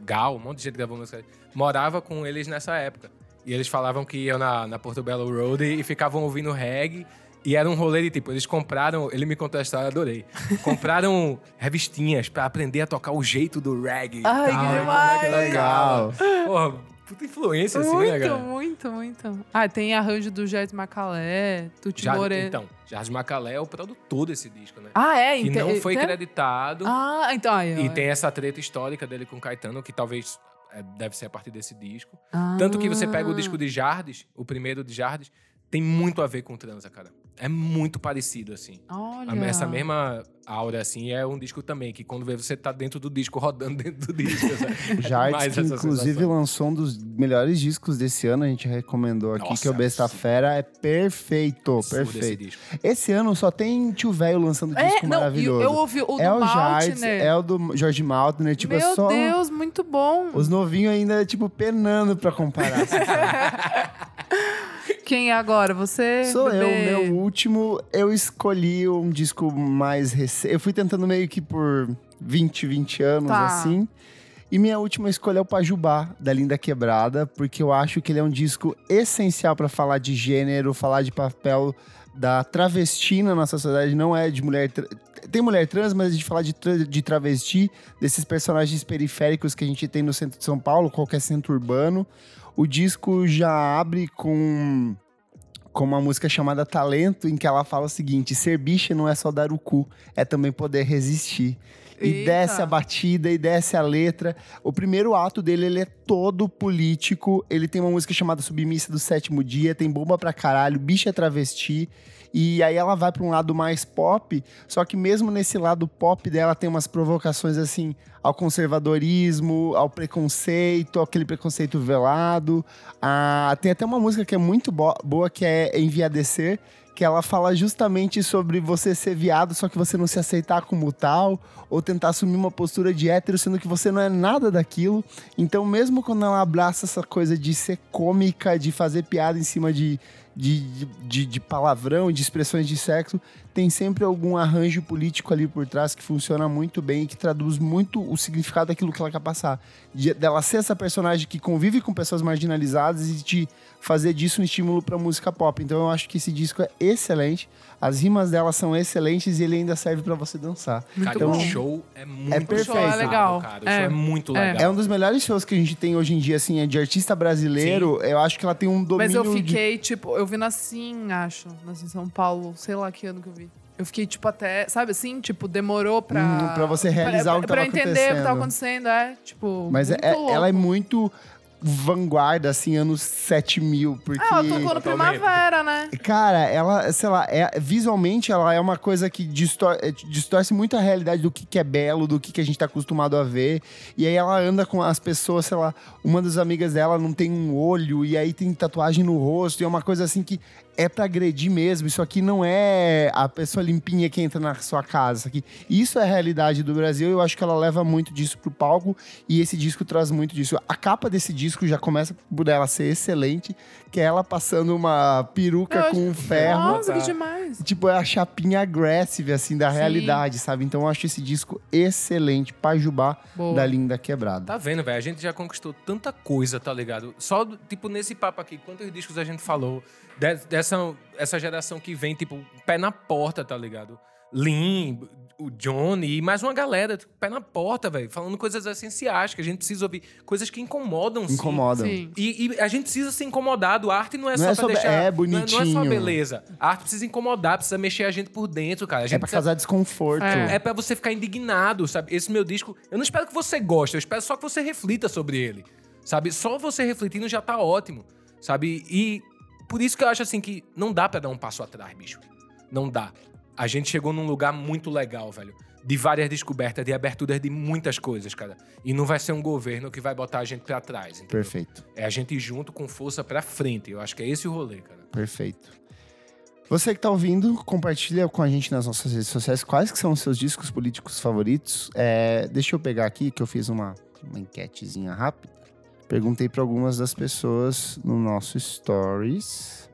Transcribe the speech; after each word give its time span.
Gal, 0.03 0.35
um 0.35 0.39
monte 0.39 0.57
de 0.57 0.63
gente 0.63 0.75
gravou 0.75 0.97
música. 0.97 1.23
Morava 1.53 2.01
com 2.01 2.25
eles 2.25 2.47
nessa 2.47 2.75
época. 2.75 3.09
E 3.45 3.53
eles 3.53 3.67
falavam 3.67 4.03
que 4.03 4.17
iam 4.17 4.37
na, 4.37 4.67
na 4.67 4.77
Portobello 4.77 5.29
Road 5.33 5.63
e 5.63 5.81
ficavam 5.83 6.23
ouvindo 6.23 6.51
reggae. 6.51 7.07
E 7.47 7.55
era 7.55 7.69
um 7.69 7.75
rolê 7.75 8.01
de 8.01 8.09
tipo, 8.09 8.29
eles 8.29 8.45
compraram, 8.45 9.09
ele 9.09 9.25
me 9.25 9.33
contou 9.33 9.57
a 9.57 9.61
história, 9.61 9.87
adorei. 9.87 10.25
Compraram 10.63 11.39
revistinhas 11.57 12.27
pra 12.27 12.43
aprender 12.43 12.81
a 12.81 12.87
tocar 12.87 13.13
o 13.13 13.23
jeito 13.23 13.61
do 13.61 13.81
reggae. 13.81 14.21
Ai, 14.25 14.51
tal, 14.51 14.65
que 14.73 14.79
demais! 14.79 15.23
é 15.23 15.25
que 15.25 15.31
Legal. 15.47 16.13
Porra, 16.45 16.73
puta 17.07 17.23
influência 17.23 17.79
assim, 17.79 17.89
né, 17.91 17.95
muito, 18.11 18.19
cara? 18.21 18.35
muito, 18.37 18.91
muito. 18.91 19.45
Ah, 19.53 19.69
tem 19.69 19.93
arranjo 19.95 20.29
do 20.29 20.45
Jardim 20.45 20.75
Macalé, 20.75 21.69
Tuti 21.81 22.05
Moreno. 22.09 22.47
então, 22.49 22.69
Jardim 22.85 23.11
Macalé 23.13 23.53
é 23.53 23.59
o 23.61 23.65
produtor 23.65 24.25
desse 24.25 24.49
disco, 24.49 24.81
né? 24.81 24.89
Ah, 24.93 25.17
é? 25.17 25.37
que 25.41 25.47
então- 25.47 25.69
não 25.69 25.79
foi 25.79 25.95
tem- 25.95 26.03
creditado. 26.05 26.83
Ah, 26.85 27.29
então. 27.31 27.53
Aí, 27.53 27.85
E 27.85 27.89
tem 27.89 28.07
essa 28.09 28.29
treta 28.29 28.59
histórica 28.59 29.07
dele 29.07 29.25
com 29.25 29.39
Caetano, 29.39 29.81
que 29.81 29.93
talvez 29.93 30.37
é, 30.73 30.83
deve 30.97 31.15
ser 31.15 31.27
a 31.27 31.29
partir 31.29 31.51
desse 31.51 31.73
disco. 31.73 32.17
Ah. 32.33 32.57
Tanto 32.59 32.77
que 32.77 32.89
você 32.89 33.07
pega 33.07 33.29
o 33.29 33.33
disco 33.33 33.57
de 33.57 33.69
Jardes, 33.69 34.27
o 34.35 34.43
primeiro 34.43 34.83
de 34.83 34.93
Jardes, 34.93 35.31
tem 35.71 35.81
muito 35.81 36.21
a 36.21 36.27
ver 36.27 36.41
com 36.41 36.57
transa, 36.57 36.89
cara. 36.89 37.09
É 37.39 37.47
muito 37.47 37.99
parecido, 37.99 38.53
assim. 38.53 38.79
Olha. 38.89 39.45
Essa 39.45 39.67
mesma 39.67 40.23
aura, 40.45 40.81
assim, 40.81 41.11
é 41.11 41.25
um 41.25 41.37
disco 41.37 41.61
também, 41.61 41.91
que 41.91 42.03
quando 42.05 42.25
vê 42.25 42.35
você 42.37 42.55
tá 42.55 42.71
dentro 42.71 42.99
do 43.01 43.09
disco, 43.09 43.37
rodando 43.37 43.75
dentro 43.83 44.11
do 44.11 44.13
disco. 44.13 44.47
sabe? 44.57 44.73
O 44.99 45.01
Jarts, 45.01 45.31
Mais 45.33 45.53
que 45.53 45.59
inclusive 45.59 46.05
sensação. 46.13 46.29
lançou 46.31 46.67
um 46.69 46.73
dos 46.73 46.97
melhores 46.97 47.59
discos 47.59 47.97
desse 47.97 48.27
ano, 48.27 48.45
a 48.45 48.47
gente 48.47 48.65
recomendou 48.67 49.33
aqui, 49.35 49.49
Nossa, 49.49 49.61
que 49.61 49.67
é 49.67 49.71
o 49.71 49.73
Besta. 49.73 50.07
Fera, 50.07 50.55
é 50.55 50.63
perfeito, 50.63 51.77
Absurdo 51.77 52.03
esse 52.03 52.13
perfeito. 52.13 52.43
disco. 52.45 52.61
Esse 52.83 53.11
ano 53.11 53.35
só 53.35 53.51
tem 53.51 53.91
tio 53.91 54.11
velho 54.11 54.39
lançando 54.39 54.73
disco 54.73 54.89
É, 55.05 55.07
não, 55.07 55.17
e 55.17 55.19
maravilhoso. 55.19 55.61
eu 55.63 55.73
ouvi 55.73 56.01
o 56.01 56.19
é 56.19 56.29
do 56.29 56.35
o 56.37 56.39
Maltner. 56.39 57.21
é 57.23 57.35
o 57.35 57.41
do 57.41 57.77
Jorge 57.77 58.01
Maltner, 58.03 58.55
tipo, 58.55 58.73
Meu 58.73 58.87
é 58.87 58.95
só 58.95 59.09
Deus, 59.09 59.49
muito 59.49 59.83
bom. 59.83 60.29
os 60.33 60.47
novinhos 60.47 60.93
ainda, 60.93 61.25
tipo, 61.25 61.49
penando 61.49 62.15
pra 62.15 62.31
comparar. 62.31 62.79
Quem 65.07 65.29
é 65.31 65.33
agora? 65.33 65.73
Você? 65.73 66.25
Sou 66.25 66.49
eu, 66.51 66.67
bebê? 66.67 66.85
meu 66.85 67.15
último, 67.15 67.81
eu 67.93 68.11
escolhi 68.11 68.89
um 68.89 69.09
disco 69.09 69.49
mais 69.57 70.11
recente. 70.11 70.53
Eu 70.53 70.59
fui 70.59 70.73
tentando 70.73 71.07
meio 71.07 71.29
que 71.29 71.39
por 71.39 71.89
20, 72.19 72.67
20 72.67 73.03
anos, 73.03 73.29
Tá. 73.29 73.45
assim. 73.45 73.87
E 74.51 74.59
minha 74.59 74.77
última 74.77 75.09
escolha 75.09 75.37
é 75.37 75.41
o 75.41 75.45
Pajubá, 75.45 76.09
da 76.19 76.33
Linda 76.33 76.57
Quebrada, 76.57 77.25
porque 77.25 77.63
eu 77.63 77.71
acho 77.71 78.01
que 78.01 78.11
ele 78.11 78.19
é 78.19 78.23
um 78.23 78.29
disco 78.29 78.75
essencial 78.89 79.55
pra 79.55 79.69
falar 79.69 79.97
de 79.97 80.13
gênero, 80.13 80.73
falar 80.73 81.03
de 81.03 81.11
papel 81.13 81.73
da 82.13 82.43
travesti 82.43 83.23
na 83.23 83.33
nossa 83.33 83.57
sociedade. 83.57 83.95
Não 83.95 84.13
é 84.15 84.29
de 84.29 84.41
mulher. 84.43 84.69
tra- 84.69 84.87
Tem 85.31 85.41
mulher 85.41 85.67
trans, 85.67 85.93
mas 85.93 86.17
de 86.17 86.23
falar 86.23 86.41
de, 86.41 86.51
tra- 86.53 86.77
de 86.79 87.01
travesti, 87.01 87.71
desses 88.01 88.25
personagens 88.25 88.83
periféricos 88.83 89.55
que 89.55 89.63
a 89.63 89.67
gente 89.67 89.87
tem 89.87 90.03
no 90.03 90.13
centro 90.13 90.37
de 90.37 90.43
São 90.43 90.59
Paulo, 90.59 90.91
qualquer 90.91 91.21
centro 91.21 91.53
urbano. 91.53 92.05
O 92.57 92.65
disco 92.65 93.27
já 93.27 93.79
abre 93.79 94.07
com 94.07 94.95
com 95.71 95.83
uma 95.83 96.01
música 96.01 96.27
chamada 96.27 96.65
Talento, 96.65 97.27
em 97.27 97.37
que 97.37 97.45
ela 97.45 97.63
fala 97.63 97.85
o 97.85 97.89
seguinte: 97.89 98.33
ser 98.33 98.57
bicha 98.57 98.95
não 98.95 99.07
é 99.07 99.13
só 99.13 99.31
dar 99.31 99.53
o 99.53 99.59
cu, 99.59 99.87
é 100.15 100.25
também 100.25 100.51
poder 100.51 100.81
resistir. 100.81 101.55
E 102.01 102.07
Eita. 102.07 102.31
desce 102.31 102.61
a 102.61 102.65
batida 102.65 103.29
e 103.29 103.37
desce 103.37 103.77
a 103.77 103.81
letra. 103.81 104.35
O 104.63 104.73
primeiro 104.73 105.13
ato 105.13 105.39
dele, 105.39 105.67
ele 105.67 105.81
é 105.81 105.85
todo 105.85 106.49
político. 106.49 107.45
Ele 107.47 107.67
tem 107.67 107.79
uma 107.79 107.91
música 107.91 108.11
chamada 108.11 108.41
Submissa 108.41 108.91
do 108.91 108.97
Sétimo 108.97 109.43
Dia, 109.43 109.75
tem 109.75 109.89
bomba 109.89 110.17
pra 110.17 110.33
caralho, 110.33 110.79
bicha 110.79 111.09
é 111.11 111.13
travesti. 111.13 111.87
E 112.39 112.61
aí 112.61 112.75
ela 112.75 112.93
vai 112.93 113.11
pra 113.11 113.23
um 113.23 113.31
lado 113.31 113.55
mais 113.55 113.83
pop, 113.83 114.43
só 114.67 114.85
que 114.85 114.95
mesmo 114.95 115.31
nesse 115.31 115.57
lado 115.57 115.87
pop 115.87 116.29
dela 116.29 116.53
tem 116.53 116.69
umas 116.69 116.85
provocações 116.85 117.57
assim 117.57 117.95
ao 118.21 118.31
conservadorismo, 118.31 119.73
ao 119.75 119.89
preconceito, 119.89 120.99
aquele 120.99 121.25
preconceito 121.25 121.79
velado. 121.79 122.63
Ah, 123.01 123.57
tem 123.59 123.71
até 123.71 123.83
uma 123.83 123.99
música 123.99 124.23
que 124.23 124.35
é 124.35 124.37
muito 124.37 124.71
bo- 124.71 124.93
boa, 125.03 125.31
que 125.31 125.43
é 125.43 125.79
Enviadecer, 125.79 126.59
que 126.93 127.03
ela 127.03 127.23
fala 127.23 127.55
justamente 127.55 128.21
sobre 128.21 128.59
você 128.59 128.93
ser 128.93 129.15
viado, 129.15 129.55
só 129.55 129.67
que 129.67 129.75
você 129.77 129.97
não 129.97 130.05
se 130.05 130.19
aceitar 130.19 130.61
como 130.61 130.91
tal, 130.91 131.39
ou 131.71 131.81
tentar 131.81 132.09
assumir 132.09 132.35
uma 132.35 132.51
postura 132.51 132.93
de 132.93 133.09
hétero, 133.09 133.37
sendo 133.39 133.57
que 133.57 133.67
você 133.67 133.91
não 133.91 134.01
é 134.01 134.09
nada 134.09 134.51
daquilo. 134.51 135.03
Então, 135.35 135.65
mesmo 135.65 136.03
quando 136.03 136.23
ela 136.23 136.39
abraça 136.39 136.85
essa 136.85 137.01
coisa 137.01 137.35
de 137.35 137.55
ser 137.55 137.79
cômica, 137.91 138.59
de 138.59 138.71
fazer 138.71 139.05
piada 139.05 139.39
em 139.39 139.43
cima 139.43 139.73
de, 139.73 139.99
de, 140.37 140.59
de, 140.61 140.85
de- 141.03 141.25
de 141.25 141.39
palavrão, 141.39 142.11
de 142.11 142.21
expressões 142.21 142.67
de 142.67 142.77
sexo, 142.77 143.19
tem 143.53 143.71
sempre 143.71 144.03
algum 144.03 144.37
arranjo 144.37 144.83
político 144.83 145.33
ali 145.33 145.47
por 145.47 145.65
trás 145.65 145.95
que 145.95 146.03
funciona 146.03 146.47
muito 146.47 146.79
bem 146.79 147.03
e 147.03 147.07
que 147.07 147.17
traduz 147.17 147.57
muito 147.57 147.99
o 148.07 148.15
significado 148.15 148.67
daquilo 148.67 148.93
que 148.93 149.01
ela 149.01 149.09
quer 149.09 149.19
passar. 149.19 149.59
De, 149.95 150.13
dela 150.13 150.43
ser 150.43 150.57
essa 150.57 150.75
personagem 150.75 151.27
que 151.27 151.39
convive 151.39 151.81
com 151.81 151.91
pessoas 151.91 152.21
marginalizadas 152.21 153.09
e 153.09 153.13
de 153.23 153.47
fazer 153.81 154.13
disso 154.13 154.41
um 154.41 154.43
estímulo 154.45 154.79
pra 154.81 154.95
música 154.99 155.31
pop. 155.31 155.63
Então 155.63 155.79
eu 155.79 155.89
acho 155.89 156.07
que 156.07 156.17
esse 156.17 156.31
disco 156.31 156.61
é 156.61 156.69
excelente. 156.79 157.49
As 157.81 157.99
rimas 158.01 158.29
dela 158.31 158.51
são 158.51 158.75
excelentes 158.75 159.39
e 159.39 159.43
ele 159.43 159.55
ainda 159.55 159.75
serve 159.75 160.03
pra 160.03 160.13
você 160.15 160.37
dançar. 160.37 160.83
Muito 160.95 161.05
Cara, 161.05 161.15
Então, 161.17 161.31
o 161.31 161.39
show 161.39 161.83
é 161.95 162.05
muito 162.05 162.45
perfeito. 162.47 162.61
O 162.71 162.73
show 162.75 162.77
é 162.77 162.95
legal. 162.95 163.41
Cara. 163.41 163.63
O 163.65 163.69
É. 163.69 163.75
show 163.77 163.85
é 163.85 163.89
muito 163.89 164.35
É. 164.37 164.51
legal. 164.51 164.61
É 164.61 164.69
um 164.69 164.75
dos 164.75 164.87
melhores 164.87 165.23
shows 165.23 165.43
que 165.45 165.55
a 165.55 165.57
gente 165.57 165.75
tem 165.75 165.95
hoje 165.95 166.13
em 166.13 166.19
dia, 166.19 166.35
assim, 166.35 166.59
é 166.59 166.67
de 166.67 166.77
artista 166.77 167.15
brasileiro. 167.15 167.99
Eu 168.03 168.19
acho 168.19 168.37
que 168.37 168.45
ela 168.45 168.53
tem 168.55 168.69
um 168.69 168.83
domínio 168.83 168.97
Mas 168.97 169.13
eu 169.15 169.23
de 169.23 169.31
fiquei, 169.41 169.77
tipo, 169.79 170.15
eu 170.17 170.25
vi 170.27 170.37
na 170.37 170.51
Sim, 170.51 171.11
acho, 171.11 171.47
na 171.65 171.73
Sim 171.73 171.87
São 171.87 172.07
Paulo, 172.07 172.53
sei 172.55 172.75
lá 172.75 172.91
que 172.91 173.07
ano 173.07 173.21
que 173.21 173.27
eu 173.27 173.33
vi. 173.33 173.49
Eu 173.77 173.85
fiquei, 173.85 174.07
tipo, 174.07 174.27
até, 174.27 174.67
sabe 174.67 174.89
assim, 174.91 175.21
tipo, 175.21 175.47
demorou 175.47 176.01
pra. 176.01 176.19
Hum, 176.19 176.53
pra 176.55 176.65
você 176.65 176.89
realizar 176.89 177.31
pra, 177.31 177.37
o 177.37 177.41
que 177.41 177.47
Pra 177.47 177.55
tava 177.57 177.67
eu 177.67 177.69
entender 177.69 177.89
o 177.91 177.93
que 177.93 177.99
acontecendo. 177.99 178.23
tava 178.23 178.39
acontecendo, 178.39 178.87
é, 178.87 179.17
tipo. 179.23 179.69
Mas 179.71 179.91
é- 179.91 180.13
louco. 180.13 180.31
ela 180.33 180.49
é 180.49 180.51
muito 180.51 181.11
vanguarda, 181.61 182.49
assim, 182.49 182.75
anos 182.77 183.01
7000, 183.01 183.99
porque... 184.05 184.21
Ah, 184.23 184.39
ela 184.39 184.43
tocou 184.43 184.59
no 184.59 184.81
Totalmente. 184.81 185.09
Primavera, 185.19 185.63
né? 185.63 185.89
Cara, 186.03 186.39
ela, 186.45 186.91
sei 186.91 187.09
lá, 187.09 187.25
é- 187.29 187.59
visualmente 187.59 188.31
ela 188.31 188.53
é 188.53 188.59
uma 188.59 188.77
coisa 188.77 189.09
que 189.09 189.23
distor- 189.23 189.77
é, 189.81 189.91
distorce 189.91 190.53
muito 190.53 190.77
a 190.77 190.79
realidade 190.79 191.21
do 191.21 191.31
que, 191.31 191.45
que 191.45 191.57
é 191.57 191.63
belo, 191.63 192.07
do 192.07 192.19
que, 192.19 192.31
que 192.31 192.41
a 192.41 192.45
gente 192.45 192.57
tá 192.57 192.65
acostumado 192.65 193.17
a 193.17 193.23
ver. 193.23 193.61
E 193.97 194.05
aí 194.05 194.13
ela 194.13 194.37
anda 194.39 194.65
com 194.65 194.81
as 194.83 194.99
pessoas, 194.99 195.45
sei 195.47 195.57
lá, 195.57 195.73
uma 196.03 196.21
das 196.21 196.37
amigas 196.37 196.73
dela 196.73 196.97
não 196.99 197.11
tem 197.11 197.31
um 197.31 197.55
olho, 197.55 198.05
e 198.05 198.15
aí 198.17 198.33
tem 198.33 198.53
tatuagem 198.53 199.03
no 199.03 199.17
rosto, 199.17 199.61
e 199.61 199.63
é 199.63 199.67
uma 199.67 199.81
coisa 199.81 200.03
assim 200.03 200.21
que 200.23 200.39
é 200.77 200.87
pra 200.87 201.05
agredir 201.05 201.51
mesmo. 201.51 201.87
Isso 201.87 202.01
aqui 202.01 202.21
não 202.21 202.45
é 202.45 203.11
a 203.13 203.27
pessoa 203.27 203.63
limpinha 203.63 204.09
que 204.09 204.21
entra 204.21 204.39
na 204.39 204.55
sua 204.55 204.83
casa. 204.83 205.19
Isso, 205.19 205.27
aqui. 205.27 205.43
isso 205.69 205.99
é 205.99 206.03
a 206.03 206.05
realidade 206.05 206.63
do 206.63 206.73
Brasil, 206.73 207.09
eu 207.09 207.19
acho 207.19 207.35
que 207.35 207.43
ela 207.43 207.57
leva 207.57 207.83
muito 207.83 208.13
disso 208.13 208.37
pro 208.37 208.51
palco, 208.51 208.95
e 209.27 209.41
esse 209.41 209.57
disco 209.57 209.83
traz 209.83 210.11
muito 210.11 210.35
disso. 210.35 210.57
A 210.69 210.75
capa 210.75 211.09
desse 211.09 211.33
disco 211.33 211.65
já 211.65 211.77
começa 211.77 212.15
por 212.33 212.47
ela 212.47 212.67
ser 212.67 212.85
excelente, 212.85 213.55
ela 213.99 214.23
passando 214.23 214.75
uma 214.75 215.23
peruca 215.33 215.79
Eu 215.79 215.91
com 215.91 216.09
um 216.09 216.13
ferro. 216.13 216.59
Nossa, 216.59 216.93
que 216.93 216.99
Tá. 216.99 217.05
demais. 217.05 217.59
Tipo, 217.63 217.87
é 217.89 217.97
a 217.97 218.03
chapinha 218.03 218.59
aggressive, 218.61 219.31
assim, 219.33 219.57
da 219.57 219.71
Sim. 219.71 219.77
realidade, 219.77 220.39
sabe? 220.39 220.65
Então 220.65 220.81
eu 220.81 220.87
acho 220.87 221.05
esse 221.05 221.21
disco 221.21 221.61
excelente, 221.71 222.53
Pajubá, 222.53 223.17
Boa. 223.35 223.55
da 223.55 223.65
Linda 223.65 223.97
Quebrada. 223.97 224.45
Tá 224.45 224.57
vendo, 224.57 224.83
velho? 224.83 224.97
A 224.97 225.01
gente 225.01 225.21
já 225.21 225.31
conquistou 225.33 225.73
tanta 225.73 226.11
coisa, 226.11 226.59
tá 226.59 226.73
ligado? 226.73 227.13
Só, 227.17 227.43
do- 227.43 227.57
tipo, 227.57 227.87
nesse 227.89 228.13
papo 228.15 228.41
aqui, 228.41 228.57
quantos 228.57 228.91
discos 228.91 229.17
a 229.17 229.23
gente 229.23 229.41
falou 229.41 229.83
de- 230.19 230.35
dessa 230.49 230.77
essa 231.17 231.39
geração 231.39 231.79
que 231.79 231.95
vem, 231.95 232.13
tipo, 232.15 232.39
pé 232.65 232.77
na 232.77 232.91
porta, 232.91 233.43
tá 233.43 233.57
ligado? 233.57 233.97
Lin, 234.33 235.07
o 235.39 235.51
Johnny 235.51 236.17
e 236.17 236.21
mais 236.21 236.41
uma 236.41 236.51
galera, 236.51 236.97
tipo, 236.97 237.13
pé 237.19 237.29
na 237.29 237.39
porta, 237.39 237.89
velho, 237.91 238.09
falando 238.09 238.35
coisas 238.37 238.65
essenciais 238.65 239.35
que 239.35 239.41
a 239.41 239.43
gente 239.43 239.57
precisa 239.59 239.85
ouvir, 239.85 240.01
coisas 240.25 240.49
que 240.49 240.59
incomodam, 240.59 241.27
sim. 241.27 241.35
Incomodam. 241.35 241.85
Sim. 241.85 242.11
E, 242.17 242.47
e 242.47 242.59
a 242.59 242.67
gente 242.67 242.83
precisa 242.83 243.11
ser 243.11 243.25
incomodado. 243.25 243.91
A 243.91 243.97
arte 243.97 244.17
não 244.17 244.29
é 244.29 244.35
Não 244.35 244.37
só 244.37 244.43
é 244.45 244.47
pra 244.47 244.55
só- 244.55 244.67
deixar. 244.67 244.91
é 244.91 245.11
não 245.11 245.25
Não 245.25 245.39
é 245.39 245.47
só 245.47 245.57
bonitinho. 245.59 245.89
beleza. 245.89 246.43
A 246.59 246.69
arte 246.69 246.81
precisa 246.81 247.05
incomodar, 247.05 247.57
precisa 247.57 247.77
mexer 247.77 248.05
a 248.05 248.11
gente 248.11 248.29
por 248.31 248.47
dentro, 248.47 248.87
cara. 248.87 249.03
A 249.03 249.07
gente 249.07 249.15
É 249.15 249.19
pra 249.19 249.27
precisa- 249.27 249.37
causar 249.37 249.53
desconforto. 249.53 250.23
É. 250.23 250.55
é 250.55 250.59
pra 250.59 250.73
você 250.73 250.95
ficar 250.95 251.11
indignado, 251.11 251.87
sabe? 251.87 252.15
Esse 252.15 252.31
meu 252.31 252.43
disco, 252.43 252.75
eu 252.89 252.97
não 252.97 253.03
espero 253.03 253.27
que 253.27 253.33
você 253.33 253.59
goste, 253.59 253.95
eu 253.95 253.99
espero 253.99 254.21
só 254.21 254.35
que 254.35 254.41
você 254.41 254.61
reflita 254.61 255.07
sobre 255.07 255.37
ele, 255.37 255.63
sabe? 256.03 256.31
Só 256.31 256.57
você 256.57 256.83
refletindo 256.83 257.27
já 257.27 257.41
tá 257.41 257.59
ótimo, 257.59 258.03
sabe? 258.41 258.83
E 258.89 259.21
por 259.69 259.81
isso 259.83 259.95
que 259.95 260.03
eu 260.03 260.07
acho 260.09 260.23
assim 260.23 260.41
que 260.41 260.63
não 260.75 260.91
dá 260.91 261.07
pra 261.07 261.19
dar 261.19 261.29
um 261.29 261.37
passo 261.37 261.61
atrás, 261.61 261.95
bicho. 261.95 262.19
Não 262.71 262.89
dá. 262.89 263.11
A 263.57 263.65
gente 263.67 263.89
chegou 263.89 264.13
num 264.13 264.25
lugar 264.25 264.53
muito 264.53 264.89
legal, 264.89 265.31
velho. 265.31 265.55
De 265.83 265.95
várias 265.97 266.29
descobertas, 266.29 266.83
de 266.85 266.91
aberturas 266.93 267.39
de 267.39 267.49
muitas 267.49 267.97
coisas, 267.97 268.33
cara. 268.35 268.57
E 268.83 268.93
não 268.93 269.05
vai 269.05 269.19
ser 269.19 269.31
um 269.31 269.41
governo 269.41 269.89
que 269.89 270.01
vai 270.01 270.13
botar 270.13 270.39
a 270.39 270.45
gente 270.45 270.61
pra 270.61 270.79
trás, 270.81 271.17
entendeu? 271.17 271.27
Perfeito, 271.29 271.83
É 271.95 272.05
a 272.05 272.09
gente 272.09 272.37
junto 272.39 272.71
com 272.73 272.87
força 272.87 273.23
pra 273.23 273.41
frente. 273.41 273.91
Eu 273.91 274.01
acho 274.01 274.15
que 274.15 274.21
é 274.21 274.27
esse 274.27 274.47
o 274.47 274.51
rolê, 274.51 274.81
cara. 274.81 274.99
perfeito. 275.11 275.71
Você 276.69 276.93
que 276.93 276.99
tá 276.99 277.09
ouvindo, 277.09 277.53
compartilha 277.63 278.27
com 278.27 278.41
a 278.41 278.49
gente 278.49 278.69
nas 278.73 278.85
nossas 278.85 279.13
redes 279.13 279.29
sociais 279.29 279.63
quais 279.63 279.89
que 279.89 279.97
são 279.97 280.11
os 280.11 280.19
seus 280.19 280.37
discos 280.37 280.69
políticos 280.69 281.17
favoritos. 281.17 281.89
É, 281.95 282.45
deixa 282.49 282.75
eu 282.75 282.79
pegar 282.79 283.05
aqui, 283.05 283.31
que 283.31 283.41
eu 283.41 283.47
fiz 283.47 283.69
uma, 283.69 283.95
uma 284.21 284.37
enquetezinha 284.37 285.13
rápida. 285.13 285.53
Perguntei 286.09 286.49
para 286.49 286.61
algumas 286.61 286.97
das 286.97 287.13
pessoas 287.13 287.97
no 288.03 288.19
nosso 288.19 288.59
Stories. 288.59 289.86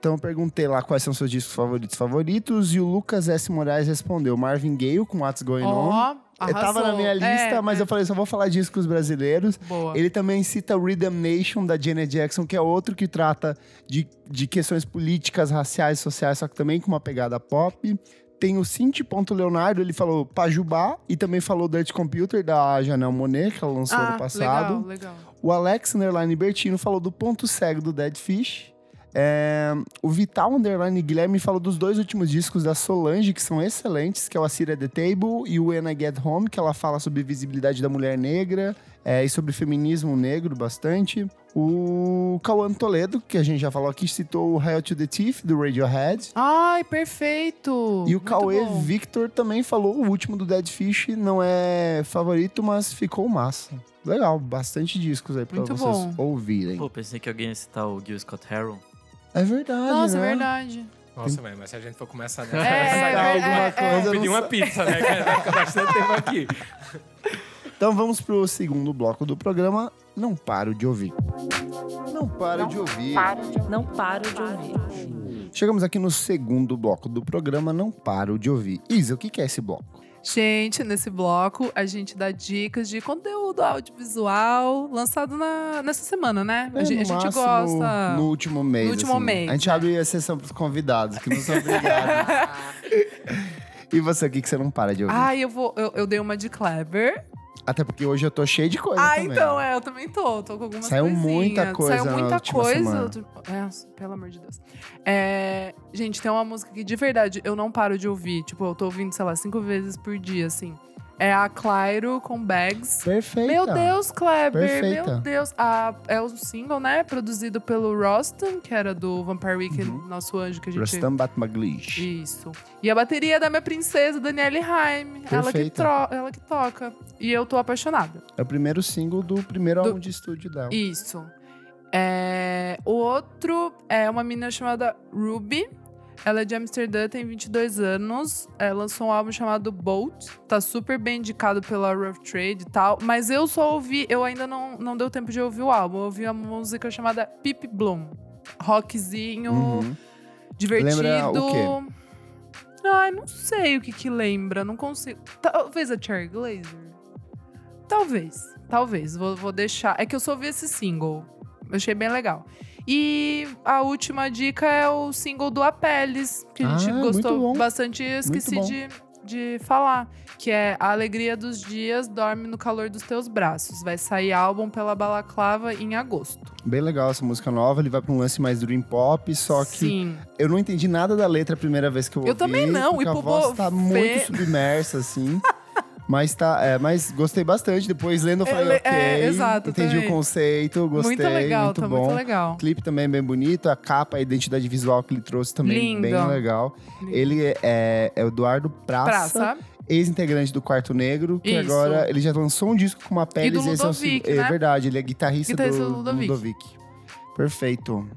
Então 0.00 0.14
eu 0.14 0.18
perguntei 0.18 0.66
lá 0.66 0.80
quais 0.80 1.02
são 1.02 1.12
seus 1.12 1.30
discos 1.30 1.54
favoritos 1.54 1.94
favoritos 1.94 2.74
e 2.74 2.80
o 2.80 2.86
Lucas 2.86 3.28
S. 3.28 3.52
Moraes 3.52 3.86
respondeu 3.86 4.34
Marvin 4.34 4.74
Gaye 4.74 5.04
com 5.04 5.18
What's 5.18 5.42
Going 5.42 5.62
On. 5.62 5.90
Ó, 5.90 6.14
Eu 6.40 6.54
tava 6.54 6.72
na 6.72 6.80
arrasou. 6.80 6.96
minha 6.96 7.12
lista, 7.12 7.26
É, 7.28 7.60
mas 7.60 7.78
é. 7.78 7.82
eu 7.82 7.86
falei, 7.86 8.06
só 8.06 8.14
vou 8.14 8.24
falar 8.24 8.48
discos 8.48 8.86
brasileiros. 8.86 9.58
Boa. 9.68 9.96
Ele 9.98 10.08
também 10.08 10.42
cita 10.42 10.74
Rhythm 10.74 11.10
Nation, 11.20 11.66
da 11.66 11.78
Janet 11.78 12.10
Jackson, 12.10 12.46
que 12.46 12.56
é 12.56 12.60
outro 12.62 12.96
que 12.96 13.06
trata 13.06 13.54
de, 13.86 14.08
de 14.26 14.46
questões 14.46 14.86
políticas, 14.86 15.50
raciais, 15.50 16.00
sociais, 16.00 16.38
só 16.38 16.48
que 16.48 16.54
também 16.54 16.80
com 16.80 16.88
uma 16.90 17.00
pegada 17.00 17.38
pop. 17.38 17.94
Tem 18.40 18.56
o 18.56 18.64
Cinti 18.64 19.04
Ponto 19.04 19.34
Leonardo, 19.34 19.82
ele 19.82 19.92
falou 19.92 20.24
Pajubá, 20.24 20.96
e 21.10 21.14
também 21.14 21.42
falou 21.42 21.68
Dirt 21.68 21.92
Computer, 21.92 22.42
da 22.42 22.82
Janelle 22.82 23.12
Monet, 23.12 23.50
que 23.58 23.62
ela 23.62 23.74
lançou 23.74 23.98
ah, 23.98 24.08
ano 24.08 24.18
passado. 24.18 24.76
Legal, 24.76 24.88
legal. 24.88 25.14
O 25.42 25.52
Alex 25.52 25.94
Underline 25.94 26.34
Bertino 26.34 26.78
falou 26.78 26.98
do 27.00 27.12
Ponto 27.12 27.46
Cego, 27.46 27.82
do 27.82 27.92
Dead 27.92 28.16
Fish. 28.16 28.72
É, 29.14 29.72
o 30.02 30.08
Vital 30.08 30.54
Underline 30.54 31.02
Guilherme 31.02 31.38
falou 31.38 31.60
dos 31.60 31.76
dois 31.76 31.98
últimos 31.98 32.30
discos 32.30 32.62
da 32.62 32.74
Solange, 32.74 33.32
que 33.32 33.42
são 33.42 33.60
excelentes, 33.62 34.28
que 34.28 34.36
é 34.36 34.40
o 34.40 34.44
Assyria 34.44 34.76
The 34.76 34.88
Table 34.88 35.44
e 35.46 35.58
o 35.58 35.66
When 35.66 35.90
I 35.90 35.96
Get 35.98 36.24
Home, 36.24 36.48
que 36.48 36.58
ela 36.58 36.72
fala 36.72 36.98
sobre 37.00 37.22
visibilidade 37.22 37.82
da 37.82 37.88
mulher 37.88 38.16
negra 38.16 38.76
é, 39.04 39.24
e 39.24 39.28
sobre 39.28 39.52
feminismo 39.52 40.16
negro 40.16 40.54
bastante. 40.54 41.26
O 41.54 42.38
Cauã 42.44 42.72
Toledo, 42.72 43.20
que 43.26 43.36
a 43.36 43.42
gente 43.42 43.58
já 43.58 43.70
falou 43.70 43.88
aqui, 43.88 44.06
citou 44.06 44.52
o 44.52 44.60
Hail 44.60 44.80
to 44.80 44.94
the 44.94 45.06
Teeth, 45.06 45.44
do 45.44 45.58
Radiohead. 45.60 46.30
Ai, 46.36 46.84
perfeito! 46.84 48.04
E 48.06 48.14
o 48.14 48.18
Muito 48.18 48.24
Cauê 48.24 48.60
bom. 48.64 48.80
Victor 48.80 49.28
também 49.28 49.62
falou, 49.64 49.96
o 49.96 50.08
último 50.08 50.36
do 50.36 50.44
Dead 50.44 50.68
Fish 50.68 51.08
não 51.16 51.42
é 51.42 52.02
favorito, 52.04 52.62
mas 52.62 52.92
ficou 52.92 53.28
massa. 53.28 53.72
Legal, 54.04 54.38
bastante 54.38 54.98
discos 54.98 55.36
aí 55.36 55.44
pra 55.44 55.56
Muito 55.58 55.76
vocês 55.76 56.14
bom. 56.14 56.24
ouvirem. 56.24 56.76
Pô, 56.76 56.88
pensei 56.88 57.18
que 57.18 57.28
alguém 57.28 57.48
ia 57.48 57.54
citar 57.54 57.86
o 57.86 58.00
Gil 58.04 58.18
Scott 58.18 58.46
Heron. 58.50 58.78
É 59.34 59.42
verdade, 59.44 59.80
Nossa, 59.90 60.18
né? 60.18 60.26
é 60.26 60.28
verdade. 60.30 60.86
Nossa, 61.16 61.42
velho, 61.42 61.56
mas 61.58 61.70
se 61.70 61.76
a 61.76 61.80
gente 61.80 61.96
for 61.96 62.06
começar 62.06 62.44
É, 62.44 62.46
nessa, 62.46 62.64
é, 62.66 63.12
é, 63.12 63.34
alguma 63.34 63.64
é, 63.66 63.70
coisa. 63.72 63.86
é. 63.86 63.94
Vamos 64.00 64.10
pedir 64.10 64.28
uma 64.28 64.42
pizza, 64.42 64.84
né? 64.84 64.92
Que 64.96 65.22
vai 65.22 65.36
ficar 65.36 65.52
bastante 65.52 65.92
tempo 65.92 66.12
aqui. 66.12 66.46
Então 67.76 67.94
vamos 67.94 68.20
pro 68.20 68.46
segundo 68.48 68.92
bloco 68.92 69.24
do 69.26 69.36
programa. 69.36 69.92
Não 70.16 70.34
paro 70.34 70.74
de 70.74 70.86
ouvir. 70.86 71.12
Não 72.12 72.28
paro 72.28 72.66
de 72.66 72.78
ouvir. 72.78 73.14
Não 73.68 73.84
paro 73.84 74.22
de 74.30 74.40
ouvir. 74.42 75.50
Chegamos 75.52 75.82
aqui 75.82 75.98
no 75.98 76.10
segundo 76.10 76.76
bloco 76.76 77.08
do 77.08 77.24
programa 77.24 77.72
Não 77.72 77.90
Paro 77.90 78.38
de 78.38 78.48
Ouvir. 78.50 78.80
Isa, 78.88 79.14
o 79.14 79.18
que 79.18 79.40
é 79.40 79.46
esse 79.46 79.60
bloco? 79.60 79.84
Gente, 80.22 80.84
nesse 80.84 81.08
bloco 81.08 81.70
a 81.74 81.86
gente 81.86 82.16
dá 82.16 82.30
dicas 82.30 82.88
de 82.88 83.00
conteúdo 83.00 83.62
audiovisual 83.62 84.88
lançado 84.92 85.36
na, 85.36 85.82
nessa 85.82 86.04
semana, 86.04 86.44
né? 86.44 86.70
a 86.74 86.80
É, 86.80 86.84
gente, 86.84 87.08
no 87.10 87.16
a 87.16 87.20
gente 87.20 87.34
gosta. 87.34 88.16
No 88.16 88.24
último 88.28 88.62
mês. 88.62 88.86
No 88.86 88.92
último 88.92 89.12
assim. 89.14 89.24
mês, 89.24 89.48
A 89.48 89.52
gente 89.52 89.68
é. 89.68 89.72
abre 89.72 89.98
a 89.98 90.04
sessão 90.04 90.36
pros 90.36 90.52
convidados, 90.52 91.18
que 91.18 91.30
não 91.30 91.40
são 91.40 91.56
obrigados. 91.56 92.34
e 93.92 94.00
você, 94.00 94.26
o 94.26 94.30
que, 94.30 94.42
que 94.42 94.48
você 94.48 94.58
não 94.58 94.70
para 94.70 94.94
de 94.94 95.04
ouvir? 95.04 95.16
Ai, 95.16 95.40
eu 95.40 95.48
vou. 95.48 95.74
Eu, 95.76 95.92
eu 95.94 96.06
dei 96.06 96.20
uma 96.20 96.36
de 96.36 96.48
Kleber. 96.48 97.24
Até 97.66 97.84
porque 97.84 98.06
hoje 98.06 98.26
eu 98.26 98.30
tô 98.30 98.44
cheio 98.46 98.68
de 98.68 98.78
coisa 98.78 99.02
Ah, 99.02 99.14
também. 99.16 99.30
então, 99.32 99.60
é, 99.60 99.74
eu 99.74 99.80
também 99.80 100.08
tô. 100.08 100.42
Tô 100.42 100.56
com 100.56 100.64
algumas 100.64 100.86
Saiu 100.86 101.04
coisinhas. 101.04 101.24
muita 101.24 101.72
coisa 101.72 101.98
Saiu 101.98 102.12
muita 102.18 102.40
coisa. 102.52 103.02
outro- 103.02 103.26
É, 103.48 103.68
pelo 103.96 104.12
amor 104.14 104.30
de 104.30 104.40
Deus. 104.40 104.60
É, 105.04 105.74
gente, 105.92 106.20
tem 106.22 106.30
uma 106.30 106.44
música 106.44 106.72
que 106.72 106.82
de 106.82 106.96
verdade 106.96 107.40
eu 107.44 107.54
não 107.54 107.70
paro 107.70 107.98
de 107.98 108.08
ouvir. 108.08 108.42
Tipo, 108.44 108.64
eu 108.64 108.74
tô 108.74 108.86
ouvindo, 108.86 109.12
sei 109.12 109.24
lá, 109.24 109.36
cinco 109.36 109.60
vezes 109.60 109.96
por 109.96 110.18
dia, 110.18 110.46
assim. 110.46 110.74
É 111.22 111.34
a 111.34 111.50
Clairo 111.50 112.18
com 112.22 112.42
Bags. 112.42 113.04
Perfeita. 113.04 113.52
Meu 113.52 113.66
Deus, 113.66 114.10
Kleber, 114.10 114.52
Perfeita. 114.52 115.04
meu 115.04 115.20
Deus. 115.20 115.52
A, 115.58 115.94
é 116.08 116.18
o 116.18 116.30
single, 116.30 116.80
né? 116.80 117.04
Produzido 117.04 117.60
pelo 117.60 117.94
Rostam, 117.94 118.58
que 118.58 118.72
era 118.72 118.94
do 118.94 119.22
Vampire 119.22 119.54
Weekend, 119.56 119.90
Uhum. 119.90 120.06
nosso 120.08 120.38
anjo 120.38 120.62
que 120.62 120.70
a 120.70 120.72
gente... 120.72 120.80
Rustam 120.80 121.14
Batmaglish. 121.14 122.22
Isso. 122.22 122.50
E 122.82 122.90
a 122.90 122.94
bateria 122.94 123.36
é 123.36 123.38
da 123.38 123.50
minha 123.50 123.60
princesa, 123.60 124.18
Danielle 124.18 124.60
Haim. 124.60 125.22
Ela 125.30 125.52
que, 125.52 125.68
tro- 125.68 126.08
ela 126.10 126.32
que 126.32 126.40
toca. 126.40 126.90
E 127.20 127.30
eu 127.30 127.44
tô 127.44 127.58
apaixonada. 127.58 128.22
É 128.38 128.40
o 128.40 128.46
primeiro 128.46 128.82
single 128.82 129.22
do 129.22 129.42
primeiro 129.42 129.82
Do- 129.82 129.88
álbum 129.88 130.00
de 130.00 130.08
estúdio 130.08 130.50
dela. 130.50 130.70
Isso. 130.72 131.22
É, 131.92 132.78
O 132.84 132.92
outro 132.92 133.74
é 133.88 134.08
uma 134.08 134.22
menina 134.24 134.50
chamada 134.50 134.96
Ruby. 135.12 135.68
Ela 136.24 136.42
é 136.42 136.44
de 136.44 136.54
Amsterdã, 136.54 137.08
tem 137.08 137.24
22 137.24 137.80
anos. 137.80 138.46
É, 138.58 138.72
lançou 138.72 139.08
um 139.08 139.12
álbum 139.12 139.32
chamado 139.32 139.72
Bolt. 139.72 140.26
Tá 140.46 140.60
super 140.60 140.98
bem 140.98 141.18
indicado 141.18 141.60
pela 141.62 141.94
Rough 141.94 142.18
Trade 142.22 142.62
e 142.62 142.70
tal. 142.70 142.98
Mas 143.02 143.30
eu 143.30 143.46
só 143.46 143.72
ouvi... 143.74 144.06
Eu 144.08 144.22
ainda 144.22 144.46
não, 144.46 144.76
não 144.76 144.96
deu 144.96 145.08
tempo 145.08 145.30
de 145.32 145.40
ouvir 145.40 145.62
o 145.62 145.70
álbum. 145.70 145.98
Eu 145.98 146.04
ouvi 146.04 146.26
a 146.26 146.32
música 146.32 146.90
chamada 146.90 147.26
Pip 147.26 147.66
Bloom. 147.66 148.10
Rockzinho, 148.62 149.52
Uhum. 149.52 149.96
divertido. 150.58 151.00
Lembra 151.02 151.40
o 151.40 151.86
Ai, 152.84 153.10
não 153.10 153.26
sei 153.26 153.76
o 153.76 153.80
que 153.80 153.92
que 153.92 154.10
lembra. 154.10 154.64
Não 154.64 154.76
consigo... 154.76 155.20
Talvez 155.40 155.90
a 155.90 155.96
Cherry 156.00 156.28
Glazer? 156.28 156.66
Talvez. 157.88 158.54
Talvez. 158.68 159.16
Vou, 159.16 159.34
vou 159.36 159.52
deixar... 159.52 159.96
É 159.98 160.04
que 160.04 160.14
eu 160.14 160.20
só 160.20 160.32
ouvi 160.32 160.46
esse 160.48 160.68
single. 160.68 161.24
Eu 161.68 161.76
achei 161.76 161.94
bem 161.94 162.08
legal. 162.10 162.44
E 162.86 163.48
a 163.64 163.82
última 163.82 164.30
dica 164.30 164.66
é 164.66 164.88
o 164.88 165.12
single 165.12 165.50
do 165.50 165.62
Apeles, 165.62 166.44
que 166.54 166.62
a 166.62 166.76
gente 166.76 166.90
Ah, 166.90 167.00
gostou 167.00 167.54
bastante 167.54 168.02
e 168.02 168.18
esqueci 168.18 168.60
de, 168.60 168.88
de 169.24 169.58
falar. 169.62 170.08
Que 170.38 170.50
é 170.50 170.76
A 170.80 170.92
Alegria 170.92 171.36
dos 171.36 171.60
Dias 171.60 172.08
Dorme 172.08 172.48
no 172.48 172.56
Calor 172.56 172.88
dos 172.88 173.02
Teus 173.02 173.28
Braços. 173.28 173.82
Vai 173.82 173.98
sair 173.98 174.32
álbum 174.32 174.70
pela 174.70 174.94
Balaclava 174.94 175.74
em 175.74 175.94
agosto. 175.94 176.40
Bem 176.64 176.80
legal 176.80 177.10
essa 177.10 177.22
música 177.24 177.50
nova. 177.50 177.82
Ele 177.82 177.90
vai 177.90 178.00
pra 178.00 178.10
um 178.12 178.18
lance 178.18 178.40
mais 178.40 178.60
dream 178.60 178.80
pop, 178.80 179.34
só 179.34 179.62
que 179.64 179.76
Sim. 179.78 180.18
eu 180.38 180.48
não 180.48 180.58
entendi 180.58 180.88
nada 180.88 181.14
da 181.14 181.26
letra 181.26 181.54
a 181.54 181.58
primeira 181.58 181.90
vez 181.90 182.08
que 182.08 182.16
eu 182.16 182.22
ouvi. 182.22 182.30
Eu 182.30 182.34
também 182.34 182.66
não, 182.66 183.02
e 183.02 183.06
a 183.06 183.12
voz 183.12 183.54
tá 183.54 183.70
muito 183.70 184.26
submersa, 184.26 184.98
assim. 184.98 185.40
Mas 186.10 186.34
tá, 186.34 186.58
é, 186.60 186.76
mas 186.76 187.12
gostei 187.12 187.44
bastante. 187.44 187.86
Depois 187.86 188.24
lendo 188.24 188.40
eu 188.42 188.46
falei, 188.46 188.78
É, 188.78 188.88
ok. 188.88 188.90
é, 188.92 189.26
exato, 189.26 189.70
entendi 189.70 189.94
também. 189.94 190.08
o 190.08 190.10
conceito, 190.10 190.88
gostei. 190.88 191.16
muito 191.16 191.32
legal, 191.32 191.64
muito 191.66 191.80
tá 191.82 191.86
bom. 191.88 191.98
muito 192.00 192.14
legal. 192.16 192.52
O 192.54 192.56
clipe 192.56 192.82
também 192.82 193.04
é 193.04 193.08
bem 193.08 193.22
bonito, 193.22 193.68
a 193.68 193.76
capa, 193.76 194.16
a 194.16 194.20
identidade 194.20 194.66
visual 194.68 195.04
que 195.04 195.14
ele 195.14 195.20
trouxe 195.20 195.54
também 195.54 195.78
Lindo. 195.78 196.02
bem 196.02 196.26
legal. 196.26 196.74
Lindo. 197.00 197.14
Ele 197.16 197.54
é, 197.62 198.12
é 198.16 198.24
o 198.24 198.26
Eduardo 198.26 198.68
Praça, 198.68 199.38
Praça. 199.38 199.58
ex-integrante 199.88 200.52
do 200.52 200.60
Quarto 200.60 200.92
Negro, 200.92 201.38
que 201.38 201.50
Isso. 201.52 201.72
agora 201.72 202.10
ele 202.10 202.20
já 202.20 202.32
lançou 202.32 202.70
um 202.70 202.74
disco 202.74 203.00
com 203.08 203.14
uma 203.14 203.24
pele 203.26 203.52
do 203.52 203.60
Ludovic, 203.62 204.28
é, 204.28 204.34
né? 204.34 204.48
verdade, 204.48 204.88
ele 204.88 204.98
é 204.98 205.02
guitarrista, 205.02 205.52
Guitarrista 205.52 205.84
do, 205.84 205.90
do 205.90 205.96
Ludovic. 205.98 206.26
Ludovic. 206.28 206.66
Perfeito. 207.36 208.08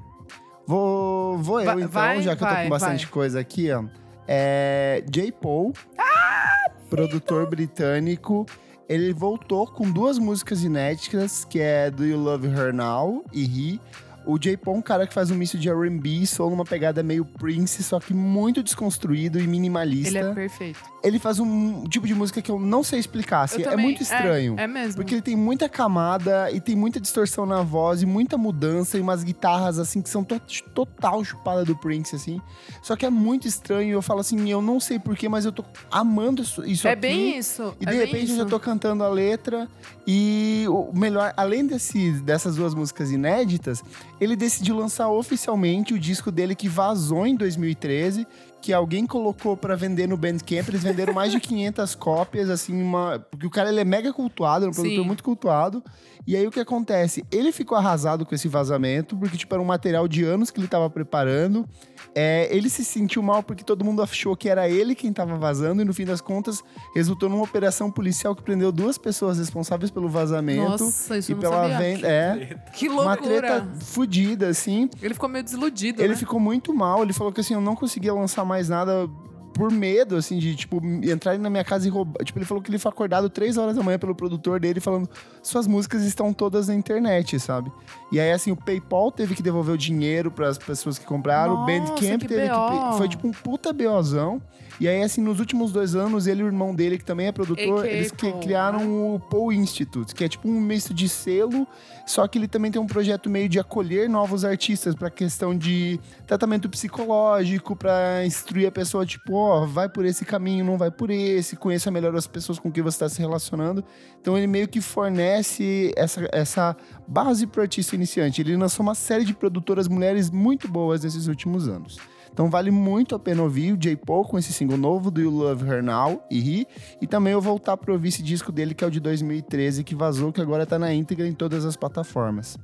Vou, 0.66 1.38
vou 1.38 1.60
eu 1.60 1.66
Vai- 1.66 1.74
então, 1.76 1.88
vai, 1.90 2.22
já 2.22 2.34
que 2.34 2.42
eu 2.42 2.48
tô 2.48 2.54
vai, 2.54 2.64
com 2.64 2.70
bastante 2.70 3.04
vai. 3.04 3.12
coisa 3.12 3.38
aqui, 3.38 3.70
ó. 3.70 3.84
É 4.26 5.04
J. 5.08 5.30
Paul, 5.32 5.72
Ah, 5.98 6.70
produtor 6.94 7.44
britânico. 7.50 8.46
Ele 8.88 9.12
voltou 9.12 9.66
com 9.66 9.90
duas 9.90 10.16
músicas 10.16 10.62
inéditas, 10.62 11.44
que 11.44 11.58
é 11.58 11.90
Do 11.90 12.06
You 12.06 12.18
Love 12.18 12.46
Her 12.46 12.72
Now 12.72 13.24
e 13.32 13.44
He. 13.44 13.80
O 14.26 14.38
J. 14.38 14.56
Paul 14.56 14.76
é 14.76 14.78
um 14.78 14.82
cara 14.82 15.06
que 15.06 15.12
faz 15.14 15.30
um 15.30 15.34
misto 15.34 15.58
de 15.58 15.68
R&B 15.68 16.26
soul 16.26 16.50
numa 16.50 16.64
pegada 16.64 17.02
meio 17.02 17.24
Prince, 17.24 17.82
só 17.82 18.00
que 18.00 18.14
muito 18.14 18.62
desconstruído 18.62 19.38
e 19.38 19.46
minimalista. 19.46 20.08
Ele 20.08 20.18
é 20.18 20.32
perfeito. 20.34 20.78
Ele 21.02 21.18
faz 21.18 21.38
um 21.38 21.84
tipo 21.84 22.06
de 22.06 22.14
música 22.14 22.40
que 22.40 22.50
eu 22.50 22.58
não 22.58 22.82
sei 22.82 22.98
explicar, 22.98 23.42
assim, 23.42 23.60
é 23.60 23.64
também- 23.64 23.84
muito 23.84 24.02
estranho. 24.02 24.54
É, 24.58 24.66
mesmo. 24.66 24.96
Porque 24.96 25.14
ele 25.14 25.20
tem 25.22 25.36
muita 25.36 25.68
camada 25.68 26.50
e 26.50 26.60
tem 26.60 26.74
muita 26.74 26.98
distorção 26.98 27.44
na 27.44 27.62
voz 27.62 28.00
e 28.02 28.06
muita 28.06 28.38
mudança 28.38 28.96
e 28.96 29.00
umas 29.00 29.22
guitarras 29.22 29.78
assim 29.78 30.00
que 30.00 30.08
são 30.08 30.24
to 30.24 30.40
total 30.74 31.22
chupada 31.24 31.64
do 31.64 31.76
Prince 31.76 32.16
assim. 32.16 32.40
Só 32.82 32.96
que 32.96 33.04
é 33.04 33.10
muito 33.10 33.46
estranho 33.46 33.92
eu 33.92 34.02
falo 34.02 34.20
assim, 34.20 34.50
eu 34.50 34.62
não 34.62 34.80
sei 34.80 34.98
porquê, 34.98 35.28
mas 35.28 35.44
eu 35.44 35.52
tô 35.52 35.62
amando 35.90 36.42
isso, 36.42 36.64
isso 36.64 36.88
é 36.88 36.92
aqui. 36.92 37.00
bem 37.02 37.38
isso. 37.38 37.74
E 37.80 37.84
é 37.84 37.90
de 37.90 37.96
bem 37.98 38.06
repente 38.06 38.30
eu 38.30 38.36
já 38.38 38.44
tô 38.46 38.58
cantando 38.58 39.04
a 39.04 39.08
letra 39.08 39.68
e 40.06 40.64
o 40.68 40.90
melhor, 40.96 41.32
além 41.36 41.66
desse, 41.66 42.12
dessas 42.22 42.56
duas 42.56 42.74
músicas 42.74 43.10
inéditas, 43.10 43.82
ele 44.20 44.36
decidiu 44.36 44.76
lançar 44.76 45.08
oficialmente 45.08 45.94
o 45.94 45.98
disco 45.98 46.30
dele 46.30 46.54
que 46.54 46.68
vazou 46.68 47.26
em 47.26 47.34
2013, 47.34 48.26
que 48.60 48.72
alguém 48.72 49.06
colocou 49.06 49.56
pra 49.56 49.76
vender 49.76 50.06
no 50.06 50.16
Bandcamp, 50.16 50.68
eles 50.68 50.82
venderam 50.82 51.12
mais 51.12 51.32
de 51.32 51.40
500 51.40 51.94
cópias, 51.96 52.48
assim, 52.48 52.80
uma, 52.80 53.18
porque 53.30 53.46
o 53.46 53.50
cara 53.50 53.68
ele 53.68 53.80
é 53.80 53.84
mega 53.84 54.12
cultuado, 54.12 54.64
é 54.64 54.68
um 54.68 54.72
produtor 54.72 55.02
Sim. 55.02 55.06
muito 55.06 55.22
cultuado. 55.22 55.84
E 56.26 56.34
aí 56.36 56.46
o 56.46 56.50
que 56.50 56.60
acontece? 56.60 57.24
Ele 57.30 57.52
ficou 57.52 57.76
arrasado 57.76 58.24
com 58.24 58.34
esse 58.34 58.48
vazamento, 58.48 59.16
porque 59.16 59.36
tipo 59.36 59.54
era 59.54 59.60
um 59.62 59.66
material 59.66 60.08
de 60.08 60.24
anos 60.24 60.50
que 60.50 60.58
ele 60.58 60.66
tava 60.68 60.88
preparando. 60.88 61.68
É, 62.14 62.48
ele 62.54 62.70
se 62.70 62.84
sentiu 62.84 63.22
mal 63.22 63.42
porque 63.42 63.64
todo 63.64 63.84
mundo 63.84 64.00
achou 64.00 64.36
que 64.36 64.48
era 64.48 64.68
ele 64.68 64.94
quem 64.94 65.12
tava 65.12 65.36
vazando 65.36 65.82
e 65.82 65.84
no 65.84 65.92
fim 65.92 66.04
das 66.04 66.20
contas 66.20 66.62
resultou 66.94 67.28
numa 67.28 67.42
operação 67.42 67.90
policial 67.90 68.34
que 68.36 68.42
prendeu 68.42 68.70
duas 68.70 68.96
pessoas 68.96 69.38
responsáveis 69.38 69.90
pelo 69.90 70.08
vazamento 70.08 70.84
Nossa, 70.84 71.18
isso 71.18 71.32
e 71.32 71.34
pela 71.34 71.68
sabia. 71.68 71.78
venda, 71.78 72.06
é, 72.08 72.56
Que 72.72 72.88
uma 72.88 73.02
loucura. 73.14 73.40
treta 73.40 73.68
fodida 73.80 74.48
assim. 74.48 74.88
Ele 75.02 75.12
ficou 75.14 75.28
meio 75.28 75.42
desiludido, 75.44 76.00
Ele 76.00 76.10
né? 76.10 76.16
ficou 76.16 76.38
muito 76.38 76.72
mal, 76.72 77.02
ele 77.02 77.12
falou 77.12 77.32
que 77.32 77.40
assim, 77.40 77.54
eu 77.54 77.60
não 77.60 77.74
conseguia 77.74 78.14
lançar 78.14 78.44
mais 78.44 78.68
nada 78.68 79.08
por 79.54 79.70
medo, 79.70 80.16
assim, 80.16 80.38
de, 80.38 80.54
tipo, 80.54 80.84
entrarem 80.84 81.40
na 81.40 81.48
minha 81.48 81.64
casa 81.64 81.86
e 81.86 81.90
roubar. 81.90 82.22
Tipo, 82.24 82.38
ele 82.38 82.44
falou 82.44 82.62
que 82.62 82.70
ele 82.70 82.78
foi 82.78 82.90
acordado 82.90 83.30
três 83.30 83.56
horas 83.56 83.76
da 83.76 83.82
manhã 83.82 83.98
pelo 83.98 84.14
produtor 84.14 84.60
dele 84.60 84.80
falando 84.80 85.08
suas 85.42 85.66
músicas 85.66 86.02
estão 86.02 86.32
todas 86.32 86.68
na 86.68 86.74
internet, 86.74 87.38
sabe? 87.38 87.72
E 88.12 88.20
aí, 88.20 88.32
assim, 88.32 88.50
o 88.50 88.56
PayPal 88.56 89.10
teve 89.12 89.34
que 89.34 89.42
devolver 89.42 89.74
o 89.74 89.78
dinheiro 89.78 90.30
para 90.30 90.48
as 90.48 90.58
pessoas 90.58 90.98
que 90.98 91.06
compraram, 91.06 91.54
o 91.54 91.56
Nossa, 91.58 91.72
Bandcamp 91.72 92.20
que 92.20 92.28
teve 92.28 92.48
que... 92.48 92.98
Foi, 92.98 93.08
tipo, 93.08 93.26
um 93.26 93.32
puta 93.32 93.72
BOzão. 93.72 94.42
E 94.80 94.88
aí, 94.88 95.02
assim, 95.02 95.20
nos 95.20 95.38
últimos 95.38 95.72
dois 95.72 95.94
anos, 95.94 96.26
ele 96.26 96.40
e 96.40 96.44
o 96.44 96.46
irmão 96.46 96.74
dele, 96.74 96.98
que 96.98 97.04
também 97.04 97.28
é 97.28 97.32
produtor, 97.32 97.84
AK 97.84 97.90
eles 97.90 98.12
Paul, 98.12 98.40
criaram 98.40 98.78
né? 98.80 98.86
o 98.86 99.20
Paul 99.20 99.52
Institute, 99.52 100.14
que 100.14 100.24
é 100.24 100.28
tipo 100.28 100.48
um 100.48 100.60
misto 100.60 100.92
de 100.92 101.08
selo, 101.08 101.66
só 102.04 102.26
que 102.26 102.38
ele 102.38 102.48
também 102.48 102.70
tem 102.70 102.80
um 102.80 102.86
projeto 102.86 103.30
meio 103.30 103.48
de 103.48 103.58
acolher 103.58 104.08
novos 104.08 104.44
artistas 104.44 104.94
para 104.94 105.10
questão 105.10 105.56
de 105.56 106.00
tratamento 106.26 106.68
psicológico, 106.68 107.76
para 107.76 108.26
instruir 108.26 108.66
a 108.66 108.72
pessoa, 108.72 109.06
tipo, 109.06 109.34
ó, 109.34 109.64
vai 109.64 109.88
por 109.88 110.04
esse 110.04 110.24
caminho, 110.24 110.64
não 110.64 110.76
vai 110.76 110.90
por 110.90 111.10
esse, 111.10 111.56
conheça 111.56 111.90
melhor 111.90 112.14
as 112.16 112.26
pessoas 112.26 112.58
com 112.58 112.70
quem 112.70 112.82
você 112.82 112.96
está 112.96 113.08
se 113.08 113.20
relacionando. 113.20 113.84
Então 114.20 114.36
ele 114.36 114.46
meio 114.46 114.66
que 114.66 114.80
fornece 114.80 115.92
essa, 115.96 116.28
essa 116.32 116.76
base 117.06 117.46
para 117.46 117.60
o 117.60 117.62
artista 117.62 117.94
iniciante. 117.94 118.40
Ele 118.40 118.56
lançou 118.56 118.82
uma 118.82 118.94
série 118.94 119.24
de 119.24 119.34
produtoras 119.34 119.86
mulheres 119.86 120.30
muito 120.30 120.66
boas 120.66 121.04
nesses 121.04 121.26
últimos 121.26 121.68
anos. 121.68 121.98
Então 122.34 122.50
vale 122.50 122.72
muito 122.72 123.14
a 123.14 123.18
pena 123.18 123.42
ouvir 123.44 123.72
o 123.72 123.76
J. 123.76 123.94
Paul 123.96 124.24
com 124.24 124.36
esse 124.36 124.52
single 124.52 124.76
novo 124.76 125.08
do 125.08 125.20
You 125.20 125.30
Love 125.30 125.70
Her 125.70 125.84
Now 125.84 126.20
e 126.28 126.60
He. 126.62 126.66
E 127.00 127.06
também 127.06 127.32
eu 127.32 127.40
voltar 127.40 127.76
para 127.76 127.92
ouvir 127.92 128.08
esse 128.08 128.24
disco 128.24 128.50
dele 128.50 128.74
que 128.74 128.82
é 128.82 128.86
o 128.88 128.90
de 128.90 128.98
2013 128.98 129.84
que 129.84 129.94
vazou, 129.94 130.32
que 130.32 130.40
agora 130.40 130.66
tá 130.66 130.76
na 130.76 130.92
íntegra 130.92 131.28
em 131.28 131.32
todas 131.32 131.64
as 131.64 131.76
plataformas. 131.76 132.58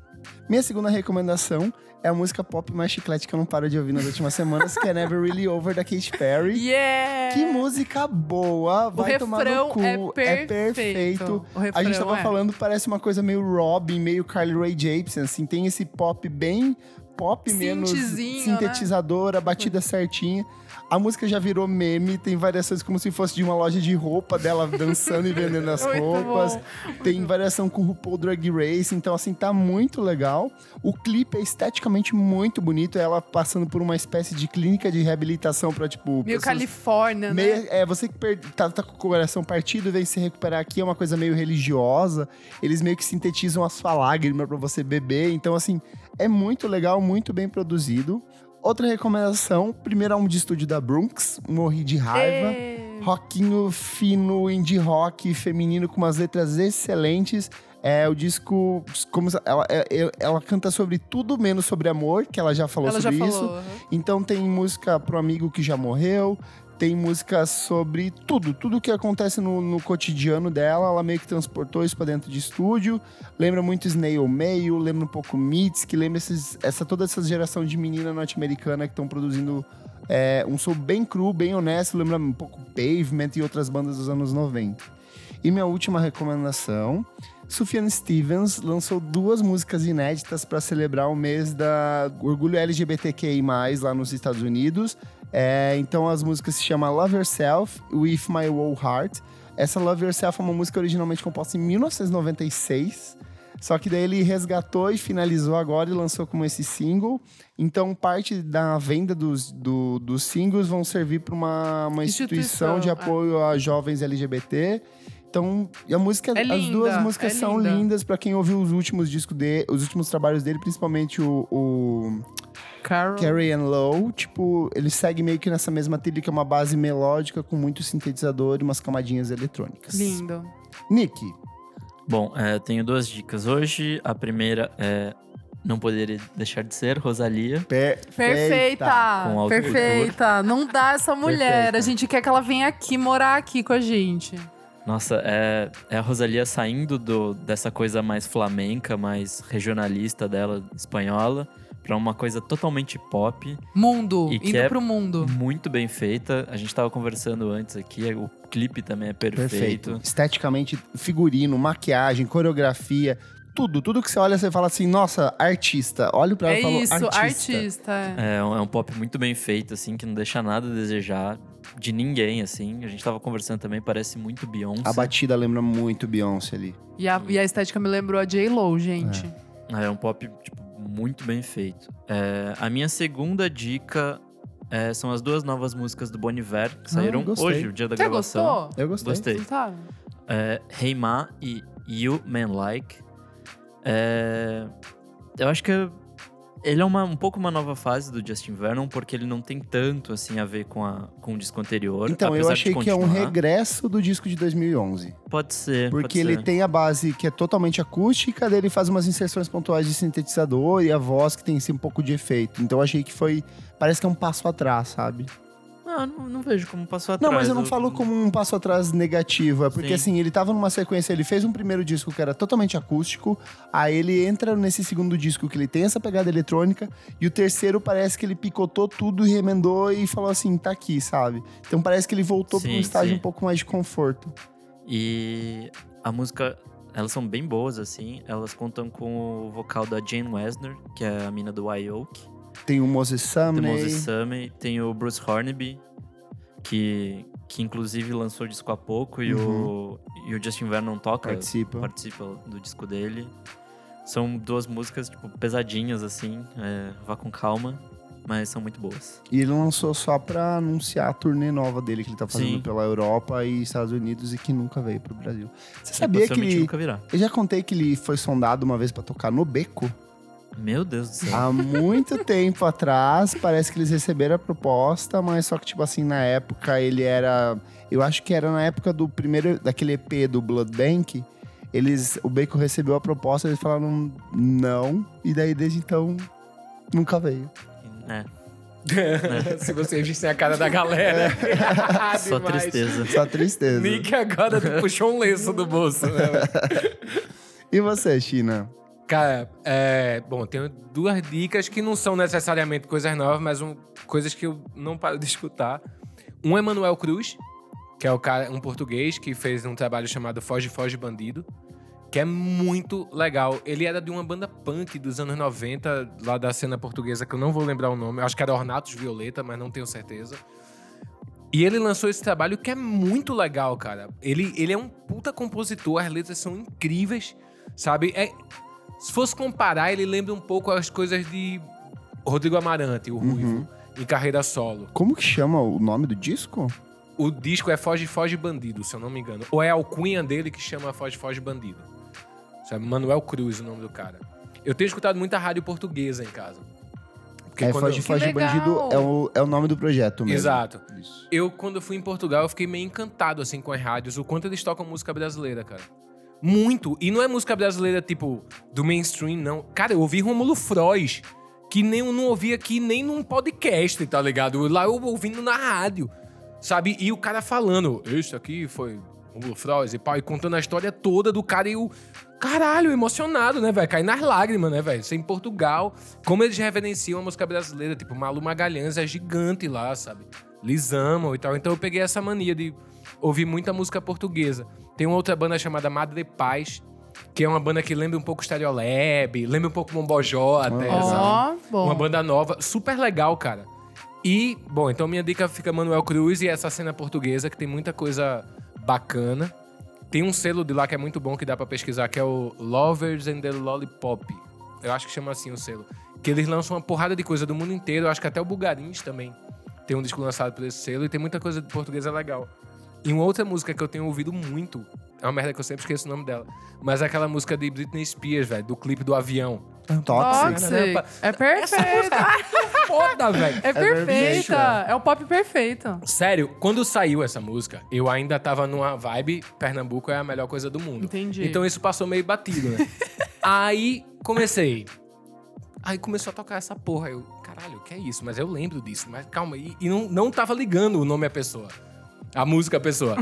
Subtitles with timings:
[0.49, 3.93] Minha segunda recomendação é a música pop mais chiclete que eu não paro de ouvir
[3.93, 6.59] nas últimas semanas, que é Never Really Over, da Katy Perry.
[6.59, 7.35] Yeah!
[7.35, 9.81] Que música boa, O vai tomar no cu.
[10.21, 11.47] é perfeito.
[11.55, 12.23] O A gente tava é.
[12.23, 16.77] falando, parece uma coisa meio Robin, meio Carly Rae Jepsen, assim, tem esse pop bem
[17.17, 20.45] pop menos Synthzinho, sintetizadora, batida certinha.
[20.89, 24.37] A música já virou meme, tem variações como se fosse de uma loja de roupa
[24.39, 26.55] dela dançando e vendendo as roupas.
[26.57, 26.63] bom.
[27.05, 30.51] Tem variação com RuPaul Drag Race, então assim, tá muito legal.
[30.83, 35.73] O clipe é esteticamente muito bonito, ela passando por uma espécie de clínica de reabilitação
[35.73, 37.35] pra, tipo, Meio Califórnia, né?
[37.35, 40.81] Meio- é, você que per- tá, tá com o coração partido, vem se recuperar aqui,
[40.81, 42.29] é uma coisa meio religiosa.
[42.63, 45.31] Eles meio que sintetizam a sua lágrima pra você beber.
[45.33, 45.81] Então, assim,
[46.25, 48.23] é muito legal, muito bem produzido.
[48.63, 52.53] Outra recomendação, primeiro álbum de estúdio da Brunx, Morri de Raiva.
[52.53, 53.01] Ê.
[53.03, 57.51] Rockinho fino, indie rock, feminino, com umas letras excelentes.
[57.83, 58.85] É o disco.
[59.11, 62.91] Como, se- ela, é- ela canta sobre tudo menos sobre amor, que ela já falou
[62.91, 63.59] Ela já sobre falou.
[63.59, 63.87] isso.
[63.91, 66.37] Então tem música pro amigo que já morreu,
[66.81, 71.85] tem música sobre tudo, tudo que acontece no, no cotidiano dela, ela meio que transportou
[71.85, 72.99] isso pra dentro de estúdio.
[73.39, 77.77] Lembra muito Snail Mail, lembra um pouco Mitski, lembra esses, essa, toda essa geração de
[77.77, 79.63] menina norte-americana que estão produzindo
[80.09, 84.09] é, um som bem cru, bem honesto, lembra um pouco Pavement e outras bandas dos
[84.09, 84.83] anos 90.
[85.45, 87.05] E minha última recomendação,
[87.47, 93.43] Sufjan Stevens lançou duas músicas inéditas para celebrar o mês da orgulho LGBTQI+,
[93.83, 94.97] lá nos Estados Unidos.
[95.33, 99.21] É, então as músicas se chamam Love Yourself, With My Whole Heart.
[99.57, 103.17] Essa Love Yourself é uma música originalmente composta em 1996.
[103.61, 107.21] Só que daí ele resgatou e finalizou agora e lançou como esse single.
[107.59, 112.81] Então, parte da venda dos, do- dos singles vão servir para uma, uma instituição, Instituição,
[112.81, 112.93] de é.
[112.93, 114.81] apoio a jovens LGBT.
[115.29, 117.71] Então, a música, É as linda, duas músicas é são linda.
[117.71, 122.21] lindas para quem ouviu os últimos discos dele, os últimos trabalhos dele, principalmente o, o
[122.83, 123.17] Carol.
[123.17, 124.11] Carrie and Low.
[124.13, 127.83] Tipo, ele segue meio que nessa mesma trilha que é uma base melódica com muito
[127.83, 129.95] sintetizador e umas camadinhas eletrônicas.
[129.95, 130.45] Lindo.
[130.91, 131.21] Nick,
[132.11, 134.01] Bom, é, tenho duas dicas hoje.
[134.03, 135.15] A primeira é
[135.65, 137.61] Não Poderia Deixar de Ser, Rosalia.
[137.61, 138.13] perfeita.
[138.17, 139.23] Perfeita!
[139.27, 139.73] Com autocultura.
[139.73, 140.43] Perfeita!
[140.43, 141.39] Não dá essa mulher.
[141.39, 141.79] Perfeita.
[141.79, 144.35] A gente quer que ela venha aqui morar aqui com a gente.
[144.85, 151.47] Nossa, é, é a Rosalia saindo do, dessa coisa mais flamenca, mais regionalista dela, espanhola,
[151.83, 154.29] pra uma coisa totalmente pop, Mundo.
[154.31, 155.27] E indo é- pro mundo.
[155.29, 156.47] muito bem feita.
[156.51, 159.51] A gente tava conversando antes aqui, o clipe também é perfeito.
[159.51, 160.01] Perfeito.
[160.03, 163.19] Esteticamente, figurino, maquiagem, coreografia,
[163.55, 163.81] tudo.
[163.83, 166.11] Tudo que você olha, você fala assim, nossa, artista.
[166.15, 167.53] Olha pra ela É e fala, isso, artista.
[167.53, 167.93] artista.
[168.19, 168.37] é.
[168.37, 171.39] É um, é um pop muito bem feito, assim, que não deixa nada a desejar
[171.79, 172.85] de ninguém, assim.
[172.85, 174.83] A gente tava conversando também, parece muito Beyoncé.
[174.85, 176.75] A batida lembra muito Beyoncé ali.
[176.99, 179.25] E, a, e a estética me lembrou a J-Lo, gente.
[179.69, 180.60] É um pop, tipo,
[180.91, 181.89] muito bem feito.
[182.09, 184.21] É, a minha segunda dica
[184.71, 187.47] é, são as duas novas músicas do Bon Iver, que saíram gostei.
[187.47, 188.45] hoje, o dia da Você gravação.
[188.45, 188.83] gostou?
[188.83, 189.13] Eu gostei.
[189.13, 189.37] Gostei.
[189.39, 189.73] Não tá?
[190.29, 192.97] É, Hey Ma e You Man Like.
[193.85, 194.67] É,
[195.39, 195.91] eu acho que
[196.63, 199.61] ele é uma, um pouco uma nova fase do Justin Vernon, porque ele não tem
[199.61, 202.11] tanto, assim, a ver com, a, com o disco anterior.
[202.11, 205.15] Então, eu achei que é um regresso do disco de 2011.
[205.29, 206.43] Pode ser, Porque pode ele ser.
[206.43, 210.83] tem a base que é totalmente acústica, daí ele faz umas inserções pontuais de sintetizador
[210.83, 212.63] e a voz que tem assim, um pouco de efeito.
[212.63, 213.43] Então eu achei que foi.
[213.79, 215.27] Parece que é um passo atrás, sabe?
[216.07, 217.33] Não, não vejo como passou atrás.
[217.33, 219.65] Não, mas eu não falo como um passo atrás negativo.
[219.65, 219.95] É porque Sim.
[219.95, 223.39] assim, ele tava numa sequência, ele fez um primeiro disco que era totalmente acústico,
[223.73, 226.89] aí ele entra nesse segundo disco que ele tem essa pegada eletrônica,
[227.21, 231.01] e o terceiro parece que ele picotou tudo e remendou e falou assim, tá aqui,
[231.01, 231.43] sabe?
[231.67, 233.19] Então parece que ele voltou pra um estágio sim.
[233.19, 234.33] um pouco mais de conforto.
[234.87, 235.71] E
[236.03, 236.59] a música,
[236.95, 238.23] elas são bem boas, assim.
[238.27, 242.29] Elas contam com o vocal da Jane Wesner, que é a mina do Wyoke.
[242.67, 243.73] Tem o Moses Tem o Sumney.
[243.73, 244.53] Moses Sumney.
[244.59, 245.81] Tem o Bruce Hornby,
[246.63, 249.23] que, que inclusive lançou o disco há pouco.
[249.23, 251.79] E, o, e o Justin Vernon toca, Participa.
[251.79, 253.29] participa do disco dele.
[254.05, 256.45] São duas músicas, tipo, pesadinhas, assim.
[256.59, 257.79] é, vá com calma.
[258.29, 259.21] Mas são muito boas.
[259.33, 262.61] E ele lançou só pra anunciar a turnê nova dele que ele tá fazendo Sim.
[262.61, 265.51] pela Europa e Estados Unidos e que nunca veio pro Brasil.
[265.83, 266.61] Você sabia que ele...
[266.61, 267.01] nunca virá.
[267.11, 269.91] Eu já contei que ele foi sondado uma vez pra tocar no Beco?
[270.59, 271.37] Meu Deus do céu.
[271.37, 276.05] Há muito tempo atrás, parece que eles receberam a proposta, mas só que, tipo assim,
[276.05, 277.57] na época ele era.
[277.91, 279.59] Eu acho que era na época do primeiro.
[279.59, 281.25] daquele EP do Blood Bank.
[281.73, 282.19] Eles.
[282.23, 285.07] O Bacon recebeu a proposta, eles falaram não.
[285.25, 286.17] E daí, desde então,
[286.93, 287.51] nunca veio.
[288.09, 288.25] É,
[289.59, 291.31] Se vocês vissem a cara da galera.
[292.19, 292.63] só Demais.
[292.63, 293.07] tristeza.
[293.07, 293.81] Só tristeza.
[293.81, 296.31] Nick agora puxou um lenço do bolso, né?
[297.73, 298.69] E você, China?
[299.11, 303.75] Cara, é, bom, tenho duas dicas que não são necessariamente coisas novas, mas um-
[304.07, 305.83] coisas que eu não paro de escutar.
[306.45, 307.37] Um é Manuel Cruz,
[307.99, 311.45] que é cara, um português que fez um trabalho chamado Foge, Foge Bandido,
[312.09, 313.59] que é muito legal.
[313.67, 317.39] Ele era de uma banda punk dos anos 90, lá da cena portuguesa, que eu
[317.41, 318.21] não vou lembrar o nome.
[318.21, 320.37] Eu acho que era Ornatos Violeta, mas não tenho certeza.
[321.53, 324.09] E ele lançou esse trabalho que é muito legal, cara.
[324.23, 327.37] Ele, ele é um puta compositor, as letras são incríveis,
[327.75, 328.13] sabe?
[328.15, 328.31] É,
[329.01, 331.61] se fosse comparar, ele lembra um pouco as coisas de
[332.25, 333.67] Rodrigo Amarante, o Ruivo,
[333.99, 334.87] em carreira solo.
[334.93, 336.67] Como que chama o nome do disco?
[337.19, 339.45] O disco é Foge, Foge Bandido, se eu não me engano.
[339.51, 341.79] Ou é a alcunha dele que chama Foge, Foge Bandido.
[342.69, 342.87] Sabe?
[342.87, 344.19] Manuel Cruz, o nome do cara.
[344.65, 346.61] Eu tenho escutado muita rádio portuguesa em casa.
[347.47, 348.49] Porque É, Foge eu- Foge legal!
[348.49, 350.39] Bandido é o, é o nome do projeto mesmo.
[350.39, 350.81] Exato.
[350.99, 351.27] Isso.
[351.31, 354.17] Eu, quando fui em Portugal, eu fiquei meio encantado, assim, com as rádios.
[354.17, 355.83] O quanto eles tocam música brasileira, cara.
[356.43, 356.97] Muito.
[357.01, 359.65] E não é música brasileira, tipo, do mainstream, não.
[359.75, 361.23] Cara, eu ouvi Romulo Frois,
[361.71, 364.67] que nem eu não ouvi aqui nem num podcast, tá ligado?
[364.69, 366.11] Lá eu ouvindo na rádio,
[366.61, 366.97] sabe?
[366.99, 368.99] E o cara falando, este aqui foi
[369.35, 371.91] Romulo Frois e pau, e contando a história toda do cara e o...
[372.41, 373.87] Caralho, emocionado, né, velho?
[373.87, 375.05] Cair nas lágrimas, né, velho?
[375.05, 379.95] Você em Portugal, como eles reverenciam a música brasileira, tipo, Malu Magalhães é gigante lá,
[379.95, 380.25] sabe?
[380.65, 381.55] Eles amam e tal.
[381.55, 382.75] Então eu peguei essa mania de
[383.21, 384.67] ouvir muita música portuguesa.
[385.01, 386.83] Tem uma outra banda chamada Madre Paz,
[387.33, 390.91] que é uma banda que lembra um pouco Stereolab, lembra um pouco Mombojó até?
[390.91, 391.87] Ó, bom.
[391.87, 393.65] Uma banda nova, super legal, cara.
[394.23, 397.95] E, bom, então minha dica fica Manuel Cruz e essa cena portuguesa, que tem muita
[397.95, 398.45] coisa
[398.85, 399.51] bacana.
[400.11, 402.23] Tem um selo de lá que é muito bom, que dá pra pesquisar, que é
[402.23, 404.23] o Lovers and the Lollipop.
[404.83, 405.87] Eu acho que chama assim o selo.
[406.23, 408.05] Que eles lançam uma porrada de coisa do mundo inteiro.
[408.05, 409.33] Eu acho que até o Bugarins também
[409.87, 411.07] tem um disco lançado por esse selo.
[411.07, 412.47] E tem muita coisa de portuguesa legal.
[413.05, 414.85] E uma outra música que eu tenho ouvido muito,
[415.23, 416.47] é uma merda que eu sempre esqueço o nome dela,
[416.83, 419.63] mas é aquela música de Britney Spears, velho, do clipe do avião.
[420.05, 420.61] Toxic.
[420.61, 421.05] Toxic.
[421.23, 422.27] É perfeita.
[422.87, 423.61] Foda, velho!
[423.63, 424.85] É perfeita.
[424.89, 426.01] É o pop perfeito.
[426.05, 430.71] Sério, quando saiu essa música, eu ainda tava numa vibe Pernambuco é a melhor coisa
[430.71, 431.05] do mundo.
[431.05, 431.45] Entendi.
[431.45, 432.89] Então isso passou meio batido, né?
[433.43, 434.87] Aí comecei.
[435.83, 437.11] Aí começou a tocar essa porra.
[437.11, 438.25] Eu, caralho, o que é isso?
[438.25, 439.07] Mas eu lembro disso.
[439.09, 441.69] Mas calma, e, e não, não tava ligando o nome à pessoa.
[442.35, 443.17] A música à pessoa.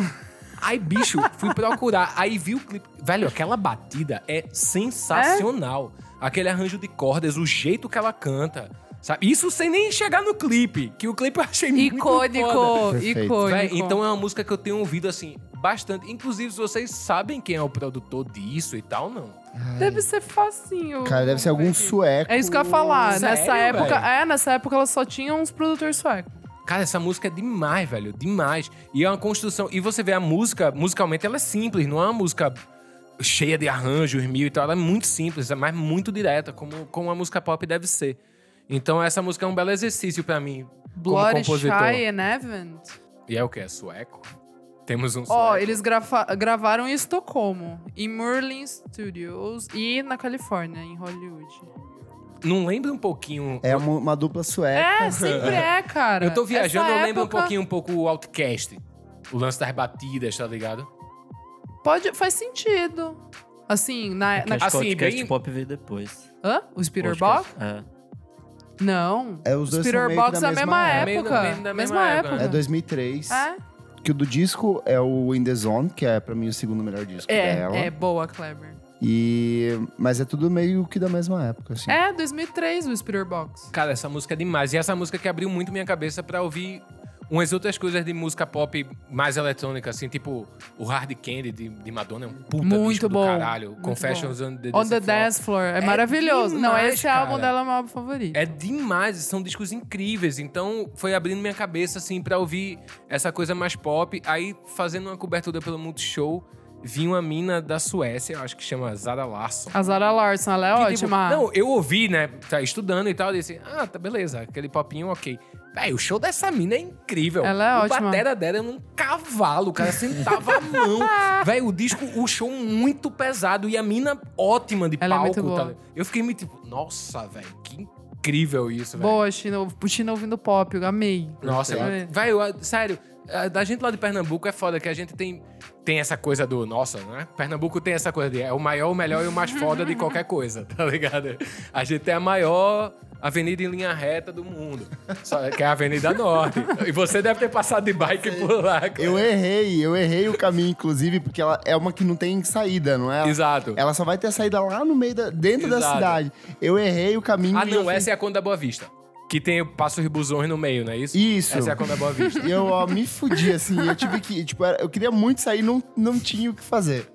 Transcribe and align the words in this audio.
Aí, 0.61 0.79
bicho, 0.79 1.19
fui 1.39 1.55
procurar. 1.55 2.13
Aí 2.17 2.37
vi 2.37 2.55
o 2.55 2.61
clipe. 2.61 2.89
Velho, 3.03 3.29
aquela 3.29 3.57
batida 3.57 4.23
é 4.27 4.45
sensacional. 4.53 5.93
Aquele 6.21 6.49
arranjo 6.49 6.79
de 6.79 6.89
cordas, 6.89 7.37
o 7.37 7.47
jeito 7.47 7.89
que 7.89 7.97
ela 7.97 8.13
canta. 8.13 8.71
Sabe? 9.01 9.31
Isso 9.31 9.51
sem 9.51 9.71
nem 9.71 9.93
chegar 9.93 10.23
no 10.23 10.35
clipe. 10.35 10.93
Que 10.99 11.07
o 11.07 11.15
clipe 11.15 11.39
eu 11.39 11.45
achei 11.45 11.71
muito 11.71 12.03
foda. 12.03 12.27
Icônico. 12.27 12.91
Perfeito. 12.91 13.21
Icônico. 13.21 13.49
Véi, 13.49 13.71
então 13.73 14.05
é 14.05 14.09
uma 14.09 14.17
música 14.17 14.43
que 14.43 14.53
eu 14.53 14.59
tenho 14.59 14.79
ouvido 14.79 15.09
assim 15.09 15.37
bastante. 15.61 16.11
Inclusive, 16.11 16.51
se 16.51 16.59
vocês 16.59 16.91
sabem 16.91 17.41
quem 17.41 17.57
é 17.57 17.63
o 17.63 17.69
produtor 17.69 18.29
disso 18.31 18.77
e 18.77 18.83
tal, 18.83 19.11
não. 19.11 19.33
Deve 19.79 20.01
ser 20.03 20.21
facinho. 20.21 21.05
Cara, 21.05 21.27
deve 21.27 21.41
ser 21.41 21.49
algum 21.49 21.73
sueco. 21.75 22.31
É 22.31 22.39
isso 22.39 22.51
que 22.51 22.57
eu 22.57 22.61
ia 22.61 22.65
falar. 22.65 23.19
Sério, 23.19 23.29
nessa 23.29 23.57
época, 23.57 24.01
velho? 24.01 24.07
é, 24.07 24.25
nessa 24.25 24.53
época 24.53 24.77
ela 24.77 24.87
só 24.87 25.05
tinha 25.05 25.35
uns 25.35 25.51
produtores 25.51 25.97
suecos. 25.97 26.33
Cara, 26.69 26.83
essa 26.83 27.01
música 27.01 27.29
é 27.29 27.31
demais, 27.31 27.89
velho. 27.89 28.13
Demais. 28.13 28.71
E 28.93 29.03
é 29.03 29.09
uma 29.11 29.17
construção. 29.17 29.69
E 29.73 29.81
você 29.81 30.03
vê 30.03 30.13
a 30.13 30.21
música, 30.21 30.71
musicalmente, 30.71 31.25
ela 31.25 31.37
é 31.37 31.39
simples, 31.39 31.87
não 31.87 31.99
é 31.99 32.05
uma 32.05 32.13
música 32.13 32.53
cheia 33.23 33.57
de 33.57 33.67
arranjos 33.67 34.23
mil 34.27 34.47
e 34.47 34.51
tal. 34.51 34.65
Ela 34.65 34.75
é 34.75 34.77
muito 34.77 35.07
simples, 35.07 35.51
mais 35.53 35.75
muito 35.75 36.13
direta, 36.13 36.53
como, 36.53 36.85
como 36.87 37.11
a 37.11 37.15
música 37.15 37.41
pop 37.41 37.65
deve 37.67 37.87
ser. 37.87 38.19
Então, 38.69 39.03
essa 39.03 39.23
música 39.23 39.47
é 39.47 39.49
um 39.49 39.55
belo 39.55 39.71
exercício 39.71 40.23
pra 40.23 40.39
mim, 40.39 40.67
Bloody 40.95 41.39
compositor. 41.41 41.79
Shy 41.95 42.05
and 42.05 42.35
Event. 42.35 42.81
E 43.27 43.35
é 43.39 43.43
o 43.43 43.49
que? 43.49 43.61
É 43.61 43.69
sueco? 43.69 44.21
Temos 44.85 45.17
um 45.17 45.23
Ó, 45.23 45.25
sueco. 45.53 45.57
eles 45.63 45.81
grava- 45.81 46.27
gravaram 46.37 46.87
em 46.87 46.93
Estocolmo, 46.93 47.81
em 47.97 48.07
Merlin 48.09 48.67
Studios 48.67 49.69
e 49.73 50.03
na 50.03 50.19
Califórnia, 50.19 50.83
em 50.83 50.97
Hollywood. 50.97 51.47
Não 52.45 52.67
lembra 52.67 52.93
um 52.93 52.99
pouquinho... 52.99 53.61
É 53.63 53.77
uma, 53.77 53.99
uma 53.99 54.17
dupla 54.17 54.43
sueca. 54.43 55.05
É, 55.05 55.11
sempre 55.11 55.55
é, 55.55 55.83
cara. 55.87 56.25
Eu 56.27 56.35
tô 56.35 56.45
viajando, 56.45 56.87
Essa 56.91 56.99
eu 57.01 57.05
lembro 57.07 57.25
um 57.25 57.29
pouquinho 57.29 57.61
um 57.61 57.67
pouco 57.67 57.93
o 57.93 58.09
Outcast. 58.09 58.79
O 59.33 59.37
lance 59.39 59.59
das 59.61 59.73
batidas, 59.73 60.37
tá 60.37 60.47
ligado? 60.47 60.87
Pode, 61.85 62.13
faz 62.15 62.35
sentido. 62.35 63.17
Assim, 63.69 64.15
na. 64.15 64.37
É 64.39 64.45
na 64.47 64.55
acho 64.57 64.59
que 64.71 64.77
o 64.77 64.81
Assim, 64.81 64.89
podcast 64.91 65.17
bem- 65.17 65.27
pop 65.27 65.51
veio 65.51 65.67
depois. 65.67 66.33
hã? 66.43 66.63
O 66.75 66.83
Spitterbox? 66.83 67.47
É. 67.61 67.83
Não. 68.81 69.41
É, 69.45 69.57
os 69.57 69.69
o 69.69 69.73
dois 69.73 69.87
são 69.87 70.07
meio 70.07 70.09
que 70.09 70.15
Spitterbox 70.15 70.41
da 70.41 70.49
é 70.49 70.51
a 70.51 70.55
mesma 70.55 70.89
época. 70.89 71.31
Da 71.31 71.43
mesma, 71.43 71.75
mesma 71.75 72.09
época. 72.09 72.29
época. 72.35 72.45
É 72.45 72.49
2003. 72.49 73.31
É, 73.31 73.57
Que 74.05 74.11
o 74.11 74.15
do 74.15 74.25
disco 74.25 74.83
é 74.87 74.99
o 75.01 75.35
In 75.35 75.45
The 75.45 75.55
Zone, 75.55 75.91
que 75.91 76.07
é 76.07 76.19
pra 76.21 76.35
mim 76.35 76.49
o 76.49 76.53
segundo 76.53 76.83
melhor 76.83 77.05
disco 77.05 77.27
dela. 77.31 77.77
é, 77.77 77.87
é 77.87 77.91
boa, 77.91 78.27
Kleber. 78.27 78.77
E... 79.01 79.79
Mas 79.97 80.21
é 80.21 80.25
tudo 80.25 80.51
meio 80.51 80.85
que 80.87 80.99
da 80.99 81.09
mesma 81.09 81.45
época, 81.45 81.75
assim. 81.75 81.91
É, 81.91 82.13
2003 82.13 82.87
o 82.87 82.97
Spitterbox. 82.97 83.71
Cara, 83.73 83.93
essa 83.93 84.09
música 84.09 84.35
é 84.35 84.37
demais. 84.37 84.73
E 84.73 84.77
essa 84.77 84.95
música 84.97 85.19
que 85.19 85.29
abriu 85.29 85.49
muito 85.49 85.71
minha 85.71 85.85
cabeça 85.85 86.23
pra 86.23 86.43
ouvir 86.43 86.83
umas 87.31 87.53
outras 87.53 87.77
coisas 87.77 88.05
de 88.05 88.13
música 88.13 88.47
pop 88.47 88.87
mais 89.11 89.37
eletrônica, 89.37 89.91
assim, 89.91 90.09
tipo 90.09 90.47
o 90.79 90.85
Hard 90.85 91.13
Candy 91.15 91.53
de, 91.53 91.69
de 91.69 91.91
Madonna 91.91 92.25
é 92.27 92.29
um 92.29 92.33
puta 92.33 92.65
Muito 92.65 92.89
disco 92.91 93.09
bom, 93.09 93.21
do 93.21 93.27
caralho. 93.27 93.71
muito 93.73 93.83
Confessions 93.83 94.41
on 94.41 94.57
the, 94.57 94.71
On 94.73 94.87
the 94.87 95.01
Dance 95.01 95.43
Floor. 95.43 95.63
É, 95.63 95.79
É 95.79 95.81
maravilhoso. 95.83 96.55
Não, 96.55 96.71
demais, 96.71 96.95
esse 96.95 97.07
álbum 97.07 97.33
cara. 97.33 97.43
dela 97.43 97.59
é 97.59 97.63
o 97.63 97.65
meu 97.67 97.75
álbum 97.75 97.89
favorito. 97.89 98.37
É 98.37 98.47
demais, 98.47 99.17
são 99.19 99.43
discos 99.43 99.73
incríveis. 99.73 100.39
Então 100.39 100.91
foi 100.97 101.15
abrindo 101.15 101.41
minha 101.41 101.55
cabeça, 101.55 101.99
assim, 101.99 102.23
pra 102.23 102.39
ouvir 102.39 102.79
essa 103.09 103.31
coisa 103.31 103.55
mais 103.55 103.77
pop. 103.77 104.21
Aí, 104.25 104.57
fazendo 104.75 105.09
uma 105.09 105.17
cobertura 105.17 105.61
pelo 105.61 105.79
Multishow, 105.79 106.43
vi 106.83 107.07
uma 107.07 107.21
mina 107.23 107.61
da 107.61 107.79
Suécia, 107.79 108.35
eu 108.35 108.43
acho 108.43 108.57
que 108.57 108.63
chama 108.63 108.95
Zara 108.97 109.25
Larsson. 109.25 109.71
A 109.75 109.83
Zara 109.83 110.11
Larson, 110.11 110.53
ela 110.53 110.69
é 110.69 110.87
Que, 110.87 110.95
tipo, 110.95 111.07
ótima. 111.15 111.31
não, 111.31 111.51
eu 111.53 111.69
ouvi, 111.69 112.09
né? 112.09 112.29
Tá 112.49 112.61
estudando 112.63 113.09
e 113.09 113.15
tal. 113.15 113.33
Disse, 113.33 113.61
ah, 113.65 113.87
tá 113.87 113.99
beleza, 113.99 114.41
aquele 114.41 114.69
popinho, 114.69 115.09
ok. 115.09 115.39
Véi, 115.75 115.93
o 115.93 115.99
show 115.99 116.19
dessa 116.19 116.51
mina 116.51 116.75
é 116.75 116.79
incrível. 116.79 117.45
Ela 117.45 117.65
é 117.65 117.77
o 117.77 117.85
ótima. 117.85 118.01
batera 118.11 118.35
dela 118.35 118.59
é 118.59 118.63
um 118.63 118.81
cavalo, 118.97 119.69
o 119.69 119.73
cara 119.73 119.93
sentava 119.93 120.57
a 120.57 120.61
mão. 120.61 120.99
Véi, 121.45 121.61
o 121.61 121.71
disco, 121.73 122.05
o 122.21 122.27
show 122.27 122.51
muito 122.51 123.11
pesado 123.11 123.69
e 123.69 123.77
a 123.77 123.83
mina 123.83 124.19
ótima 124.37 124.89
de 124.89 124.97
Ela 125.01 125.15
é 125.15 125.19
palco. 125.19 125.35
muito 125.35 125.43
boa. 125.43 125.75
tá? 125.75 125.81
Eu 125.95 126.05
fiquei 126.05 126.23
meio 126.23 126.35
tipo, 126.35 126.59
nossa, 126.67 127.27
velho, 127.29 127.47
que 127.63 127.87
incrível 128.13 128.71
isso, 128.71 128.99
velho. 128.99 129.09
Boa, 129.09 129.31
China, 129.31 129.69
China 129.87 130.13
ouvindo 130.13 130.37
pop, 130.37 130.75
eu 130.77 130.85
amei. 130.87 131.29
Nossa, 131.43 131.77
É. 131.77 132.09
eu, 132.29 132.41
sério, 132.63 132.99
da 133.51 133.65
gente 133.65 133.83
lá 133.83 133.91
de 133.91 133.97
Pernambuco 133.99 134.49
é 134.49 134.53
foda, 134.53 134.81
que 134.81 134.89
a 134.89 134.95
gente 134.95 135.15
tem, 135.15 135.43
tem 135.85 136.01
essa 136.01 136.17
coisa 136.17 136.47
do. 136.47 136.65
Nossa, 136.67 136.99
né? 136.99 137.27
Pernambuco 137.37 137.81
tem 137.81 137.95
essa 137.95 138.11
coisa 138.13 138.31
de 138.31 138.41
é 138.43 138.53
o 138.53 138.59
maior, 138.59 138.91
o 138.91 138.95
melhor 138.95 139.25
e 139.25 139.29
o 139.29 139.33
mais 139.33 139.51
foda 139.51 139.85
de 139.85 139.95
qualquer 139.95 140.25
coisa, 140.25 140.65
tá 140.77 140.85
ligado? 140.87 141.37
A 141.73 141.85
gente 141.85 142.09
é 142.09 142.15
a 142.15 142.21
maior 142.21 142.93
avenida 143.21 143.63
em 143.63 143.67
linha 143.67 143.93
reta 143.93 144.31
do 144.33 144.45
mundo, 144.45 144.87
só 145.25 145.51
que 145.51 145.63
é 145.63 145.67
a 145.67 145.73
Avenida 145.73 146.13
Norte. 146.15 146.61
E 146.87 146.93
você 146.93 147.21
deve 147.21 147.41
ter 147.41 147.49
passado 147.51 147.85
de 147.85 147.93
bike 147.93 148.31
por 148.33 148.63
lá. 148.65 148.81
cara. 148.83 149.03
Eu 149.03 149.19
errei, 149.19 149.85
eu 149.85 149.97
errei 149.97 150.29
o 150.29 150.39
caminho, 150.39 150.69
inclusive, 150.69 151.19
porque 151.21 151.43
ela 151.43 151.61
é 151.65 151.77
uma 151.77 151.93
que 151.93 152.05
não 152.05 152.15
tem 152.15 152.43
saída, 152.45 152.97
não 152.97 153.13
é? 153.13 153.29
Exato. 153.29 153.75
Ela 153.77 153.93
só 153.93 154.05
vai 154.05 154.17
ter 154.17 154.31
saída 154.33 154.61
lá 154.61 154.85
no 154.85 154.95
meio 154.95 155.15
da, 155.17 155.31
dentro 155.31 155.69
da 155.69 155.79
Exato. 155.79 155.95
cidade. 155.95 156.33
Eu 156.63 156.79
errei 156.79 157.17
o 157.17 157.23
caminho. 157.23 157.59
Ah, 157.59 157.65
não, 157.65 157.85
fui- 157.85 157.95
essa 157.95 158.11
é 158.11 158.13
a 158.13 158.17
Conta 158.17 158.35
da 158.35 158.41
Boa 158.41 158.57
Vista. 158.57 158.87
Que 159.29 159.41
tem 159.41 159.65
Passo 159.65 160.01
Ribusões 160.01 160.49
no 160.49 160.57
meio, 160.57 160.85
não 160.85 160.93
é 160.93 160.97
isso? 160.97 161.17
Isso. 161.17 161.57
Essa 161.59 161.71
é 161.71 161.73
a 161.73 161.77
Conta 161.77 161.91
da 161.91 161.97
Boa 161.97 162.13
Vista. 162.13 162.41
E 162.41 162.51
eu 162.51 162.65
ó, 162.67 162.87
me 162.87 163.07
fudi, 163.07 163.53
assim. 163.53 163.79
Eu 163.87 163.95
tive 163.95 164.21
que. 164.21 164.43
Tipo, 164.45 164.65
eu 164.65 164.89
queria 164.89 165.11
muito 165.11 165.41
sair, 165.43 165.61
não, 165.63 165.83
não 165.97 166.19
tinha 166.19 166.51
o 166.51 166.55
que 166.55 166.63
fazer. 166.63 167.11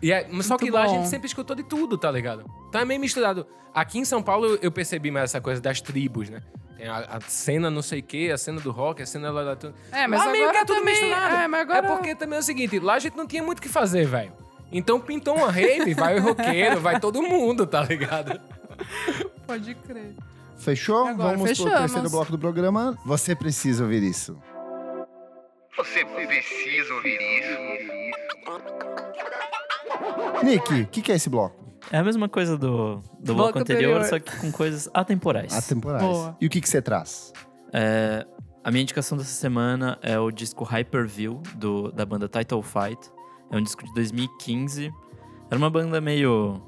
E 0.00 0.12
é- 0.12 0.28
mas 0.30 0.46
só 0.46 0.56
que 0.56 0.64
Muito 0.64 0.74
lá 0.74 0.84
a 0.84 0.86
bom. 0.86 0.94
gente 0.98 1.08
sempre 1.08 1.26
escutou 1.26 1.56
de 1.56 1.64
tudo, 1.64 1.98
tá 1.98 2.10
ligado? 2.10 2.44
Então 2.68 2.80
é 2.80 2.84
meio 2.84 3.00
misturado. 3.00 3.46
Aqui 3.74 3.98
em 3.98 4.04
São 4.04 4.22
Paulo 4.22 4.58
eu- 4.62 4.70
percebi 4.70 5.10
mais 5.10 5.24
essa 5.30 5.40
coisa 5.40 5.60
das 5.60 5.80
tribos, 5.80 6.30
né? 6.30 6.40
Tem 6.76 6.86
a, 6.86 6.98
a 6.98 7.20
cena 7.22 7.68
não 7.70 7.82
sei 7.82 7.98
o 8.00 8.02
quê, 8.02 8.30
a 8.32 8.38
cena 8.38 8.60
do 8.60 8.70
rock, 8.70 9.02
a 9.02 9.06
cena 9.06 9.30
lá 9.30 9.54
da... 9.54 9.72
É, 9.90 10.06
mas 10.06 10.20
lá 10.24 10.30
meio 10.30 10.44
agora 10.44 10.58
que 10.58 10.62
é 10.62 10.66
tudo 10.66 10.78
também- 10.80 10.94
misturado. 10.94 11.34
é, 11.36 11.48
mas 11.48 11.60
agora- 11.62 11.82
porque 11.88 12.14
também 12.14 12.36
é 12.36 12.40
o 12.40 12.42
seguinte, 12.44 12.78
lá 12.78 12.94
a 12.94 12.98
gente 13.00 13.16
não 13.16 13.26
tinha 13.26 13.42
muito 13.42 13.58
o 13.58 13.62
que 13.62 13.68
fazer, 13.68 14.06
velho. 14.06 14.32
Então 14.70 15.00
pintou 15.00 15.36
uma 15.36 15.50
rave, 15.50 15.94
vai 15.94 16.18
o 16.18 16.22
roqueiro, 16.22 16.80
vai 16.80 17.00
todo 17.00 17.20
mundo, 17.22 17.66
tá 17.66 17.82
ligado? 17.82 18.40
Pode 19.46 19.74
crer. 19.76 20.14
Fechou? 20.56 21.06
Agora 21.06 21.36
Vamos 21.36 21.56
pro 21.58 21.64
fechamos. 21.64 21.78
terceiro 21.80 22.10
bloco 22.10 22.32
do 22.32 22.38
programa. 22.38 22.96
Você 23.04 23.34
precisa 23.34 23.82
ouvir 23.84 24.02
isso. 24.02 24.38
Você 25.76 26.04
precisa 26.04 26.94
ouvir 26.94 27.18
isso. 27.20 27.74
Nick, 30.44 30.82
o 30.82 30.86
que, 30.86 31.02
que 31.02 31.12
é 31.12 31.16
esse 31.16 31.28
bloco? 31.28 31.64
É 31.90 31.98
a 31.98 32.04
mesma 32.04 32.28
coisa 32.28 32.56
do, 32.56 32.96
do 33.20 33.34
Bloco 33.34 33.52
bloco 33.52 33.58
anterior, 33.58 34.00
anterior. 34.00 34.08
só 34.08 34.18
que 34.18 34.36
com 34.38 34.50
coisas 34.50 34.88
atemporais. 34.94 35.52
Atemporais. 35.52 36.02
Boa. 36.02 36.36
E 36.40 36.46
o 36.46 36.50
que, 36.50 36.60
que 36.60 36.68
você 36.68 36.80
traz? 36.80 37.32
É, 37.72 38.26
a 38.62 38.70
minha 38.70 38.82
indicação 38.82 39.18
dessa 39.18 39.34
semana 39.34 39.98
é 40.00 40.18
o 40.18 40.30
disco 40.30 40.64
Hyperview, 40.64 41.42
do, 41.56 41.92
da 41.92 42.06
banda 42.06 42.28
Title 42.28 42.62
Fight. 42.62 42.98
É 43.50 43.56
um 43.56 43.62
disco 43.62 43.84
de 43.84 43.92
2015. 43.94 44.90
Era 45.50 45.58
uma 45.58 45.70
banda 45.70 46.00
meio... 46.00 46.62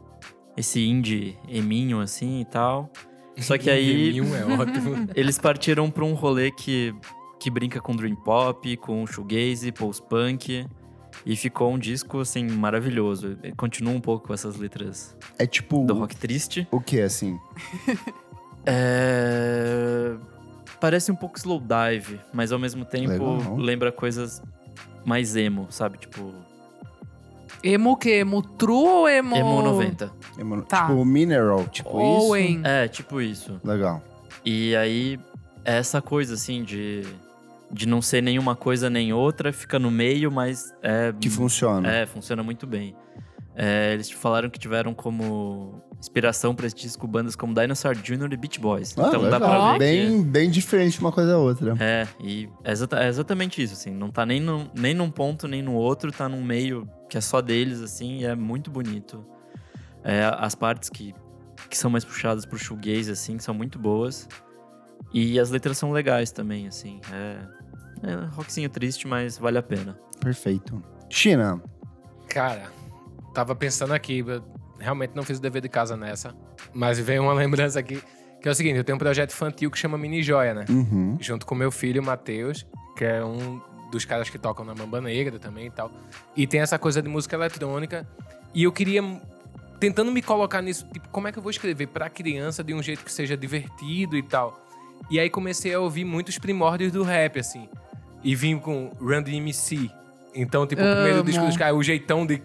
Esse 0.57 0.87
indie 0.87 1.39
eminho, 1.49 2.01
assim, 2.01 2.41
e 2.41 2.45
tal. 2.47 2.91
Só 3.39 3.57
que 3.59 3.71
aí... 3.71 4.19
É 4.21 4.45
ótimo. 4.45 5.09
Eles 5.15 5.39
partiram 5.39 5.91
pra 5.91 6.05
um 6.05 6.15
rolê 6.15 6.51
que, 6.51 6.95
que 7.39 7.51
brinca 7.51 7.81
com 7.81 7.95
dream 7.95 8.17
pop, 8.17 8.77
com 8.79 9.07
shoegaze, 9.07 9.71
post-punk. 9.73 10.67
E 11.25 11.35
ficou 11.35 11.73
um 11.73 11.79
disco, 11.79 12.21
assim, 12.21 12.47
maravilhoso. 12.47 13.39
Continua 13.57 13.95
um 13.95 14.01
pouco 14.01 14.29
com 14.29 14.35
essas 14.35 14.57
letras 14.57 15.17
É 15.39 15.47
tipo. 15.47 15.85
do 15.85 15.95
rock 15.95 16.15
triste. 16.15 16.69
O 16.71 16.81
que, 16.81 17.01
assim? 17.01 17.39
É... 18.69 20.17
Parece 20.81 21.13
um 21.13 21.15
pouco 21.15 21.39
slow 21.39 21.61
dive, 21.61 22.21
mas 22.35 22.51
ao 22.51 22.59
mesmo 22.59 22.85
tempo 22.85 23.13
Legal. 23.37 23.57
lembra 23.57 23.93
coisas 23.93 24.43
mais 25.05 25.37
emo, 25.37 25.69
sabe? 25.71 25.99
Tipo, 25.99 26.35
Emo 27.69 27.93
o 27.93 27.97
quê? 27.97 28.11
Emo 28.21 28.43
true 28.43 28.75
ou 28.89 29.09
emo... 29.09 29.35
emo 29.37 29.63
90. 29.63 30.13
É, 30.39 30.45
mano, 30.45 30.63
Tá. 30.63 30.87
Tipo 30.87 31.05
Mineral, 31.05 31.65
tipo 31.69 31.89
isso. 31.91 32.27
Owen. 32.29 32.61
É, 32.65 32.89
tipo 32.89 33.21
isso. 33.21 33.61
Legal. 33.65 34.03
E 34.45 34.77
aí, 34.77 35.19
é 35.65 35.77
essa 35.79 36.01
coisa, 36.01 36.35
assim, 36.35 36.63
de, 36.63 37.03
de 37.71 37.87
não 37.89 38.01
ser 38.01 38.23
nenhuma 38.23 38.55
coisa 38.55 38.89
nem 38.89 39.13
outra, 39.13 39.53
fica 39.53 39.79
no 39.79 39.91
meio, 39.91 40.31
mas 40.31 40.73
é... 40.83 41.13
Que 41.21 41.29
funciona. 41.29 41.91
É, 41.91 42.07
funciona 42.07 42.43
muito 42.43 42.67
bem. 42.67 42.95
É, 43.59 43.95
eles 43.95 44.11
falaram 44.11 44.51
que 44.51 44.59
tiveram 44.59 44.93
como 44.93 45.83
inspiração 45.99 46.55
pra 46.55 46.67
esse 46.67 46.77
disco 46.77 47.07
bandas 47.09 47.35
como 47.35 47.55
Dinosaur 47.55 47.97
Jr. 47.97 48.31
e 48.31 48.37
Beach 48.37 48.61
Boys. 48.61 48.95
Ah, 48.99 49.07
então 49.09 49.23
dá 49.23 49.39
legal. 49.39 49.41
pra 49.41 49.73
ver 49.73 49.79
que... 49.79 49.79
bem, 50.11 50.23
bem 50.23 50.51
diferente 50.51 51.01
uma 51.01 51.11
coisa 51.11 51.31
da 51.31 51.39
outra. 51.39 51.75
É, 51.81 52.07
e 52.21 52.51
é, 52.63 52.71
exata- 52.71 53.03
é 53.03 53.09
exatamente 53.09 53.63
isso, 53.63 53.73
assim. 53.73 53.91
Não 53.93 54.11
tá 54.11 54.27
nem, 54.27 54.39
num- 54.39 54.69
nem 54.75 54.93
num 54.93 55.11
ponto, 55.11 55.49
nem 55.49 55.63
no 55.63 55.73
outro, 55.73 56.13
tá 56.13 56.29
num 56.29 56.43
meio 56.45 56.87
que 57.09 57.17
é 57.17 57.21
só 57.21 57.41
deles, 57.41 57.81
assim, 57.81 58.19
e 58.19 58.25
é 58.25 58.35
muito 58.35 58.71
bonito. 58.71 59.25
É, 60.03 60.25
as 60.39 60.55
partes 60.55 60.89
que, 60.89 61.15
que 61.69 61.77
são 61.77 61.91
mais 61.91 62.05
puxadas 62.05 62.47
pro 62.47 62.59
shoegaze, 62.59 63.11
assim, 63.11 63.39
são 63.39 63.55
muito 63.55 63.79
boas. 63.79 64.29
E 65.13 65.39
as 65.39 65.51
letras 65.51 65.79
são 65.79 65.93
legais 65.93 66.33
também, 66.33 66.67
assim. 66.67 67.01
É, 67.13 68.11
é 68.11 68.15
rockzinho 68.33 68.69
triste, 68.69 69.07
mas 69.07 69.39
vale 69.39 69.59
a 69.59 69.63
pena. 69.63 69.99
Perfeito. 70.21 70.83
China, 71.09 71.63
Cara, 72.29 72.71
tava 73.33 73.55
pensando 73.55 73.95
aqui, 73.95 74.19
eu 74.19 74.43
realmente 74.79 75.13
não 75.15 75.23
fiz 75.23 75.39
o 75.39 75.41
dever 75.41 75.63
de 75.63 75.69
casa 75.69 75.97
nessa, 75.97 76.35
mas 76.75 76.99
veio 76.99 77.23
uma 77.23 77.33
lembrança 77.35 77.79
aqui, 77.79 78.03
que 78.41 78.49
é 78.49 78.51
o 78.51 78.55
seguinte, 78.55 78.77
eu 78.77 78.85
tenho 78.85 78.97
um 78.97 78.99
projeto 78.99 79.31
infantil 79.31 79.71
que 79.71 79.79
chama 79.79 79.97
Mini 79.97 80.23
Joia, 80.23 80.55
né? 80.55 80.65
uhum. 80.69 81.17
Junto 81.21 81.47
com 81.47 81.55
meu 81.55 81.71
filho, 81.71 82.03
Matheus, 82.03 82.67
que 82.97 83.05
é 83.05 83.25
um 83.25 83.61
dos 83.91 84.05
caras 84.05 84.29
que 84.29 84.39
tocam 84.39 84.65
na 84.65 84.75
Mamba 84.75 85.01
Negra 85.01 85.39
também 85.39 85.67
e 85.67 85.71
tal. 85.71 85.91
E 86.37 86.47
tem 86.47 86.61
essa 86.61 86.79
coisa 86.79 87.01
de 87.03 87.09
música 87.09 87.37
eletrônica. 87.37 88.07
E 88.55 88.63
eu 88.65 88.73
queria, 88.73 89.03
tentando 89.79 90.11
me 90.11 90.23
colocar 90.23 90.63
nisso, 90.63 90.87
tipo, 90.93 91.09
como 91.11 91.29
é 91.29 91.33
que 91.33 91.39
eu 91.39 91.43
vou 91.43 91.51
escrever 91.51 91.87
pra 91.89 92.09
criança 92.09 92.65
de 92.65 92.73
um 92.75 92.83
jeito 92.83 93.05
que 93.05 93.13
seja 93.13 93.37
divertido 93.37 94.17
e 94.17 94.23
tal. 94.23 94.61
E 95.11 95.21
aí 95.21 95.29
comecei 95.31 95.75
a 95.75 95.81
ouvir 95.81 96.05
muitos 96.05 96.39
primórdios 96.39 96.91
do 96.91 97.03
rap, 97.03 97.39
assim. 97.39 97.69
E 98.25 98.35
vim 98.35 98.59
com 98.59 98.91
Run 99.01 99.23
DMC. 99.23 99.91
Então, 100.35 100.67
tipo, 100.67 100.83
o 100.83 100.85
primeiro 100.93 101.17
Amo. 101.21 101.25
disco 101.25 101.47
dos 101.47 101.57
caras, 101.57 101.75
o 101.77 101.83
jeitão 101.83 102.27
de. 102.27 102.43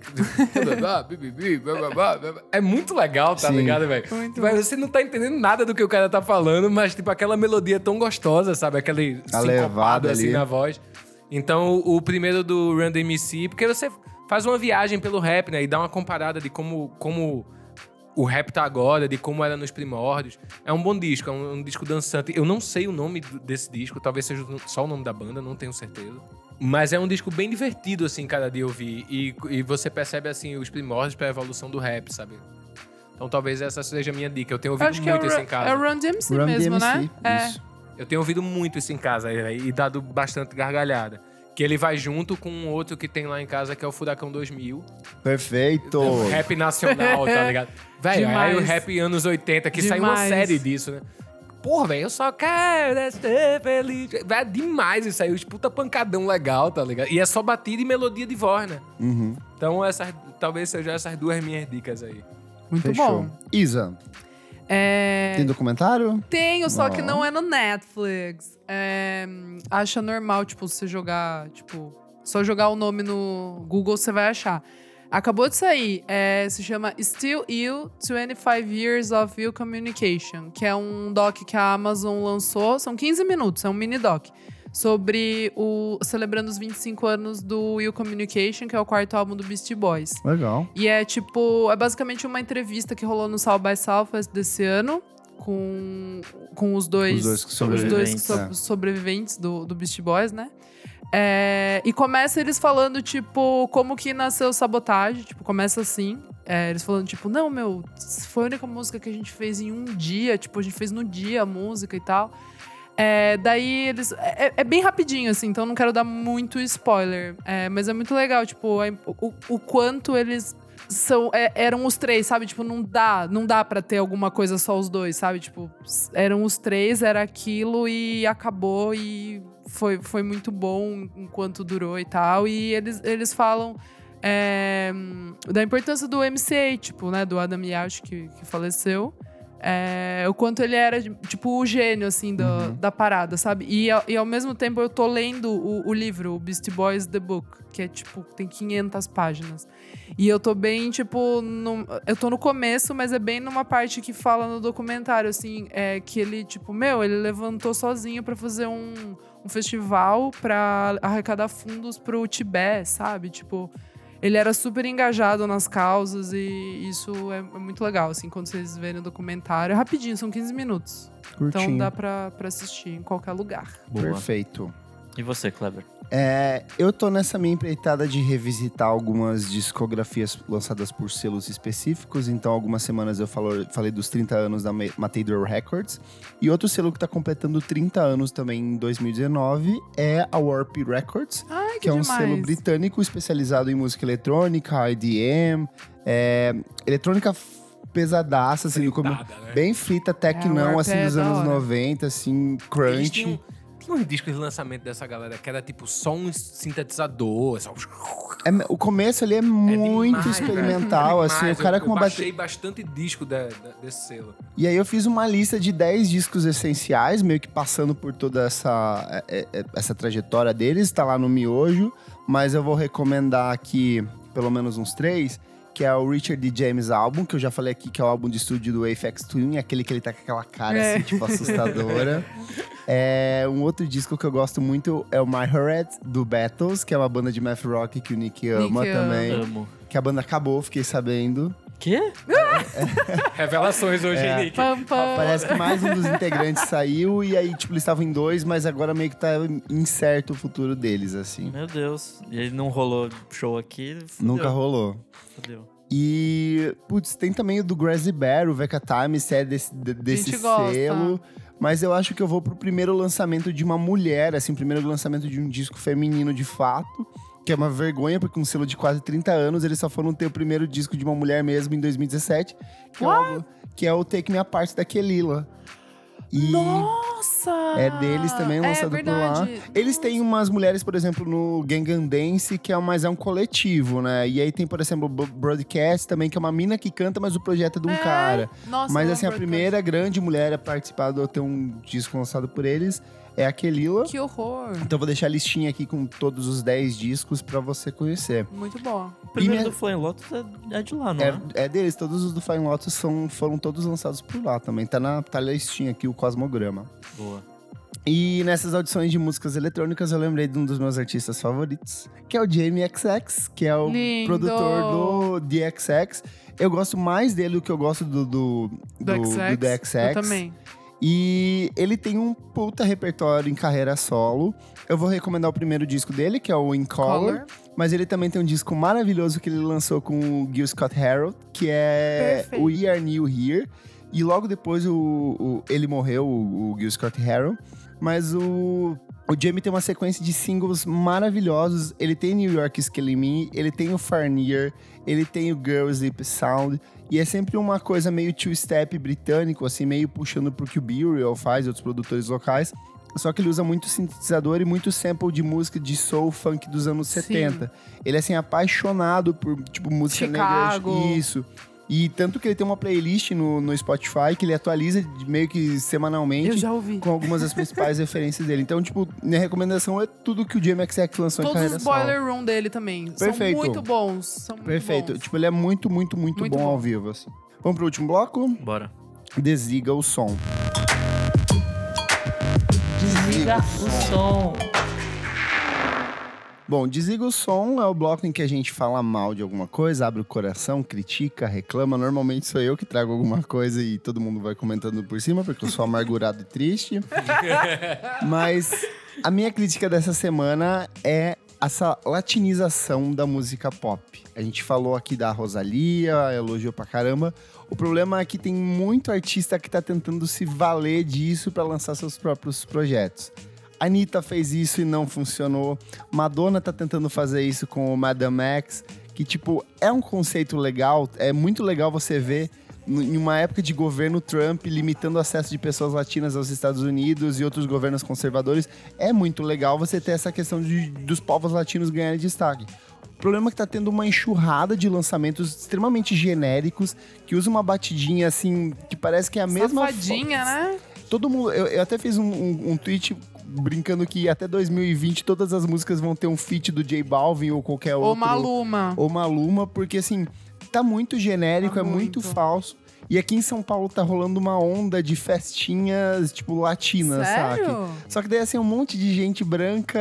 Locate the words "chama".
76.64-76.93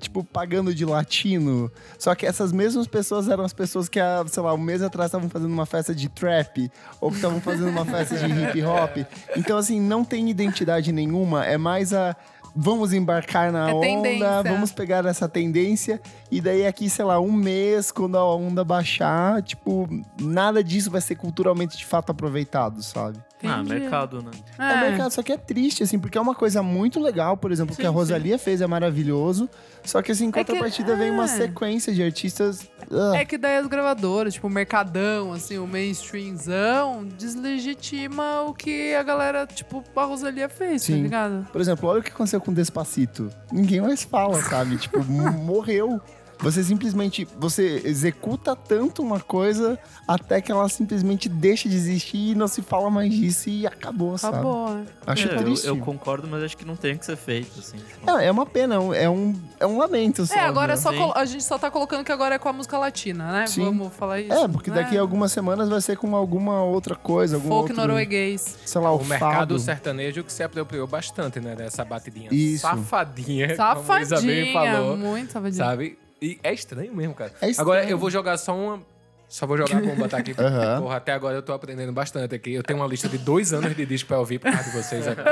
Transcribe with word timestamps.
tipo, 0.00 0.24
pagando 0.24 0.74
de 0.74 0.84
latino. 0.84 1.70
Só 1.96 2.12
que 2.14 2.26
essas 2.26 2.50
mesmas 2.52 2.86
pessoas 2.88 3.28
eram 3.28 3.44
as 3.44 3.52
pessoas 3.52 3.88
que, 3.88 4.00
há, 4.00 4.24
sei 4.26 4.42
lá, 4.42 4.52
um 4.52 4.58
mês 4.58 4.82
atrás 4.82 5.08
estavam 5.08 5.28
fazendo 5.30 5.52
uma 5.52 5.66
festa 5.66 5.94
de 5.94 6.08
trap, 6.08 6.70
ou 7.00 7.10
que 7.10 7.16
estavam 7.16 7.40
fazendo 7.40 7.68
uma 7.68 7.84
festa 7.84 8.16
de 8.16 8.24
hip 8.26 8.62
hop. 8.64 8.96
Então, 9.36 9.56
assim, 9.56 9.80
não 9.80 10.04
tem 10.04 10.28
identidade 10.28 10.92
nenhuma, 10.92 11.44
é 11.44 11.56
mais 11.56 11.92
a. 11.92 12.16
Vamos 12.56 12.92
embarcar 12.92 13.50
na 13.50 13.70
É 13.70 13.74
onda, 13.74 13.80
tendência. 13.80 14.42
vamos 14.44 14.70
pegar 14.72 15.04
essa 15.06 15.28
tendência, 15.28 16.00
e 16.30 16.40
daí 16.40 16.66
aqui, 16.66 16.88
sei 16.88 17.04
lá, 17.04 17.18
um 17.20 17.32
mês, 17.32 17.90
quando 17.90 18.16
a 18.16 18.24
onda 18.34 18.62
baixar, 18.64 19.42
tipo, 19.42 19.88
nada 20.20 20.62
disso 20.62 20.90
vai 20.90 21.00
ser 21.00 21.16
culturalmente 21.16 21.76
de 21.76 21.84
fato 21.84 22.10
aproveitado, 22.10 22.82
sabe? 22.82 23.18
Ah, 23.42 23.60
Entendi. 23.60 23.80
mercado, 23.80 24.22
né? 24.22 24.30
É, 24.58 24.74
o 24.74 24.80
mercado, 24.90 25.10
só 25.10 25.22
que 25.22 25.30
é 25.32 25.36
triste, 25.36 25.82
assim, 25.82 25.98
porque 25.98 26.16
é 26.16 26.20
uma 26.20 26.34
coisa 26.34 26.62
muito 26.62 26.98
legal, 26.98 27.36
por 27.36 27.52
exemplo, 27.52 27.74
o 27.74 27.76
que 27.76 27.82
Sim, 27.82 27.88
a 27.88 27.90
Rosalia 27.90 28.38
fez 28.38 28.62
é 28.62 28.66
maravilhoso. 28.66 29.50
Só 29.84 30.00
que, 30.00 30.12
assim, 30.12 30.26
em 30.26 30.28
É 30.28 30.32
que- 30.32 30.44
contrapartida 30.44 30.96
vem 30.96 31.10
uma 31.10 31.24
é. 31.24 31.28
sequência 31.28 31.92
de 31.92 32.02
artistas. 32.02 32.66
ah, 32.90 33.16
É 33.16 33.24
que 33.24 33.36
daí 33.36 33.58
as 33.58 33.66
gravadoras, 33.66 34.32
tipo, 34.34 34.46
o 34.46 34.50
mercadão, 34.50 35.32
assim, 35.34 35.58
o 35.58 35.66
mainstreamzão, 35.66 37.04
deslegitima 37.04 38.42
o 38.42 38.54
que 38.54 38.94
a 38.94 39.02
galera, 39.02 39.46
tipo, 39.46 39.84
a 39.94 40.04
Rosalia 40.04 40.48
fez, 40.48 40.82
Sim. 40.82 40.96
tá 40.96 41.02
ligado? 41.02 41.46
Por 41.52 41.60
exemplo, 41.60 41.88
olha 41.88 42.00
o 42.00 42.02
que 42.02 42.10
aconteceu 42.10 42.40
com 42.40 42.52
Despacito. 42.52 43.30
Ninguém 43.52 43.80
mais 43.80 44.02
fala, 44.04 44.40
sabe? 44.42 44.76
tipo, 44.78 44.98
morreu. 45.44 46.00
Você 46.44 46.62
simplesmente, 46.62 47.26
você 47.38 47.82
executa 47.84 48.54
tanto 48.54 49.02
uma 49.02 49.18
coisa 49.18 49.78
até 50.06 50.40
que 50.40 50.52
ela 50.52 50.68
simplesmente 50.68 51.28
deixa 51.28 51.68
de 51.68 51.74
existir 51.74 52.32
e 52.32 52.34
não 52.34 52.46
se 52.46 52.62
fala 52.62 52.90
mais 52.90 53.12
disso 53.12 53.48
e 53.48 53.66
acabou, 53.66 54.16
sabe? 54.18 54.36
Acabou? 54.36 54.82
Acho 55.06 55.28
É, 55.28 55.34
eu, 55.34 55.38
triste. 55.38 55.66
eu 55.66 55.76
concordo, 55.78 56.28
mas 56.30 56.42
acho 56.42 56.56
que 56.56 56.64
não 56.64 56.76
tem 56.76 56.96
que 56.96 57.04
ser 57.04 57.16
feito, 57.16 57.58
assim. 57.58 57.78
tipo. 57.78 58.08
É, 58.10 58.26
é 58.26 58.30
uma 58.30 58.46
pena, 58.46 58.74
é 58.74 58.78
um- 58.78 58.94
é 58.94 59.08
um, 59.08 59.34
é 59.58 59.66
lamento 59.66 60.24
só. 60.26 60.34
É, 60.34 60.40
agora 60.40 60.74
é 60.74 60.76
né? 60.76 60.82
só 60.82 61.12
a 61.14 61.24
gente 61.24 61.42
só 61.42 61.58
tá 61.58 61.70
colocando 61.70 62.04
que 62.04 62.12
agora 62.12 62.34
é 62.34 62.38
com 62.38 62.48
a 62.48 62.52
música 62.52 62.76
latina, 62.78 63.32
né? 63.32 63.46
Sim. 63.46 63.64
Vamos 63.64 63.92
falar 63.94 64.20
isso. 64.20 64.32
É, 64.32 64.46
porque 64.46 64.70
né? 64.70 64.76
daqui 64.82 64.96
a 64.96 65.00
algumas 65.00 65.32
semanas 65.32 65.68
vai 65.68 65.80
ser 65.80 65.96
com 65.96 66.14
alguma 66.14 66.62
outra 66.62 66.94
coisa, 66.94 67.36
algum 67.36 67.48
Folk 67.48 67.70
outro, 67.72 67.76
norueguês. 67.76 68.58
sei 68.64 68.80
lá, 68.80 68.92
o, 68.92 68.98
O 68.98 69.04
mercado 69.04 69.58
sertanejo 69.58 70.22
que 70.22 70.32
se 70.32 70.42
apropriou 70.42 70.86
bastante, 70.86 71.40
né? 71.40 71.54
Dessa 71.56 71.84
batidinha 71.84 72.28
Isso. 72.32 72.62
safadinha. 72.62 73.56
Como 73.56 73.92
a 73.92 74.00
Isabel 74.02 74.04
Safadinha, 74.04 74.52
falou. 74.52 74.96
muito 74.96 75.32
safadinha. 75.32 75.64
Sabe? 75.64 75.98
E 76.20 76.38
é 76.42 76.52
estranho 76.52 76.94
mesmo, 76.94 77.14
cara. 77.14 77.32
É 77.40 77.50
estranho. 77.50 77.60
Agora 77.60 77.88
eu 77.90 77.98
vou 77.98 78.10
jogar 78.10 78.36
só 78.36 78.56
uma. 78.56 78.82
Só 79.28 79.46
vou 79.46 79.56
jogar, 79.56 79.80
vou 79.82 79.96
botar 79.96 80.18
aqui. 80.18 80.32
porque, 80.34 80.46
Aham. 80.48 80.82
Porra, 80.82 80.96
até 80.96 81.12
agora 81.12 81.36
eu 81.36 81.42
tô 81.42 81.52
aprendendo 81.52 81.92
bastante 81.92 82.34
aqui. 82.34 82.52
Eu 82.54 82.62
tenho 82.62 82.78
uma 82.78 82.86
lista 82.86 83.08
de 83.08 83.18
dois 83.18 83.52
anos 83.52 83.74
de 83.74 83.84
disco 83.84 84.08
pra 84.08 84.18
ouvir 84.18 84.38
por 84.38 84.50
causa 84.52 84.70
de 84.70 84.76
vocês 84.76 85.06
aqui. 85.08 85.22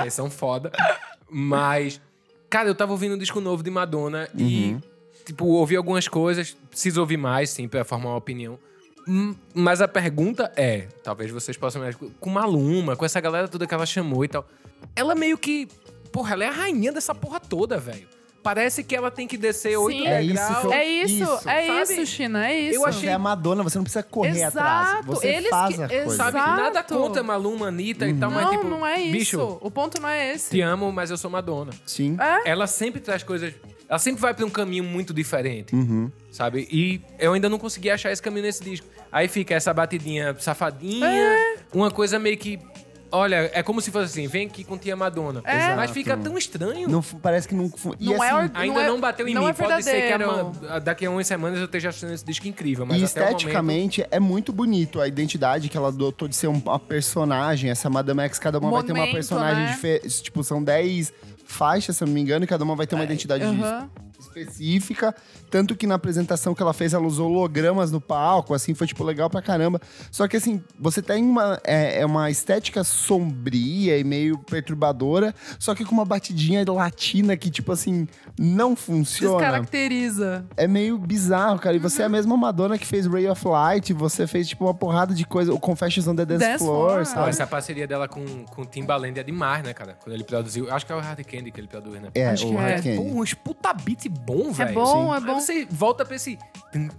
Vocês 0.00 0.14
são 0.14 0.30
foda. 0.30 0.70
Mas, 1.30 2.00
cara, 2.48 2.68
eu 2.68 2.74
tava 2.74 2.92
ouvindo 2.92 3.14
um 3.14 3.18
disco 3.18 3.40
novo 3.40 3.62
de 3.62 3.70
Madonna 3.70 4.28
e, 4.36 4.76
tipo, 5.24 5.46
ouvi 5.46 5.76
algumas 5.76 6.06
coisas. 6.08 6.56
Preciso 6.68 7.00
ouvir 7.00 7.16
mais, 7.16 7.50
sim, 7.50 7.66
pra 7.68 7.84
formar 7.84 8.10
uma 8.10 8.16
opinião. 8.16 8.58
Hum, 9.08 9.34
Mas 9.54 9.80
a 9.80 9.88
pergunta 9.88 10.52
é, 10.56 10.88
talvez 11.02 11.30
vocês 11.30 11.56
possam 11.56 11.82
me 11.82 11.92
com 11.94 12.30
Maluma, 12.30 12.94
com 12.94 13.04
essa 13.04 13.20
galera 13.20 13.48
toda 13.48 13.66
que 13.66 13.72
ela 13.72 13.86
chamou 13.86 14.24
e 14.24 14.28
tal. 14.28 14.46
Ela 14.94 15.14
meio 15.14 15.38
que, 15.38 15.66
porra, 16.12 16.34
ela 16.34 16.44
é 16.44 16.48
a 16.48 16.52
rainha 16.52 16.92
dessa 16.92 17.14
porra 17.14 17.40
toda, 17.40 17.78
velho. 17.78 18.06
Parece 18.42 18.82
que 18.82 18.96
ela 18.96 19.10
tem 19.10 19.26
que 19.26 19.36
descer 19.36 19.76
oito 19.76 19.98
Sim. 19.98 20.06
É 20.06 20.22
isso 20.22 20.28
degraus. 20.34 20.64
eu- 20.64 20.72
É 20.72 20.84
isso, 20.86 21.22
Isso, 21.24 21.48
é 21.48 21.66
sabe? 21.66 21.82
isso, 22.02 22.06
China, 22.06 22.48
é 22.48 22.58
isso. 22.58 22.76
Eu 22.76 22.86
achei- 22.86 23.00
Você 23.02 23.06
é 23.08 23.12
a 23.12 23.18
Madonna, 23.18 23.62
você 23.62 23.76
não 23.76 23.84
precisa 23.84 24.02
correr 24.02 24.30
Exato, 24.30 24.58
atrás. 24.58 25.06
Você 25.06 25.26
eles 25.28 25.48
faz 25.50 25.76
que- 25.76 25.82
a 25.82 25.88
coisa. 25.88 26.16
Sabe? 26.16 26.38
Nada 26.38 26.82
contra 26.82 27.22
Maluma, 27.22 27.68
Anitta 27.68 28.08
e 28.08 28.14
tal, 28.14 28.30
mas 28.30 28.44
Não, 28.44 28.50
tipo, 28.52 28.64
não 28.64 28.86
é 28.86 28.98
isso. 29.00 29.12
bicho, 29.12 29.58
O 29.60 29.70
ponto 29.70 30.00
não 30.00 30.08
é 30.08 30.32
esse. 30.34 30.50
te 30.50 30.60
amo, 30.62 30.90
mas 30.90 31.10
eu 31.10 31.18
sou 31.18 31.30
Madonna. 31.30 31.72
Sim. 31.84 32.16
É? 32.18 32.50
Ela 32.50 32.66
sempre 32.66 33.00
traz 33.00 33.22
coisas. 33.22 33.52
Ela 33.86 33.98
sempre 33.98 34.22
vai 34.22 34.32
pra 34.32 34.46
um 34.46 34.50
caminho 34.50 34.84
muito 34.84 35.12
diferente, 35.12 35.74
Uhum. 35.74 36.10
sabe? 36.30 36.66
E 36.70 37.00
eu 37.18 37.32
ainda 37.34 37.48
não 37.48 37.58
consegui 37.58 37.90
achar 37.90 38.10
esse 38.12 38.22
caminho 38.22 38.46
nesse 38.46 38.62
disco. 38.62 38.86
Aí 39.12 39.26
fica 39.28 39.54
essa 39.54 39.74
batidinha 39.74 40.34
safadinha, 40.38 41.06
É. 41.06 41.56
uma 41.74 41.90
coisa 41.90 42.18
meio 42.18 42.38
que. 42.38 42.58
Olha, 43.12 43.50
é 43.52 43.62
como 43.62 43.80
se 43.80 43.90
fosse 43.90 44.04
assim: 44.06 44.26
vem 44.28 44.46
aqui 44.46 44.62
com 44.64 44.78
tia 44.78 44.94
Madonna. 44.96 45.40
É. 45.44 45.74
Mas 45.74 45.90
fica 45.90 46.16
tão 46.16 46.36
estranho. 46.38 46.88
Não, 46.88 47.02
parece 47.02 47.48
que 47.48 47.54
não... 47.54 47.70
E 47.98 48.04
Não 48.06 48.22
é 48.22 48.30
assim, 48.30 48.36
or- 48.36 48.50
Ainda 48.54 48.80
Não 48.82 48.88
não, 48.88 48.96
é- 48.98 49.00
bateu 49.00 49.26
em 49.28 49.34
não 49.34 49.42
mim. 49.44 49.48
é 49.48 49.52
Pode 49.52 49.82
ser 49.82 49.90
que 50.02 50.08
verdadeiro. 50.08 50.52
ama- 50.68 50.80
daqui 50.80 51.06
a 51.06 51.10
umas 51.10 51.26
semanas 51.26 51.58
eu 51.58 51.64
esteja 51.64 51.88
achando 51.88 52.12
esse 52.12 52.24
disco 52.24 52.46
incrível. 52.46 52.86
Mas 52.86 53.00
E 53.00 53.04
até 53.04 53.20
o 53.20 53.22
momento- 53.24 53.36
esteticamente 53.38 54.06
é 54.10 54.20
muito 54.20 54.52
bonito 54.52 55.00
a 55.00 55.08
identidade 55.08 55.68
que 55.68 55.76
ela 55.76 55.88
adotou 55.88 56.28
de 56.28 56.36
ser 56.36 56.46
um- 56.48 56.62
uma 56.64 56.78
personagem. 56.78 57.70
Essa 57.70 57.90
Madame 57.90 58.20
X, 58.22 58.38
cada 58.38 58.58
uma 58.58 58.70
vai 58.70 58.82
ter 58.82 58.92
uma 58.92 58.98
Momento, 59.00 59.12
personagem 59.14 59.64
né? 59.64 59.72
diferente. 59.72 60.22
Tipo, 60.22 60.44
são 60.44 60.62
10 60.62 61.12
faixas, 61.44 61.96
se 61.96 62.04
eu 62.04 62.06
não 62.06 62.14
me 62.14 62.20
engano, 62.20 62.44
e 62.44 62.48
cada 62.48 62.62
uma 62.62 62.76
vai 62.76 62.86
ter 62.86 62.94
uma 62.94 63.02
identidade 63.04 63.42
Aham. 63.44 63.90
Específica. 64.20 65.14
Tanto 65.50 65.74
que 65.74 65.86
na 65.86 65.94
apresentação 65.96 66.54
que 66.54 66.62
ela 66.62 66.72
fez, 66.72 66.92
ela 66.92 67.06
usou 67.06 67.30
hologramas 67.30 67.90
no 67.90 68.00
palco, 68.00 68.54
assim, 68.54 68.74
foi, 68.74 68.86
tipo, 68.86 69.02
legal 69.04 69.28
pra 69.28 69.42
caramba. 69.42 69.80
Só 70.10 70.28
que, 70.28 70.36
assim, 70.36 70.62
você 70.78 71.02
tem 71.02 71.24
uma, 71.24 71.60
é, 71.64 72.00
é 72.00 72.06
uma 72.06 72.30
estética 72.30 72.84
sombria 72.84 73.98
e 73.98 74.04
meio 74.04 74.38
perturbadora, 74.38 75.34
só 75.58 75.74
que 75.74 75.84
com 75.84 75.92
uma 75.92 76.04
batidinha 76.04 76.64
latina 76.70 77.36
que, 77.36 77.50
tipo 77.50 77.72
assim, 77.72 78.06
não 78.38 78.76
funciona. 78.76 79.38
Descaracteriza. 79.38 80.44
É 80.56 80.66
meio 80.66 80.98
bizarro, 80.98 81.58
cara. 81.58 81.76
E 81.76 81.78
você 81.78 82.02
é 82.02 82.04
a 82.04 82.06
Uhum. 82.06 82.12
mesma 82.12 82.36
Madonna 82.36 82.78
que 82.78 82.86
fez 82.86 83.06
Ray 83.06 83.28
of 83.28 83.46
Light, 83.46 83.92
você 83.92 84.26
fez, 84.26 84.48
tipo, 84.48 84.64
uma 84.64 84.74
porrada 84.74 85.14
de 85.14 85.24
coisa. 85.24 85.52
O 85.52 85.58
Confessions 85.58 86.06
on 86.06 86.14
the 86.14 86.24
Dance, 86.24 86.44
Dance 86.44 86.64
Floor, 86.64 87.04
sabe? 87.06 87.28
essa 87.30 87.46
parceria 87.46 87.86
dela 87.86 88.08
com, 88.08 88.24
com 88.46 88.62
o 88.62 88.66
Timbaland 88.66 89.18
é 89.18 89.22
demais, 89.22 89.62
né, 89.64 89.72
cara? 89.72 89.96
Quando 90.02 90.14
ele 90.14 90.24
produziu. 90.24 90.72
Acho 90.72 90.84
que 90.86 90.92
é 90.92 90.94
o 90.94 91.00
Hard 91.00 91.20
Candy 91.24 91.50
que 91.50 91.60
ele 91.60 91.68
produz, 91.68 92.00
né? 92.00 92.08
É, 92.14 92.26
Acho 92.28 92.46
o 92.46 92.50
que 92.50 92.56
Hard 92.56 92.72
é. 92.72 92.82
Candy. 92.82 92.96
Pô, 92.96 93.20
uns 93.20 93.34
puta 93.34 93.72
beat 93.72 94.08
bom, 94.10 94.50
velho. 94.52 94.74
bom, 94.74 94.86
Sim. 94.86 95.16
é 95.16 95.20
bom. 95.20 95.34
Aí 95.36 95.40
você 95.40 95.66
volta 95.70 96.04
pra 96.04 96.16
esse. 96.16 96.38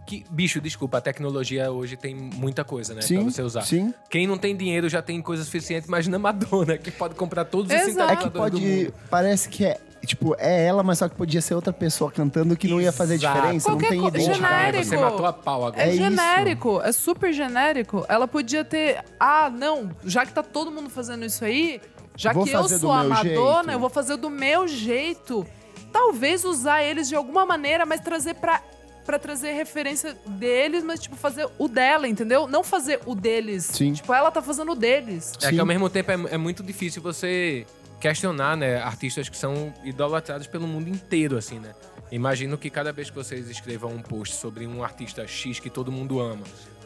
Que, 0.06 0.26
bicho, 0.30 0.60
desculpa, 0.60 0.98
a 0.98 1.02
tecnologia 1.02 1.72
hoje 1.72 1.96
tem 1.96 2.14
muita 2.16 2.64
coisa, 2.64 2.94
né? 2.94 3.02
Sim, 3.02 3.24
pra 3.24 3.32
você 3.32 3.42
usar. 3.42 3.62
sim. 3.62 3.94
Quem 4.10 4.28
não 4.28 4.38
tem 4.38 4.56
dinheiro 4.56 4.90
já 4.90 5.02
tem 5.02 5.22
coisa 5.22 5.44
suficiente, 5.44 5.88
imagina 5.88 6.18
a 6.18 6.20
Madonna, 6.20 6.78
que 6.78 6.92
pode 6.92 7.16
comprar 7.16 7.46
todos 7.46 7.68
os 7.68 7.72
Exato. 7.74 7.90
É 7.90 7.92
sintetizadores 7.92 8.24
que 8.24 8.30
do 8.30 8.40
pode. 8.40 8.62
mundo. 8.62 8.94
Parece 9.10 9.50
que 9.50 9.66
é. 9.66 9.80
Tipo, 10.06 10.36
é 10.40 10.66
ela, 10.66 10.82
mas 10.82 10.98
só 10.98 11.08
que 11.08 11.16
podia 11.16 11.42
ser 11.42 11.54
outra 11.54 11.72
pessoa 11.72 12.12
cantando 12.12 12.58
que 12.58 12.68
não 12.68 12.82
ia 12.82 12.92
fazer 12.92 13.14
Exato. 13.14 13.36
diferença. 13.40 13.70
Qualquer 13.70 13.84
não 13.84 13.90
tem 13.92 14.02
co- 14.02 14.08
identidade. 14.08 14.40
genérico. 14.40 14.84
Você 14.90 14.98
matou 14.98 15.26
a 15.28 15.34
pau 15.34 15.66
agora. 15.68 15.84
É, 15.84 15.90
É 15.90 15.90
isso. 15.94 15.98
genérico, 16.04 16.82
é 16.82 16.92
super 16.92 17.32
genérico. 17.32 18.04
Ela 18.10 18.28
podia 18.28 18.66
ter. 18.66 19.04
Ah, 19.20 19.48
não, 19.56 19.92
já 20.04 20.26
que 20.26 20.34
tá 20.34 20.42
todo 20.42 20.72
mundo 20.72 20.90
fazendo 20.90 21.24
isso 21.24 21.46
aí, 21.46 21.80
já 22.18 22.34
Vou 22.34 22.44
que 22.46 22.52
eu 22.52 22.64
do 22.64 22.70
sou 22.80 22.92
a 22.92 23.04
Madonna, 23.04 23.22
jeito. 23.22 23.70
eu 23.72 23.80
vou 23.80 23.90
fazer 23.92 24.18
do 24.18 24.28
meu 24.30 24.68
jeito. 24.68 25.46
Talvez 25.92 26.44
usar 26.46 26.84
eles 26.84 27.08
de 27.10 27.16
alguma 27.16 27.46
maneira, 27.46 27.86
mas 27.86 28.00
trazer 28.02 28.36
pra. 28.36 28.62
Pra 29.04 29.18
trazer 29.18 29.54
referência 29.54 30.16
deles, 30.28 30.84
mas, 30.84 31.00
tipo, 31.00 31.16
fazer 31.16 31.50
o 31.58 31.68
dela, 31.68 32.08
entendeu? 32.08 32.46
Não 32.48 32.64
fazer 32.64 33.00
o 33.08 33.16
deles. 33.16 33.64
Sim. 33.66 33.94
Tipo, 33.94 34.14
ela 34.14 34.30
tá 34.30 34.44
fazendo 34.44 34.74
o 34.74 34.76
deles. 34.76 35.34
É 35.42 35.48
Sim. 35.48 35.56
que 35.56 35.60
ao 35.60 35.66
mesmo 35.66 35.90
tempo 35.90 36.12
é, 36.12 36.36
é 36.36 36.38
muito 36.38 36.62
difícil 36.62 37.02
você 37.02 37.66
questionar, 38.00 38.56
né, 38.56 38.78
artistas 38.78 39.28
que 39.28 39.36
são 39.36 39.74
idolatrados 39.84 40.46
pelo 40.46 40.68
mundo 40.68 40.88
inteiro, 40.88 41.36
assim, 41.36 41.60
né? 41.60 41.74
Imagino 42.12 42.58
que 42.60 42.70
cada 42.70 42.92
vez 42.92 43.10
que 43.10 43.16
vocês 43.16 43.50
escrevam 43.50 43.92
um 43.92 44.02
post 44.02 44.36
sobre 44.36 44.68
um 44.68 44.84
artista 44.84 45.26
X 45.26 45.60
que 45.60 45.70
todo 45.70 45.92
mundo 45.92 46.20
ama, 46.20 46.44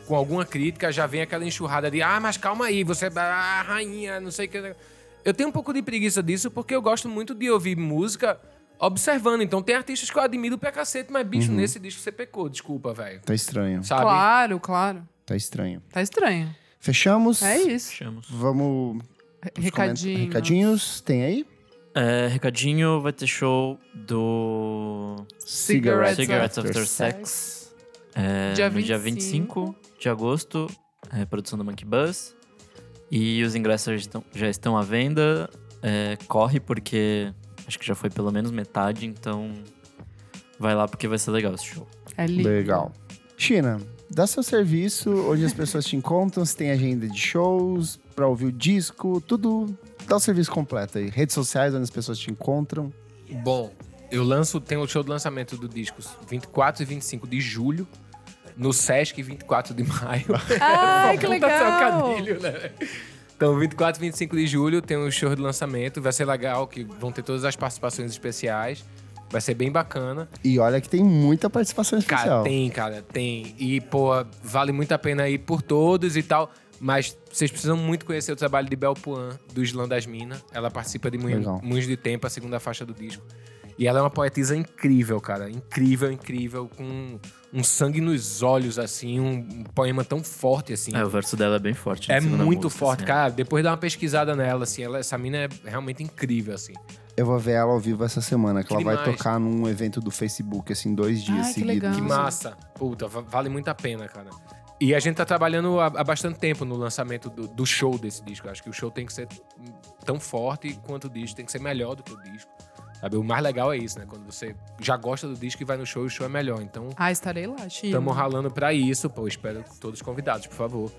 com 0.08 0.16
alguma 0.16 0.46
crítica, 0.46 0.92
já 0.92 1.06
vem 1.06 1.22
aquela 1.22 1.44
enxurrada 1.44 1.92
de 1.92 2.02
ah, 2.02 2.20
mas 2.20 2.38
calma 2.38 2.66
aí, 2.66 2.84
você 2.84 3.08
é 3.08 3.20
a 3.20 3.62
rainha, 3.62 4.20
não 4.20 4.32
sei 4.32 4.46
o 4.46 4.50
que. 4.50 4.76
Eu 5.24 5.34
tenho 5.34 5.50
um 5.50 5.52
pouco 5.52 5.74
de 5.74 5.82
preguiça 5.82 6.22
disso 6.22 6.52
porque 6.52 6.76
eu 6.76 6.82
gosto 6.82 7.10
muito 7.10 7.34
de 7.34 7.50
ouvir 7.50 7.76
música 7.76 8.40
observando. 8.80 9.42
Então 9.42 9.62
tem 9.62 9.76
artistas 9.76 10.10
que 10.10 10.18
eu 10.18 10.22
admiro 10.22 10.58
pra 10.58 10.72
cacete, 10.72 11.12
mas, 11.12 11.26
bicho, 11.28 11.52
nesse 11.52 11.80
disco 11.80 12.02
você 12.02 12.12
pecou. 12.12 12.50
Desculpa, 12.50 12.94
velho. 12.94 13.22
Tá 13.22 13.34
estranho. 13.34 13.84
Sabe? 13.84 14.02
Claro, 14.02 14.60
claro. 14.60 15.08
Tá 15.26 15.36
estranho. 15.36 15.82
Tá 15.92 16.02
estranho. 16.02 16.54
Fechamos? 16.80 17.42
É 17.42 17.58
isso. 17.58 17.90
Fechamos. 17.92 18.28
Vamos. 18.30 19.04
pros 19.54 19.64
Recadinho. 19.66 20.14
coment- 20.18 20.28
Recadinhos, 20.28 21.02
tem 21.02 21.24
aí? 21.24 21.46
É, 21.96 22.28
recadinho, 22.28 23.00
vai 23.02 23.14
ter 23.14 23.26
show 23.26 23.80
do 23.94 25.16
Cigarettes 25.40 26.18
Cigarettes 26.18 26.58
After 26.58 26.66
After 26.82 26.86
Sex. 26.88 27.74
é, 28.14 28.52
Dia 28.54 28.70
no 28.70 28.82
dia 28.82 28.98
25. 28.98 29.62
25 29.66 29.76
de 30.00 30.10
agosto, 30.10 30.68
é, 31.14 31.26
produção 31.26 31.58
da 31.58 31.64
Monkey 31.64 31.86
Bus. 31.86 32.36
E 33.10 33.42
os 33.44 33.56
ingressos 33.56 33.86
já 33.94 33.96
estão, 34.00 34.24
já 34.34 34.50
estão 34.50 34.78
à 34.78 34.82
venda. 34.82 35.50
É, 35.82 36.18
corre 36.28 36.60
porque 36.60 37.32
acho 37.68 37.80
que 37.80 37.86
já 37.86 37.96
foi 37.96 38.10
pelo 38.10 38.32
menos 38.32 38.52
metade, 38.52 39.06
então 39.06 39.52
vai 40.60 40.74
lá 40.76 40.88
porque 40.88 41.08
vai 41.08 41.18
ser 41.18 41.32
legal 41.32 41.54
esse 41.54 41.66
show. 41.66 41.88
É 42.18 42.26
lindo. 42.26 42.48
Legal. 42.48 42.92
China, 43.38 43.80
dá 44.10 44.26
seu 44.26 44.42
serviço, 44.44 45.12
onde 45.30 45.46
as 45.46 45.54
pessoas 45.54 45.86
te 45.86 45.96
encontram, 45.96 46.46
se 46.46 46.56
tem 46.56 46.72
agenda 46.72 47.08
de 47.08 47.20
shows, 47.20 48.00
pra 48.16 48.28
ouvir 48.28 48.46
o 48.46 48.52
disco, 48.52 49.20
tudo. 49.22 49.78
Dá 50.08 50.16
o 50.16 50.20
serviço 50.20 50.52
completo 50.52 50.98
aí. 50.98 51.10
Redes 51.10 51.34
sociais, 51.34 51.74
onde 51.74 51.84
as 51.84 51.90
pessoas 51.90 52.18
te 52.18 52.32
encontram. 52.32 52.94
Bom, 53.44 53.74
eu 54.12 54.24
lanço, 54.24 54.62
tem 54.62 54.78
o 54.78 54.88
show 54.88 55.04
de 55.04 55.10
lançamento 55.10 55.58
do 55.58 55.68
disco 55.68 55.98
24 56.30 56.84
e 56.84 56.86
25 56.86 57.28
de 57.28 57.42
julho, 57.42 57.88
no 58.56 58.72
Sesc 58.72 59.22
24 59.22 59.74
de 59.74 59.84
maio. 59.84 60.26
Ai, 60.62 61.18
que 61.18 61.28
legal. 61.28 61.50
trocadilho, 61.50 62.40
né? 62.40 62.72
Então, 63.36 63.58
24 63.60 64.02
e 64.02 64.08
25 64.08 64.36
de 64.36 64.48
julho 64.48 64.82
tem 64.82 64.98
o 64.98 65.12
show 65.12 65.36
de 65.36 65.42
lançamento. 65.42 66.02
Vai 66.02 66.14
ser 66.14 66.26
legal, 66.26 66.68
que 66.68 66.84
vão 66.84 67.12
ter 67.12 67.22
todas 67.22 67.44
as 67.44 67.56
participações 67.56 68.12
especiais. 68.12 68.84
Vai 69.30 69.42
ser 69.42 69.56
bem 69.56 69.72
bacana. 69.72 70.30
E 70.44 70.58
olha 70.60 70.80
que 70.80 70.88
tem 70.88 71.04
muita 71.04 71.50
participação 71.50 72.00
Cara, 72.02 72.22
especial. 72.22 72.44
tem, 72.44 72.70
cara, 72.70 73.02
tem. 73.02 73.56
E, 73.58 73.82
pô, 73.82 74.12
vale 74.44 74.72
muito 74.72 74.92
a 74.94 74.98
pena 74.98 75.28
ir 75.28 75.40
por 75.40 75.62
todos 75.62 76.16
e 76.16 76.24
tal. 76.24 76.52
Mas 76.80 77.18
vocês 77.32 77.50
precisam 77.50 77.76
muito 77.76 78.06
conhecer 78.06 78.32
o 78.32 78.36
trabalho 78.36 78.70
de 78.70 78.76
Belpuan, 78.76 79.30
do 79.54 79.64
Islã 79.64 79.88
das 79.88 80.06
Minas. 80.06 80.44
Ela 80.52 80.70
participa 80.70 81.10
de. 81.10 81.18
Moinhos 81.18 81.88
de 81.88 81.98
Tempo, 81.98 82.28
a 82.28 82.30
segunda 82.30 82.60
faixa 82.60 82.86
do 82.86 82.94
disco. 82.94 83.24
E 83.78 83.88
ela 83.88 84.00
é 84.00 84.02
uma 84.02 84.10
poetisa 84.10 84.56
incrível, 84.56 85.20
cara. 85.20 85.50
Incrível, 85.50 86.12
incrível. 86.12 86.70
Com 86.78 87.20
um 87.56 87.64
sangue 87.64 88.02
nos 88.02 88.44
olhos, 88.44 88.78
assim. 88.78 89.20
Um, 89.20 89.64
poema 89.74 90.04
tão 90.04 90.22
forte, 90.24 90.74
assim. 90.74 90.96
É, 90.96 91.04
o 91.04 91.10
verso 91.10 91.38
dela 91.38 91.56
é 91.56 91.60
bem 91.60 91.74
forte. 91.74 92.12
É 92.12 92.20
muito 92.20 92.64
música, 92.66 92.70
forte, 92.70 93.00
assim, 93.00 93.08
cara. 93.08 93.30
Depois 93.32 93.64
dá 93.64 93.72
uma 93.72 93.78
pesquisada 93.78 94.36
nela, 94.36 94.64
assim. 94.64 94.84
Ela, 94.84 95.00
essa 95.00 95.18
mina 95.18 95.38
é 95.38 95.50
realmente 95.66 96.04
incrível, 96.04 96.54
assim. 96.54 96.74
Eu 97.16 97.26
vou 97.26 97.40
ver 97.40 97.54
ela 97.54 97.72
ao 97.72 97.80
vivo 97.80 98.04
essa 98.04 98.20
semana, 98.20 98.62
que, 98.62 98.68
Que 98.68 98.74
ela 98.74 98.84
vai 98.84 98.98
demais. 98.98 99.18
tocar 99.18 99.40
num 99.40 99.68
evento 99.70 100.02
do 100.02 100.12
Facebook, 100.12 100.74
assim, 100.74 100.94
dois 100.94 101.24
dias 101.24 101.48
Ai, 101.48 101.54
que 101.54 101.60
seguidos. 101.62 101.74
legal. 101.76 101.94
Que 101.96 102.02
massa. 102.02 102.58
Puta, 102.74 103.08
va- 103.08 103.22
vale 103.22 103.48
muito 103.48 103.70
a 103.70 103.74
pena, 103.74 104.06
cara. 104.10 104.30
E 104.82 104.94
a 104.94 105.00
gente 105.00 105.16
tá 105.16 105.24
trabalhando 105.24 105.80
há, 105.80 105.86
há 105.86 106.04
bastante 106.04 106.38
tempo 106.38 106.66
no 106.66 106.76
lançamento 106.76 107.30
do, 107.30 107.48
do 107.48 107.66
show 107.66 107.98
desse 107.98 108.22
disco. 108.26 108.46
Eu 108.48 108.52
acho 108.52 108.62
que 108.62 108.70
o 108.70 108.74
show 108.74 108.92
tem 108.92 109.06
que 109.06 109.14
ser 109.14 109.30
tão 110.04 110.20
forte 110.20 110.78
quanto 110.86 111.06
o 111.06 111.10
disco, 111.10 111.38
tem 111.38 111.46
que 111.46 111.52
ser 111.54 111.62
melhor 111.62 111.96
do 111.96 112.04
que 112.04 112.12
o 112.12 112.22
disco. 112.22 112.52
Sabe? 113.02 113.18
O 113.18 113.24
mais 113.24 113.44
legal 113.44 113.72
é 113.74 113.78
isso, 113.78 114.00
né? 114.00 114.06
Quando 114.08 114.26
você 114.26 114.56
já 114.80 114.96
gosta 114.98 115.28
do 115.28 115.36
disco 115.36 115.62
e 115.62 115.66
vai 115.66 115.78
no 115.78 115.86
show 115.86 116.04
o 116.04 116.10
show 116.10 116.26
é 116.26 116.30
melhor. 116.30 116.62
Então, 116.62 116.90
Ah, 116.96 117.12
estarei 117.12 117.46
lá, 117.46 117.68
China. 117.70 117.90
estamos 117.92 118.16
ralando 118.16 118.50
pra 118.50 118.74
isso. 118.74 119.10
Pô, 119.10 119.28
espero 119.28 119.64
todos 119.80 120.02
convidados, 120.02 120.48
por 120.48 120.56
favor. 120.56 120.92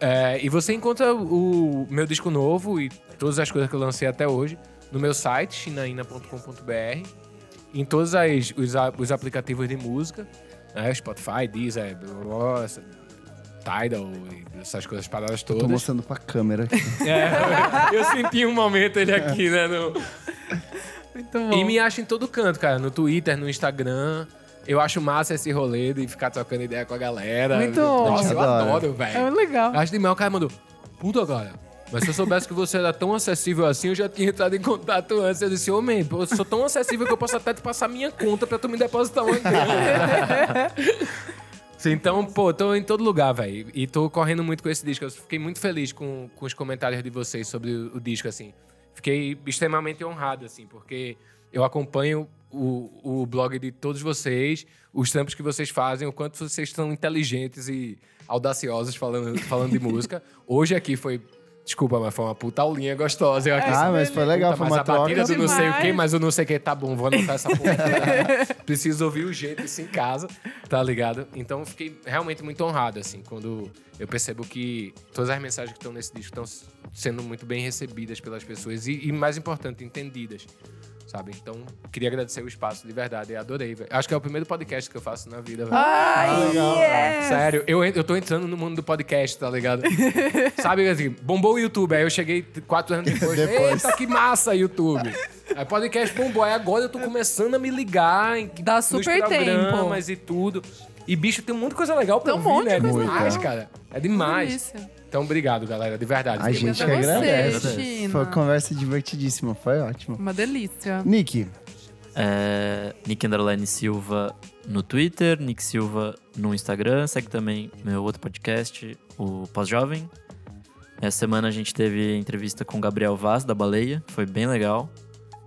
É, 0.00 0.38
e 0.44 0.48
você 0.48 0.72
encontra 0.74 1.12
o 1.14 1.86
meu 1.90 2.06
disco 2.06 2.30
novo 2.30 2.80
e 2.80 2.88
todas 3.18 3.38
as 3.38 3.50
coisas 3.50 3.68
que 3.68 3.74
eu 3.74 3.80
lancei 3.80 4.06
até 4.06 4.28
hoje 4.28 4.56
no 4.92 5.00
meu 5.00 5.12
site, 5.12 5.54
chinaina.com.br, 5.54 7.08
em 7.74 7.84
todos 7.84 8.14
as- 8.14 8.52
os, 8.56 8.72
os 8.98 9.12
aplicativos 9.12 9.68
de 9.68 9.76
música, 9.76 10.26
né? 10.74 10.92
Spotify, 10.94 11.46
Deezer, 11.50 11.98
nossa, 12.24 12.82
Tidal, 13.64 14.08
e 14.30 14.60
essas 14.60 14.86
coisas 14.86 15.06
paradas 15.08 15.42
Tô 15.42 15.54
todas. 15.54 15.70
mostrando 15.70 16.02
pra 16.02 16.16
câmera 16.16 16.64
aqui. 16.64 16.76
É, 17.08 17.30
eu 17.96 18.04
senti 18.04 18.46
um 18.46 18.52
momento 18.54 18.98
ele 18.98 19.12
aqui, 19.14 19.50
né? 19.50 19.66
no-. 19.66 19.92
E 21.52 21.64
me 21.64 21.78
acha 21.78 22.00
em 22.00 22.04
todo 22.04 22.26
canto, 22.28 22.58
cara. 22.58 22.78
No 22.78 22.90
Twitter, 22.90 23.36
no 23.36 23.48
Instagram. 23.48 24.26
Eu 24.66 24.80
acho 24.80 25.00
massa 25.00 25.34
esse 25.34 25.50
rolê 25.50 25.94
de 25.94 26.06
ficar 26.06 26.30
trocando 26.30 26.62
ideia 26.62 26.84
com 26.84 26.92
a 26.92 26.98
galera. 26.98 27.56
Muito. 27.56 27.80
Nossa, 27.80 28.34
eu 28.34 28.40
Adoro. 28.40 28.68
adoro, 28.68 28.86
É 28.86 29.12
velho. 29.12 29.22
muito 29.22 29.36
legal. 29.36 29.72
Acho 29.74 29.90
demais. 29.92 30.12
O 30.12 30.16
cara 30.16 30.30
mandou, 30.30 30.50
puta, 31.00 31.26
cara. 31.26 31.52
Mas 31.90 32.04
se 32.04 32.10
eu 32.10 32.14
soubesse 32.14 32.46
que 32.46 32.52
você 32.52 32.76
era 32.76 32.92
tão 32.92 33.14
acessível 33.14 33.64
assim, 33.64 33.88
eu 33.88 33.94
já 33.94 34.10
tinha 34.10 34.28
entrado 34.28 34.54
em 34.54 34.60
contato 34.60 35.20
antes. 35.22 35.40
Eu 35.40 35.48
disse, 35.48 35.70
pô, 36.06 36.20
eu 36.22 36.26
sou 36.26 36.44
tão 36.44 36.64
acessível 36.66 37.06
que 37.06 37.12
eu 37.12 37.16
posso 37.16 37.36
até 37.38 37.54
te 37.54 37.62
passar 37.62 37.88
minha 37.88 38.10
conta 38.10 38.46
pra 38.46 38.58
tu 38.58 38.68
me 38.68 38.76
depositar 38.76 39.24
uma 39.24 39.38
grana. 39.38 40.70
Então, 41.86 42.24
pô, 42.24 42.52
tô 42.52 42.74
em 42.74 42.82
todo 42.82 43.04
lugar, 43.04 43.32
velho. 43.32 43.68
E 43.72 43.86
tô 43.86 44.10
correndo 44.10 44.42
muito 44.42 44.64
com 44.64 44.68
esse 44.68 44.84
disco. 44.84 45.04
Eu 45.04 45.10
fiquei 45.12 45.38
muito 45.38 45.60
feliz 45.60 45.92
com, 45.92 46.28
com 46.34 46.44
os 46.44 46.52
comentários 46.52 47.00
de 47.02 47.08
vocês 47.08 47.46
sobre 47.46 47.70
o, 47.70 47.96
o 47.96 48.00
disco, 48.00 48.26
assim. 48.26 48.52
Fiquei 48.98 49.38
extremamente 49.46 50.04
honrado, 50.04 50.44
assim, 50.44 50.66
porque 50.66 51.16
eu 51.52 51.62
acompanho 51.62 52.28
o, 52.50 52.90
o 53.22 53.26
blog 53.26 53.56
de 53.56 53.70
todos 53.70 54.02
vocês, 54.02 54.66
os 54.92 55.12
trampos 55.12 55.36
que 55.36 55.42
vocês 55.42 55.70
fazem, 55.70 56.08
o 56.08 56.12
quanto 56.12 56.36
vocês 56.36 56.72
são 56.72 56.92
inteligentes 56.92 57.68
e 57.68 57.96
audaciosos 58.26 58.96
falando, 58.96 59.38
falando 59.42 59.70
de 59.70 59.78
música. 59.78 60.20
Hoje 60.48 60.74
aqui 60.74 60.96
foi. 60.96 61.22
Desculpa, 61.64 62.00
mas 62.00 62.12
foi 62.12 62.24
uma 62.24 62.34
puta 62.34 62.60
aulinha 62.62 62.96
gostosa. 62.96 63.50
Eu 63.50 63.54
aqui, 63.54 63.68
Ah, 63.70 63.90
mas 63.92 64.10
foi 64.10 64.24
legal, 64.24 64.50
Puta, 64.52 64.64
foi 64.64 64.70
mas 64.70 64.88
uma 64.88 64.94
a 64.96 64.98
batida 65.00 65.24
troca. 65.24 65.34
do 65.34 65.42
não 65.42 65.48
sei 65.48 65.68
o 65.68 65.72
que, 65.74 65.78
Demais. 65.78 65.94
mas 65.96 66.12
eu 66.14 66.18
não 66.18 66.30
sei 66.32 66.44
o 66.44 66.46
que 66.48 66.58
tá 66.58 66.74
bom, 66.74 66.96
vou 66.96 67.06
anotar 67.06 67.36
essa 67.36 67.48
porra. 67.50 67.76
Preciso 68.66 69.04
ouvir 69.04 69.24
o 69.26 69.32
jeito 69.32 69.62
isso 69.64 69.80
em 69.82 69.86
casa, 69.86 70.26
tá 70.68 70.82
ligado? 70.82 71.28
Então 71.36 71.60
eu 71.60 71.66
fiquei 71.66 71.96
realmente 72.04 72.42
muito 72.42 72.64
honrado, 72.64 72.98
assim, 72.98 73.22
quando 73.22 73.70
eu 74.00 74.08
percebo 74.08 74.44
que 74.44 74.92
todas 75.12 75.30
as 75.30 75.40
mensagens 75.40 75.72
que 75.72 75.78
estão 75.78 75.92
nesse 75.92 76.12
disco 76.14 76.40
estão 76.40 76.44
sendo 76.92 77.22
muito 77.22 77.44
bem 77.46 77.60
recebidas 77.62 78.20
pelas 78.20 78.42
pessoas 78.44 78.86
e, 78.86 79.08
e 79.08 79.12
mais 79.12 79.36
importante, 79.36 79.84
entendidas. 79.84 80.46
Sabe? 81.06 81.32
Então, 81.40 81.54
queria 81.90 82.10
agradecer 82.10 82.42
o 82.42 82.46
espaço 82.46 82.86
de 82.86 82.92
verdade. 82.92 83.32
Eu 83.32 83.40
adorei, 83.40 83.74
velho. 83.74 83.88
Acho 83.90 84.06
que 84.06 84.12
é 84.12 84.16
o 84.16 84.20
primeiro 84.20 84.44
podcast 84.44 84.90
que 84.90 84.96
eu 84.96 85.00
faço 85.00 85.30
na 85.30 85.40
vida, 85.40 85.64
velho. 85.64 85.74
Ai, 85.74 86.48
yes. 86.48 87.24
Sério, 87.28 87.64
eu, 87.66 87.82
eu 87.82 88.04
tô 88.04 88.14
entrando 88.14 88.46
no 88.46 88.58
mundo 88.58 88.76
do 88.76 88.82
podcast, 88.82 89.38
tá 89.38 89.48
ligado? 89.48 89.84
Sabe 90.60 90.86
assim, 90.86 91.08
bombou 91.22 91.54
o 91.54 91.58
YouTube, 91.58 91.94
aí 91.96 92.02
eu 92.02 92.10
cheguei 92.10 92.44
quatro 92.66 92.94
anos 92.94 93.10
depois, 93.10 93.36
Depois. 93.40 93.84
eita, 93.84 93.96
que 93.96 94.06
massa 94.06 94.54
YouTube. 94.54 95.10
Aí 95.56 95.64
podcast 95.64 96.14
bombou, 96.14 96.42
aí 96.44 96.52
agora 96.52 96.84
eu 96.84 96.88
tô 96.90 96.98
começando 96.98 97.54
a 97.54 97.58
me 97.58 97.70
ligar 97.70 98.38
em, 98.38 98.50
Dá 98.60 98.76
nos 98.76 98.84
super 98.84 99.18
programas 99.24 100.10
e 100.10 100.16
tudo. 100.16 100.62
E, 101.06 101.16
bicho, 101.16 101.40
tem 101.40 101.54
um 101.54 101.58
monte 101.58 101.70
de 101.70 101.76
coisa 101.76 101.94
legal 101.94 102.20
pra 102.20 102.34
Tem 102.34 102.38
um 102.42 102.44
ouvir, 102.44 102.54
monte 102.54 102.68
de 102.68 102.74
né? 102.74 102.80
coisa 102.80 102.98
demais, 102.98 103.34
legal. 103.36 103.50
cara. 103.52 103.70
É 103.90 103.98
demais. 103.98 104.48
Delícia. 104.74 104.97
Então, 105.08 105.22
obrigado, 105.22 105.66
galera, 105.66 105.96
de 105.96 106.04
verdade. 106.04 106.42
A 106.46 106.52
gente 106.52 106.66
que 106.66 106.74
você, 106.74 106.82
agradece. 106.84 107.74
China. 107.74 108.12
Foi 108.12 108.20
uma 108.24 108.30
conversa 108.30 108.74
divertidíssima, 108.74 109.54
foi 109.54 109.78
ótimo. 109.80 110.16
Uma 110.16 110.34
delícia. 110.34 111.02
Nick, 111.02 111.46
É, 112.14 112.94
Nick 113.06 113.26
Underline 113.26 113.66
Silva 113.66 114.34
no 114.66 114.82
Twitter, 114.82 115.40
Nick 115.40 115.62
Silva 115.62 116.14
no 116.36 116.54
Instagram. 116.54 117.06
Segue 117.06 117.28
também 117.28 117.70
meu 117.84 118.02
outro 118.02 118.20
podcast, 118.20 118.98
o 119.16 119.46
Pós-Jovem. 119.52 120.08
Essa 121.00 121.18
semana 121.18 121.48
a 121.48 121.50
gente 121.50 121.72
teve 121.72 122.16
entrevista 122.16 122.64
com 122.64 122.76
o 122.76 122.80
Gabriel 122.80 123.16
Vaz, 123.16 123.44
da 123.44 123.54
Baleia. 123.54 124.02
Foi 124.08 124.26
bem 124.26 124.46
legal. 124.46 124.90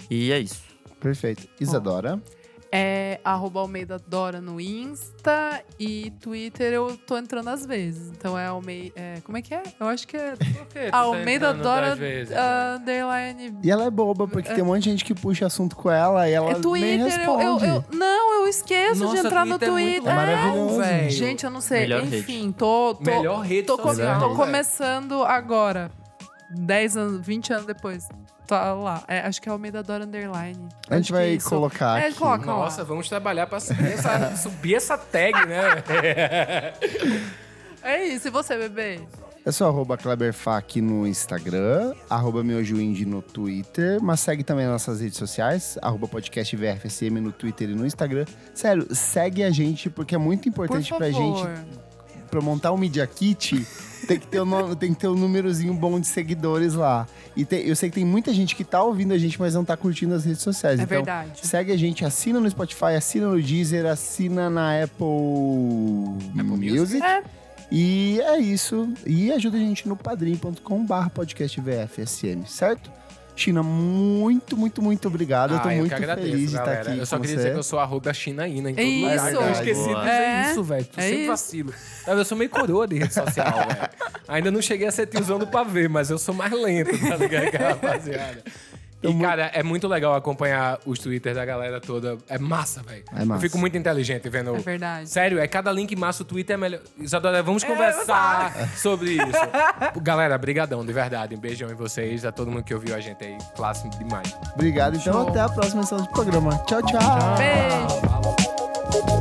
E 0.09 0.31
é 0.31 0.39
isso. 0.39 0.63
perfeito. 0.99 1.47
Isadora, 1.59 2.19
É 2.73 3.19
arroba 3.25 3.59
Almeida 3.59 3.99
Dora 3.99 4.39
no 4.39 4.59
Insta 4.61 5.61
e 5.77 6.09
Twitter 6.21 6.71
eu 6.71 6.95
tô 7.05 7.17
entrando 7.17 7.49
às 7.49 7.65
vezes. 7.65 8.09
Então 8.11 8.39
é 8.39 8.45
Almeida. 8.47 8.93
É, 8.95 9.15
como 9.25 9.37
é 9.37 9.41
que 9.41 9.53
é? 9.53 9.61
Eu 9.77 9.87
acho 9.87 10.07
que 10.07 10.15
é. 10.15 10.35
Que 10.71 10.89
tá 10.89 10.97
Almeida 10.99 11.53
Dora 11.53 11.89
das 11.89 11.99
vezes, 11.99 12.33
ah, 12.33 12.77
underline. 12.79 13.57
e 13.61 13.69
ela 13.69 13.83
é 13.83 13.89
boba, 13.89 14.25
porque 14.25 14.53
tem 14.53 14.63
um 14.63 14.67
monte 14.67 14.83
de 14.83 14.91
gente 14.91 15.03
que 15.03 15.13
puxa 15.13 15.45
assunto 15.47 15.75
com 15.75 15.91
ela 15.91 16.29
e 16.29 16.31
ela 16.31 16.51
É 16.51 16.53
nem 16.53 16.61
Twitter, 16.61 16.99
eu, 17.01 17.05
responde. 17.07 17.65
eu, 17.65 17.73
eu- 17.75 17.83
Não, 17.91 18.41
eu 18.41 18.47
esqueço 18.47 19.03
Nossa, 19.03 19.19
de 19.21 19.27
entrar 19.27 19.45
no 19.45 19.59
Twitter 19.59 19.67
é 19.67 19.71
muito 19.71 19.93
Twitter. 20.03 20.15
maravilhoso, 20.15 20.77
velho. 20.77 21.09
Gente, 21.11 21.43
eu 21.43 21.51
não 21.51 21.61
sei. 21.61 21.79
Melhor 21.81 22.03
Enfim, 22.05 22.51
tô. 22.53 22.95
tô 22.95 23.03
Melhor 23.03 23.39
rede 23.41 23.67
tô, 23.67 23.77
com- 23.77 23.89
social, 23.89 24.17
tô 24.19 24.25
velho. 24.27 24.37
começando 24.37 25.23
agora. 25.25 25.91
10 26.53 26.95
anos, 26.97 27.25
20 27.25 27.51
anos 27.53 27.65
depois. 27.65 28.07
Tá 28.51 28.73
lá. 28.73 29.01
É, 29.07 29.19
acho 29.21 29.41
que 29.41 29.47
é 29.47 29.51
Almeida 29.53 29.81
Dora 29.81 30.03
Underline. 30.03 30.67
A 30.89 30.95
gente 30.95 31.05
Acho 31.05 31.13
vai 31.13 31.29
é 31.29 31.33
isso. 31.35 31.47
colocar 31.47 32.01
É, 32.01 32.07
aqui. 32.07 32.17
coloca 32.17 32.51
lá. 32.51 32.57
Nossa, 32.65 32.83
vamos 32.83 33.07
trabalhar 33.07 33.47
pra 33.47 33.61
subir 33.61 33.93
essa, 33.93 34.35
subir 34.35 34.75
essa 34.75 34.97
tag, 34.97 35.31
né? 35.45 36.73
É 37.81 38.05
isso. 38.05 38.27
E 38.27 38.31
você, 38.31 38.57
bebê? 38.57 38.99
Eu 39.45 39.51
sou 39.53 39.67
arroba 39.67 39.97
KleberFac 39.97 40.81
no 40.81 41.07
Instagram, 41.07 41.95
arroba 42.09 42.43
meujuindy 42.43 43.05
no 43.05 43.21
Twitter, 43.21 43.99
mas 44.03 44.19
segue 44.19 44.43
também 44.43 44.65
nas 44.65 44.73
nossas 44.73 45.01
redes 45.01 45.17
sociais, 45.17 45.79
arroba 45.81 46.07
podcast 46.07 46.55
VRFSM 46.55 47.19
no 47.21 47.31
Twitter 47.31 47.69
e 47.69 47.73
no 47.73 47.85
Instagram. 47.85 48.25
Sério, 48.53 48.85
segue 48.93 49.43
a 49.43 49.49
gente 49.49 49.89
porque 49.89 50.13
é 50.13 50.17
muito 50.17 50.41
Por 50.43 50.49
importante 50.49 50.93
pra 50.93 51.09
gente, 51.09 51.41
pra 52.29 52.39
montar 52.41 52.71
um 52.71 52.77
Media 52.77 53.07
Kit, 53.07 53.65
tem 54.07 54.19
que 54.19 54.27
ter 54.27 54.39
o 54.39 54.45
nome- 54.45 54.75
tem 54.75 54.93
que 54.93 54.99
ter 54.99 55.07
um 55.07 55.15
númerozinho 55.15 55.73
bom 55.73 55.99
de 55.99 56.07
seguidores 56.07 56.73
lá. 56.73 57.07
E 57.35 57.45
tem- 57.45 57.65
eu 57.65 57.75
sei 57.75 57.89
que 57.89 57.95
tem 57.95 58.05
muita 58.05 58.33
gente 58.33 58.55
que 58.55 58.63
tá 58.63 58.83
ouvindo 58.83 59.13
a 59.13 59.17
gente, 59.17 59.39
mas 59.39 59.53
não 59.53 59.63
tá 59.63 59.77
curtindo 59.77 60.13
as 60.13 60.25
redes 60.25 60.41
sociais. 60.41 60.79
É 60.79 60.83
então, 60.83 60.97
verdade. 60.97 61.39
segue 61.45 61.71
a 61.71 61.77
gente, 61.77 62.03
assina 62.03 62.39
no 62.39 62.49
Spotify, 62.49 62.95
assina 62.97 63.27
no 63.27 63.41
Deezer, 63.41 63.85
assina 63.85 64.49
na 64.49 64.83
Apple, 64.83 65.05
Music. 66.35 67.01
É. 67.01 67.23
E 67.71 68.19
é 68.21 68.37
isso. 68.37 68.89
E 69.05 69.31
ajuda 69.31 69.55
a 69.57 69.59
gente 69.59 69.87
no 69.87 69.95
padrim.com.br 69.95 71.09
podcast 71.13 71.59
VFSM, 71.61 72.45
certo? 72.45 72.91
China, 73.41 73.63
muito, 73.63 74.55
muito, 74.55 74.81
muito 74.81 75.07
obrigado. 75.07 75.53
eu 75.55 75.59
tô 75.59 75.67
Ah, 75.69 75.71
muito 75.71 75.93
agradeço, 75.95 76.27
feliz 76.29 76.39
de 76.51 76.55
estar 76.55 76.65
galera. 76.65 76.89
aqui 76.91 76.99
Eu 76.99 77.05
só 77.05 77.15
com 77.17 77.21
queria 77.23 77.35
você. 77.37 77.41
dizer 77.43 77.53
que 77.53 77.59
eu 77.59 77.63
sou 77.63 77.79
arroba 77.79 78.13
chinaína 78.13 78.71
em 78.71 78.75
todo 78.75 78.85
Isso. 78.85 79.09
lugar. 79.09 79.33
Eu 79.33 79.51
esqueci 79.51 79.81
de 79.89 79.95
dizer 79.95 80.09
É, 80.09 80.51
isso, 80.51 80.63
velho. 80.63 80.87
É 80.97 81.01
sempre 81.01 81.17
isso. 81.19 81.27
vacilo. 81.27 81.73
Eu 82.07 82.25
sou 82.25 82.37
meio 82.37 82.49
coroa 82.49 82.87
de 82.87 82.97
rede 82.99 83.13
social, 83.13 83.47
velho. 83.67 83.89
Ainda 84.27 84.51
não 84.51 84.61
cheguei 84.61 84.87
a 84.87 84.91
ser 84.91 85.07
tiozão 85.07 85.39
do 85.39 85.47
pavê, 85.47 85.87
mas 85.87 86.09
eu 86.09 86.17
sou 86.17 86.33
mais 86.35 86.51
lento, 86.51 86.91
tá 87.07 87.15
ligado, 87.17 87.51
rapaziada? 87.57 88.43
E, 89.03 89.13
cara, 89.19 89.49
é 89.53 89.63
muito 89.63 89.87
legal 89.87 90.13
acompanhar 90.15 90.79
os 90.85 90.99
twitters 90.99 91.35
da 91.35 91.43
galera 91.43 91.81
toda. 91.81 92.17
É 92.29 92.37
massa, 92.37 92.81
velho. 92.83 93.03
É 93.15 93.25
massa. 93.25 93.37
Eu 93.37 93.41
fico 93.49 93.57
muito 93.57 93.75
inteligente 93.77 94.29
vendo. 94.29 94.55
É 94.55 94.59
verdade. 94.59 95.09
Sério, 95.09 95.39
é 95.39 95.47
cada 95.47 95.71
link 95.71 95.95
massa, 95.95 96.23
o 96.23 96.25
Twitter 96.25 96.53
é 96.53 96.57
melhor. 96.57 96.81
Isadora, 96.99 97.41
vamos 97.41 97.63
conversar 97.63 98.53
sobre 98.77 99.13
isso. 99.13 100.01
Galera, 100.01 100.37
brigadão, 100.37 100.85
de 100.85 100.93
verdade. 100.93 101.35
Um 101.35 101.39
beijão 101.39 101.69
em 101.69 101.75
vocês, 101.75 102.25
a 102.25 102.31
todo 102.31 102.51
mundo 102.51 102.63
que 102.63 102.73
ouviu 102.73 102.95
a 102.95 102.99
gente 102.99 103.23
aí. 103.23 103.37
Clássico 103.55 103.89
demais. 103.97 104.35
Obrigado. 104.53 104.97
Então, 104.97 105.13
Show. 105.13 105.29
até 105.29 105.39
a 105.39 105.49
próxima 105.49 105.81
edição 105.81 105.97
do 105.97 106.07
programa. 106.09 106.57
Tchau, 106.65 106.81
tchau. 106.83 107.35
Beijo. 107.37 109.20